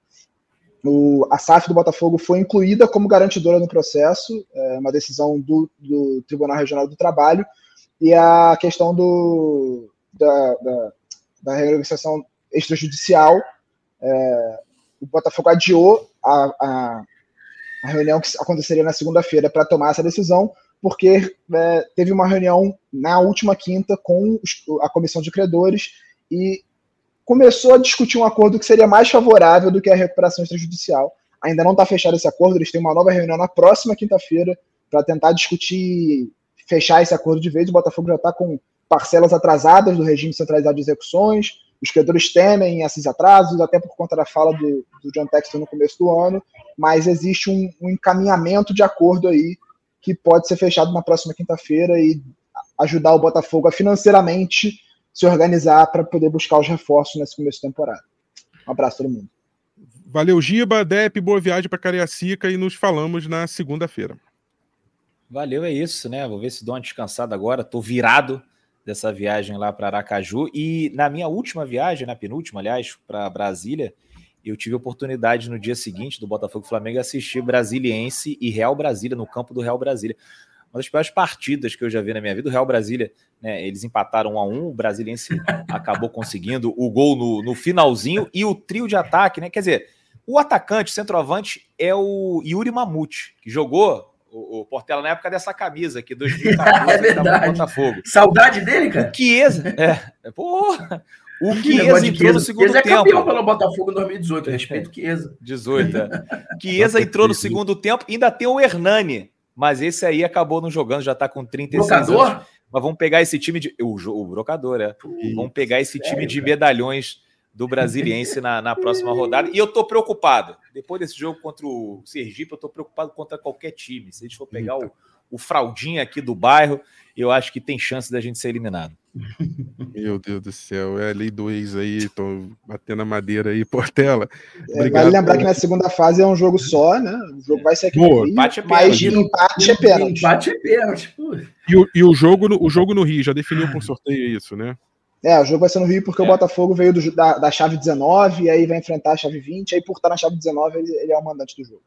O, 0.85 1.27
a 1.31 1.39
SAF 1.39 1.69
do 1.69 1.75
Botafogo 1.75 2.17
foi 2.17 2.39
incluída 2.39 2.89
como 2.89 3.09
garantidora 3.09 3.59
no 3.59 3.69
processo, 3.69 4.47
é 4.55 4.79
uma 4.79 4.93
decisão 4.93 5.39
do, 5.39 5.69
do 5.79 6.23
Tribunal 6.27 6.57
Regional 6.57 6.89
do 6.89 6.97
Trabalho, 6.97 7.45
e 8.01 8.15
a 8.15 8.57
questão 8.59 8.95
do, 8.95 9.91
da, 10.13 10.55
da, 10.63 10.93
da 11.43 11.55
extrajudicial, 12.53 13.39
é, 14.01 14.61
o 15.03 15.07
Botafogo 15.07 15.51
adiou 15.51 16.09
a, 16.25 16.45
a 16.61 17.05
a 17.83 17.89
reunião 17.89 18.21
que 18.21 18.29
aconteceria 18.39 18.83
na 18.83 18.93
segunda-feira 18.93 19.49
para 19.49 19.65
tomar 19.65 19.91
essa 19.91 20.03
decisão, 20.03 20.53
porque 20.81 21.35
é, 21.53 21.87
teve 21.95 22.13
uma 22.13 22.27
reunião 22.27 22.77
na 22.93 23.21
última 23.21 23.55
quinta 23.55 23.97
com 24.03 24.39
a 24.81 24.89
comissão 24.89 25.21
de 25.21 25.31
credores 25.31 25.93
e 26.31 26.63
começou 27.25 27.75
a 27.75 27.79
discutir 27.79 28.19
um 28.19 28.25
acordo 28.25 28.59
que 28.59 28.65
seria 28.65 28.87
mais 28.87 29.11
favorável 29.11 29.71
do 29.71 29.83
que 29.83 29.91
a 29.91 29.95
recuperação 29.95 30.43
extrajudicial. 30.43 31.13
Ainda 31.43 31.63
não 31.63 31.73
está 31.73 31.85
fechado 31.85 32.17
esse 32.17 32.27
acordo, 32.27 32.57
eles 32.57 32.71
têm 32.71 32.81
uma 32.81 32.95
nova 32.95 33.11
reunião 33.11 33.37
na 33.37 33.47
próxima 33.47 33.95
quinta-feira 33.95 34.59
para 34.91 35.03
tentar 35.03 35.33
discutir, 35.33 36.31
fechar 36.67 37.03
esse 37.03 37.15
acordo 37.15 37.41
de 37.41 37.51
vez. 37.51 37.69
O 37.69 37.73
Botafogo 37.73 38.09
já 38.09 38.15
está 38.15 38.33
com 38.33 38.59
parcelas 38.89 39.33
atrasadas 39.33 39.97
do 39.97 40.03
regime 40.03 40.33
centralizado 40.33 40.77
de 40.77 40.81
execuções, 40.81 41.61
os 41.83 41.91
credores 41.91 42.33
temem 42.33 42.83
esses 42.83 43.07
atrasos, 43.07 43.61
até 43.61 43.79
por 43.79 43.95
conta 43.97 44.17
da 44.17 44.25
fala 44.25 44.53
do, 44.57 44.85
do 45.03 45.13
John 45.13 45.27
Texton 45.27 45.59
no 45.59 45.67
começo 45.67 45.99
do 45.99 46.11
ano, 46.11 46.43
mas 46.77 47.07
existe 47.07 47.51
um, 47.51 47.71
um 47.81 47.91
encaminhamento 47.91 48.75
de 48.75 48.83
acordo 48.83 49.29
aí 49.29 49.57
que 50.01 50.15
pode 50.15 50.49
ser 50.49 50.57
fechado 50.57 50.93
na 50.93 51.03
próxima 51.03 51.35
quinta-feira 51.35 51.99
e 51.99 52.21
ajudar 52.81 53.15
o 53.15 53.19
Botafogo 53.19 53.69
a 53.69 53.73
financeiramente 53.73 54.81
se 55.13 55.27
organizar 55.27 55.87
para 55.89 56.05
poder 56.05 56.31
buscar 56.31 56.59
os 56.59 56.69
reforços 56.69 57.21
nesse 57.21 57.37
começo 57.37 57.59
de 57.59 57.69
temporada. 57.69 58.03
Um 58.67 58.73
abraço 58.73 59.03
a 59.03 59.05
todo 59.05 59.13
mundo. 59.13 59.29
Valeu, 60.07 60.41
Giba, 60.41 60.85
Dep, 60.85 61.21
boa 61.21 61.41
viagem 61.41 61.69
para 61.69 61.79
Cariacica 61.79 62.51
e 62.51 62.57
nos 62.57 62.75
falamos 62.75 63.27
na 63.27 63.47
segunda-feira. 63.47 64.17
Valeu, 65.31 65.65
é 65.65 65.71
isso, 65.71 66.09
né? 66.09 66.27
Vou 66.27 66.41
ver 66.41 66.51
se 66.51 66.65
dou 66.65 66.75
uma 66.75 66.81
descansada 66.81 67.35
agora. 67.35 67.63
Tô 67.63 67.81
virado 67.81 68.43
dessa 68.89 69.13
viagem 69.13 69.59
lá 69.59 69.71
para 69.71 69.89
Aracaju. 69.89 70.49
E 70.55 70.91
na 70.95 71.11
minha 71.11 71.29
última 71.29 71.67
viagem, 71.67 72.07
na 72.07 72.17
penúltima, 72.17 72.61
aliás, 72.61 72.97
para 73.07 73.29
Brasília, 73.29 73.93
eu 74.43 74.57
tive 74.57 74.75
a 74.75 74.79
oportunidade 74.79 75.51
no 75.51 75.59
dia 75.59 75.75
seguinte 75.75 76.19
do 76.19 76.27
Botafogo 76.27 76.67
Flamengo 76.67 76.99
assistir 76.99 77.43
Brasiliense 77.43 78.39
e 78.41 78.49
Real 78.49 78.75
Brasília, 78.75 79.15
no 79.15 79.27
campo 79.27 79.53
do 79.53 79.61
Real 79.61 79.79
Brasília. 79.79 80.17
Uma 80.73 80.79
das 80.79 80.89
piores 80.89 81.11
partidas 81.11 81.77
que 81.77 81.85
eu 81.85 81.91
já 81.91 82.01
vi 82.01 82.15
na 82.15 82.21
minha 82.23 82.35
vida. 82.35 82.49
O 82.49 82.53
Real 82.53 82.65
Brasília, 82.65 83.13
né, 83.43 83.63
eles 83.67 83.85
empataram 83.85 84.35
um 84.35 84.39
a 84.39 84.47
um, 84.47 84.69
o 84.69 84.73
Brasiliense 84.73 85.39
acabou 85.69 86.09
conseguindo 86.09 86.73
o 86.75 86.91
gol 86.91 87.15
no, 87.15 87.43
no 87.43 87.55
finalzinho 87.55 88.27
e 88.33 88.43
o 88.43 88.55
trio 88.55 88.89
de 88.89 88.97
ataque, 88.97 89.39
né? 89.39 89.51
Quer 89.51 89.61
dizer, 89.61 89.89
o 90.27 90.39
atacante, 90.39 90.93
centroavante, 90.93 91.69
é 91.79 91.95
o 91.95 92.43
Yuri 92.43 92.71
Mamute, 92.71 93.37
que 93.43 93.51
jogou 93.51 94.15
o, 94.31 94.61
o 94.61 94.65
Portela 94.65 95.03
na 95.03 95.11
época 95.11 95.31
dessa 95.31 95.53
camisa 95.55 95.99
aqui, 96.01 96.15
2014, 96.17 96.93
é 96.93 96.99
verdade. 96.99 97.47
Botafogo. 97.53 98.01
Saudade 98.05 98.61
dele, 98.61 98.91
cara? 98.91 99.11
O 99.11 99.17
Chiesa, 99.17 99.75
é, 100.25 100.31
porra, 100.31 101.05
o 101.41 101.55
Chiesa 101.55 102.07
entrou 102.07 102.33
no 102.33 102.41
segundo 102.41 102.67
Chiesa 102.73 102.83
tempo. 102.83 102.95
é 102.95 102.97
campeão 102.99 103.25
pelo 103.25 103.43
Botafogo 103.43 103.91
em 103.91 103.95
2018, 103.95 104.51
respeito 104.51 104.91
o 104.91 104.95
Chiesa. 104.95 105.37
18, 105.41 105.97
é. 105.97 106.09
Chiesa 106.61 107.01
entrou 107.01 107.29
no 107.29 107.35
segundo 107.35 107.75
tempo, 107.75 108.05
ainda 108.09 108.31
tem 108.31 108.47
o 108.49 108.61
Hernani, 108.61 109.31
mas 109.55 109.81
esse 109.81 110.05
aí 110.07 110.25
acabou 110.25 110.61
não 110.61 110.71
jogando, 110.71 111.03
já 111.03 111.15
tá 111.15 111.29
com 111.29 111.45
36 111.45 111.87
Brocador? 111.87 112.31
anos. 112.31 112.47
Mas 112.71 112.83
vamos 112.83 112.99
pegar 112.99 113.23
esse 113.23 113.39
time 113.39 113.59
de... 113.59 113.75
O, 113.81 113.97
o 113.97 114.27
brocador, 114.27 114.79
é. 114.79 114.95
Vamos 115.35 115.53
pegar 115.53 115.81
esse 115.81 115.99
time 115.99 116.27
de 116.27 116.43
medalhões 116.43 117.23
do 117.59 117.67
Brasiliense 117.67 118.41
na, 118.41 118.63
na 118.63 118.77
próxima 118.77 119.13
rodada. 119.13 119.51
E 119.53 119.59
eu 119.59 119.67
tô 119.67 119.85
preocupado. 119.85 120.57
Depois 120.73 121.01
desse 121.01 121.19
jogo 121.19 121.41
contra 121.41 121.67
o 121.67 122.01
Sergipe, 122.05 122.53
eu 122.53 122.57
tô 122.57 122.69
preocupado 122.69 123.11
contra 123.11 123.37
qualquer 123.37 123.73
time. 123.73 124.13
Se 124.13 124.25
a 124.25 124.29
gente 124.29 124.39
for 124.39 124.47
pegar 124.47 124.79
o, 124.79 124.89
o 125.29 125.37
fraldinha 125.37 126.01
aqui 126.01 126.21
do 126.21 126.37
bairro, 126.37 126.81
eu 127.17 127.33
acho 127.33 127.53
que 127.53 127.61
tem 127.61 127.77
chance 127.77 128.13
da 128.13 128.21
gente 128.21 128.39
ser 128.39 128.51
eliminado. 128.51 128.97
Meu 129.93 130.21
Deus 130.21 130.41
do 130.41 130.53
céu, 130.53 131.01
é 131.01 131.11
a 131.11 131.13
lei 131.15 131.33
do 131.33 131.51
ex 131.51 131.75
aí, 131.75 132.09
tô 132.11 132.49
batendo 132.65 133.03
a 133.03 133.05
madeira 133.05 133.51
aí, 133.51 133.65
Portela. 133.65 134.29
É, 134.71 134.89
vale 134.89 135.11
lembrar 135.11 135.37
que 135.37 135.43
na 135.43 135.53
segunda 135.53 135.91
fase 135.91 136.23
é 136.23 136.27
um 136.27 136.37
jogo 136.37 136.61
só, 136.61 137.01
né? 137.01 137.13
O 137.37 137.41
jogo 137.41 137.65
vai 137.65 137.75
ser 137.75 137.89
aqui 137.89 137.99
no 137.99 138.23
Rio, 138.23 138.29
empate 138.29 138.61
é 138.61 138.63
mas 138.63 139.01
pênalti. 139.01 139.27
empate 139.27 139.71
é 139.73 139.77
pênalti. 139.77 140.19
Empate 140.19 140.51
é 140.51 140.55
pênalti. 140.61 141.15
pô. 141.17 141.37
E, 141.69 141.77
o, 141.77 141.89
e 141.93 142.05
o 142.05 142.15
jogo 142.15 142.49
no, 142.49 142.63
o 142.63 142.71
jogo 142.71 142.95
no 142.95 143.03
Rio 143.03 143.21
já 143.25 143.33
definiu 143.33 143.69
por 143.73 143.83
sorteio 143.83 144.37
isso, 144.37 144.55
né? 144.55 144.77
É, 145.25 145.41
o 145.41 145.45
jogo 145.45 145.61
vai 145.61 145.69
ser 145.69 145.81
no 145.81 145.87
Rio 145.87 146.05
porque 146.05 146.23
É. 146.23 146.25
o 146.25 146.29
Botafogo 146.29 146.75
veio 146.75 146.93
do- 146.93 147.11
da, 147.15 147.39
da 147.39 147.51
chave 147.51 147.77
19 147.77 148.45
e 148.45 148.51
aí 148.51 148.67
vai 148.67 148.79
enfrentar 148.79 149.13
a 149.13 149.17
chave 149.17 149.41
20, 149.41 149.75
aí 149.75 149.83
por 149.83 149.97
estar 149.97 150.09
na 150.09 150.17
chave 150.17 150.37
19 150.37 150.79
ele, 150.79 150.95
ele 150.97 151.13
é 151.13 151.19
o 151.19 151.25
mandante 151.25 151.57
do 151.57 151.65
jogo. 151.67 151.83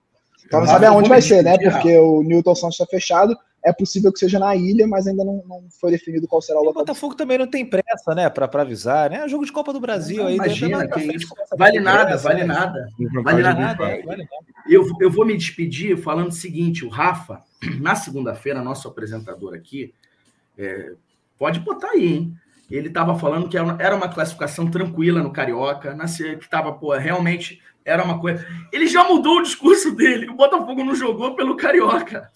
Então 0.45 0.59
não 0.59 0.67
sabe 0.67 0.85
aonde 0.85 1.07
vai 1.07 1.21
ser, 1.21 1.41
né? 1.43 1.57
Porque 1.57 1.97
o 1.97 2.23
Newton 2.23 2.55
Santos 2.55 2.75
está 2.79 2.85
fechado. 2.85 3.37
É 3.63 3.71
possível 3.71 4.11
que 4.11 4.17
seja 4.17 4.39
na 4.39 4.55
ilha, 4.55 4.87
mas 4.87 5.05
ainda 5.05 5.23
não, 5.23 5.43
não 5.47 5.63
foi 5.79 5.91
definido 5.91 6.27
qual 6.27 6.41
será 6.41 6.57
o 6.59 6.63
E 6.63 6.65
o 6.65 6.67
local. 6.69 6.81
Botafogo 6.81 7.13
também 7.15 7.37
não 7.37 7.45
tem 7.47 7.63
pressa, 7.63 8.13
né, 8.15 8.27
pra, 8.27 8.47
pra 8.47 8.63
avisar, 8.63 9.11
né? 9.11 9.17
É 9.23 9.29
jogo 9.29 9.45
de 9.45 9.51
Copa 9.51 9.71
do 9.71 9.79
Brasil 9.79 10.25
aí. 10.25 10.35
Imagina, 10.35 10.87
que 10.87 10.99
frente 10.99 11.27
Vale 11.55 11.79
nada, 11.79 12.05
pressa, 12.07 12.23
vale 12.23 12.39
né? 12.41 12.45
nada. 12.47 12.87
Vale 12.97 13.09
vantagem 13.13 13.43
nada, 13.43 13.59
Nada, 13.61 13.77
vale 14.03 14.03
nada. 14.05 14.27
Eu, 14.67 14.83
eu 14.99 15.11
vou 15.11 15.25
me 15.25 15.37
despedir 15.37 15.95
falando 15.95 16.29
o 16.29 16.33
seguinte: 16.33 16.83
o 16.83 16.89
Rafa, 16.89 17.43
na 17.79 17.93
segunda-feira, 17.95 18.63
nosso 18.63 18.87
apresentador 18.87 19.53
aqui, 19.53 19.93
é, 20.57 20.93
pode 21.37 21.59
botar 21.59 21.91
aí, 21.91 22.07
hein? 22.13 22.33
Ele 22.71 22.87
estava 22.87 23.17
falando 23.17 23.49
que 23.49 23.57
era 23.57 23.95
uma- 23.95 24.07
classificação 24.09 24.69
tranquila 24.69 25.21
no 25.21 25.31
Carioca, 25.31 25.95
que 26.37 26.43
estava, 26.45 26.71
pô, 26.73 26.95
realmente 26.97 27.61
era 27.83 28.03
uma 28.03 28.19
coisa. 28.19 28.45
Ele 28.71 28.87
já 28.87 29.03
mudou 29.03 29.37
o 29.39 29.43
discurso 29.43 29.95
dele. 29.95 30.29
O 30.29 30.35
Botafogo 30.35 30.83
não 30.83 30.95
jogou 30.95 31.35
pelo 31.35 31.57
Carioca. 31.57 32.29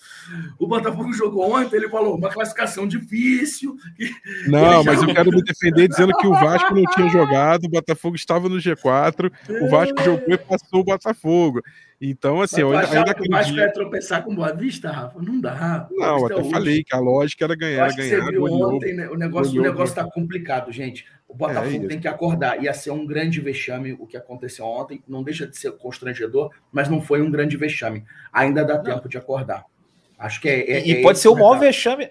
O 0.58 0.68
Botafogo 0.68 1.14
jogou 1.14 1.56
ontem, 1.56 1.76
ele 1.76 1.90
falou 1.90 2.16
uma 2.18 2.30
classificação 2.30 2.88
difícil. 2.88 3.76
Não, 4.48 4.84
mas 4.84 5.02
eu 5.02 5.14
quero 5.14 5.32
me 5.32 5.44
defender 5.44 5.88
dizendo 5.88 6.16
que 6.18 6.28
o 6.28 6.34
Vasco 6.34 6.74
não 6.74 6.84
tinha 6.86 7.10
jogado, 7.10 7.66
o 7.66 7.70
Botafogo 7.70 8.16
estava 8.16 8.50
no 8.50 8.58
G4, 8.58 9.32
o 9.62 9.70
Vasco 9.70 10.02
jogou 10.04 10.34
e 10.34 10.38
passou 10.38 10.80
o 10.80 10.84
Botafogo. 10.84 11.62
Então, 12.02 12.42
assim, 12.42 12.62
eu 12.62 12.76
ainda, 12.76 12.92
ainda 13.00 13.14
que 13.14 13.22
o 13.28 13.32
Vasco 13.32 13.54
ia 13.54 13.60
acredito. 13.64 13.74
tropeçar 13.74 14.24
com 14.24 14.36
Boa 14.36 14.52
Vista, 14.54 14.92
Rafa? 14.92 15.22
Não 15.22 15.40
dá. 15.40 15.88
O 15.90 15.96
Não, 15.96 16.06
é 16.06 16.26
até 16.26 16.34
o 16.36 16.38
último. 16.38 16.52
falei 16.52 16.84
que 16.84 16.94
a 16.96 17.00
lógica 17.00 17.46
era 17.46 17.54
Eu 17.54 17.58
ganhar, 17.58 17.86
acho 17.86 17.96
que 17.96 18.02
ganhar, 18.10 18.24
você 18.26 18.32
viu 18.32 18.42
goleou. 18.42 18.76
ontem, 18.76 18.94
né? 18.94 19.08
o 19.10 19.16
negócio, 19.16 19.52
o 19.54 19.56
goleou, 19.56 19.74
negócio 19.74 19.96
tá 19.96 20.04
complicado, 20.04 20.72
gente. 20.72 21.06
O 21.28 21.34
É 21.34 21.38
Botafogo 21.38 21.70
isso. 21.78 21.88
tem 21.88 22.00
que 22.00 22.08
acordar. 22.08 22.62
Ia 22.62 22.74
ser 22.74 22.92
um 22.92 23.06
grande 23.06 23.40
vexame 23.40 23.94
o 23.94 24.06
que 24.06 24.18
aconteceu 24.18 24.66
ontem. 24.66 25.02
Não 25.08 25.24
deixa 25.24 25.48
de 25.48 25.58
ser 25.58 25.72
constrangedor, 25.72 26.52
mas 26.72 26.90
não 26.90 27.02
foi 27.02 27.22
um 27.22 27.32
grande 27.32 27.56
vexame. 27.58 28.04
Ainda 28.32 28.64
dá 28.66 28.78
tempo 28.78 29.08
de 29.08 29.18
acordar. 29.18 29.64
Acho 30.20 30.42
que 30.42 30.50
é. 30.50 30.70
é- 30.72 30.88
E 30.88 30.92
é 30.98 31.02
pode 31.02 31.18
ser 31.20 31.30
o 31.30 31.34
maior 31.36 31.58
vexame. 31.60 32.10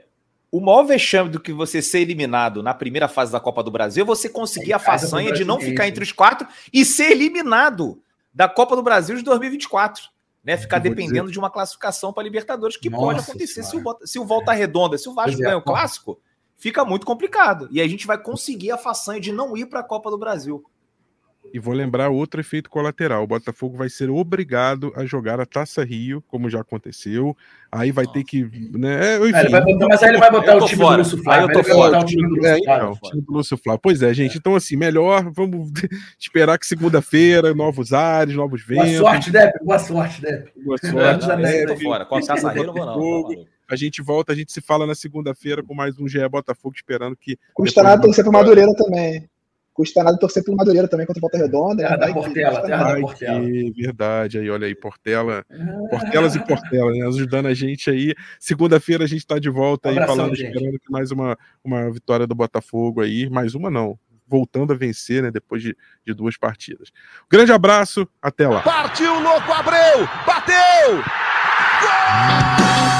O 0.51 0.61
maior 0.61 0.85
vexame 0.85 1.28
do 1.30 1.41
que 1.41 1.53
você 1.53 1.82
ser 1.82 1.99
eliminado 2.01 2.62
na 2.62 2.72
primeira 2.72 3.09
fase 3.09 3.30
da 3.32 3.41
Copa 3.41 3.62
do 3.62 3.70
Brasil 3.72 4.03
é 4.03 4.07
você 4.07 4.28
conseguir 4.28 4.72
É 4.72 4.76
a 4.76 4.78
façanha 4.78 5.32
de 5.32 5.45
não 5.45 5.61
ficar 5.61 5.89
entre 5.89 6.03
os 6.05 6.12
quatro 6.12 6.47
e 6.72 6.85
ser 6.85 7.11
eliminado 7.11 8.01
da 8.35 8.49
Copa 8.49 8.74
do 8.76 8.82
Brasil 8.82 9.16
de 9.16 9.22
2024. 9.22 10.12
Né, 10.43 10.59
ficar 10.59 10.78
dependendo 10.78 11.32
de 11.32 11.39
uma 11.39 11.49
classificação 11.49 12.12
para 12.12 12.22
Libertadores, 12.22 12.76
que 12.76 12.91
pode 12.91 13.16
Nossa 13.16 13.30
acontecer 13.30 13.62
se 13.62 13.76
o. 13.78 13.80
Bota- 13.80 14.07
se 14.07 14.18
o 14.18 14.26
Volta 14.26 14.53
Redonda, 14.53 14.99
se 14.99 15.09
o 15.09 15.14
Vasco 15.14 15.41
é, 15.41 15.45
ganha 15.45 15.57
o 15.57 15.62
clássico, 15.62 16.20
fica 16.59 16.85
muito 16.85 17.07
complicado. 17.07 17.66
E 17.70 17.80
a 17.80 17.89
gente 17.89 18.07
vai 18.07 18.18
conseguir 18.18 18.70
a 18.70 18.76
façanha 18.76 19.18
de 19.18 19.32
não 19.32 19.57
ir 19.57 19.64
para 19.64 19.80
a 19.80 19.82
Copa 19.82 20.11
do 20.11 20.18
Brasil. 20.18 20.62
E 21.53 21.59
vou 21.61 21.72
lembrar 21.72 22.09
outro 22.09 22.40
efeito 22.40 22.68
colateral. 22.68 23.22
O 23.22 23.26
Botafogo 23.28 23.76
vai 23.76 23.88
ser 23.88 24.11
obrigado 24.11 24.92
a 24.97 25.05
jogar 25.05 25.38
a 25.40 25.47
Taça 25.47 25.84
Rio, 25.84 26.20
como 26.26 26.51
já 26.51 26.61
aconteceu. 26.61 27.36
Aí 27.70 27.92
vai 27.92 28.07
ter 28.09 28.24
que. 28.24 28.42
Né, 28.76 29.16
enfim, 29.18 29.32
É, 29.36 29.40
ele 29.40 29.49
vai 29.51 29.61
botar- 29.64 29.86
mas 29.88 30.03
aí 30.03 30.09
ele 30.09 30.18
vai 30.18 30.30
botar 30.32 30.57
o 30.57 30.66
time 30.66 30.82
fora. 30.82 30.97
do 30.97 30.99
Lúcio 31.03 31.18
Aí 31.18 31.22
Flávio. 31.24 31.49
eu 31.49 31.53
tô 31.53 31.64
fora. 31.64 31.90
botar 31.92 32.01
o 32.01 32.05
time 32.07 32.28
do 32.28 32.47
É, 32.47 32.51
Lúcio 32.53 32.64
Flávio. 32.64 32.92
então, 32.97 33.11
time 33.11 33.22
do 33.22 33.32
Lúcio 33.32 33.57
Flávio. 33.57 33.80
Pois 33.82 34.03
é, 34.03 34.14
gente. 34.14 34.38
Então, 34.38 34.57
assim, 34.57 34.74
melhor 34.76 35.30
vamos 35.32 35.70
esperar 36.18 36.59
que 36.59 36.66
segunda-feira, 36.66 37.55
novos 37.55 37.92
ares, 37.92 38.34
novos 38.34 38.64
Boa 38.66 38.82
ventos. 38.84 38.99
sorte, 38.99 39.30
Depp. 39.30 39.64
Boa 39.64 39.78
sorte, 39.78 40.20
Depp. 40.22 40.53
Boa 40.64 40.76
É, 40.82 40.90
sorte. 40.90 41.24
esse 41.45 41.62
eu 41.62 41.66
tô 41.68 41.76
fora. 41.80 42.05
Com 42.05 42.16
a 42.16 42.20
Taça 42.20 42.51
Rio 42.51 42.62
eu 42.62 42.66
não 42.66 42.74
vou, 42.74 42.84
não. 42.86 42.95
Botafogo. 42.95 43.34
Tá. 43.45 43.51
A 43.70 43.76
gente 43.76 44.03
volta, 44.03 44.32
a 44.32 44.36
gente 44.36 44.53
se 44.53 44.61
fala 44.61 44.86
na 44.86 44.95
segunda-feira 44.95 45.62
com 45.62 45.72
mais 45.74 45.99
um 45.99 46.07
GE 46.07 46.28
Botafogo, 46.28 46.74
esperando 46.76 47.16
que. 47.16 47.38
Custa 47.55 47.80
depois 47.80 47.84
nada 47.90 47.97
do- 48.01 48.07
torcer 48.09 48.22
pro 48.24 48.32
Madureira 48.32 48.72
também. 48.74 49.26
Custa 49.74 50.04
nada 50.04 50.16
torcer 50.16 50.44
pro 50.44 50.54
Madureira 50.54 50.86
também 50.86 51.04
contra 51.04 51.18
o 51.18 51.20
Volta 51.20 51.36
Redonda. 51.36 51.82
Terra 51.82 51.96
da 51.96 52.06
Vai 52.06 52.14
que- 52.14 52.20
Portela, 52.20 52.62
terra 52.62 52.94
da 52.94 53.00
Portela. 53.00 53.40
que 53.40 53.72
verdade 53.76 54.38
aí, 54.38 54.48
olha 54.48 54.66
aí, 54.68 54.74
Portela, 54.74 55.44
Portelas 55.90 56.36
e 56.36 56.38
Portelas, 56.46 56.96
né, 56.96 57.06
ajudando 57.08 57.46
a 57.46 57.54
gente 57.54 57.90
aí. 57.90 58.14
Segunda-feira 58.38 59.02
a 59.02 59.06
gente 59.08 59.26
tá 59.26 59.38
de 59.38 59.50
volta 59.50 59.88
aí 59.88 59.94
Abração, 59.96 60.16
falando, 60.16 60.36
gente. 60.36 60.54
esperando 60.54 60.78
que 60.78 60.92
mais 60.92 61.10
uma, 61.10 61.36
uma 61.64 61.90
vitória 61.90 62.24
do 62.26 62.34
Botafogo 62.36 63.00
aí, 63.00 63.28
mais 63.28 63.56
uma 63.56 63.68
não, 63.68 63.98
voltando 64.28 64.72
a 64.72 64.76
vencer, 64.76 65.22
né, 65.24 65.30
depois 65.32 65.60
de, 65.60 65.76
de 66.06 66.14
duas 66.14 66.36
partidas. 66.36 66.90
Grande 67.28 67.50
abraço, 67.52 68.08
até 68.22 68.46
lá. 68.48 68.60
Partiu, 68.62 69.12
louco, 69.20 69.52
Abreu! 69.52 70.08
Bateu! 70.24 71.02
É 72.90 72.93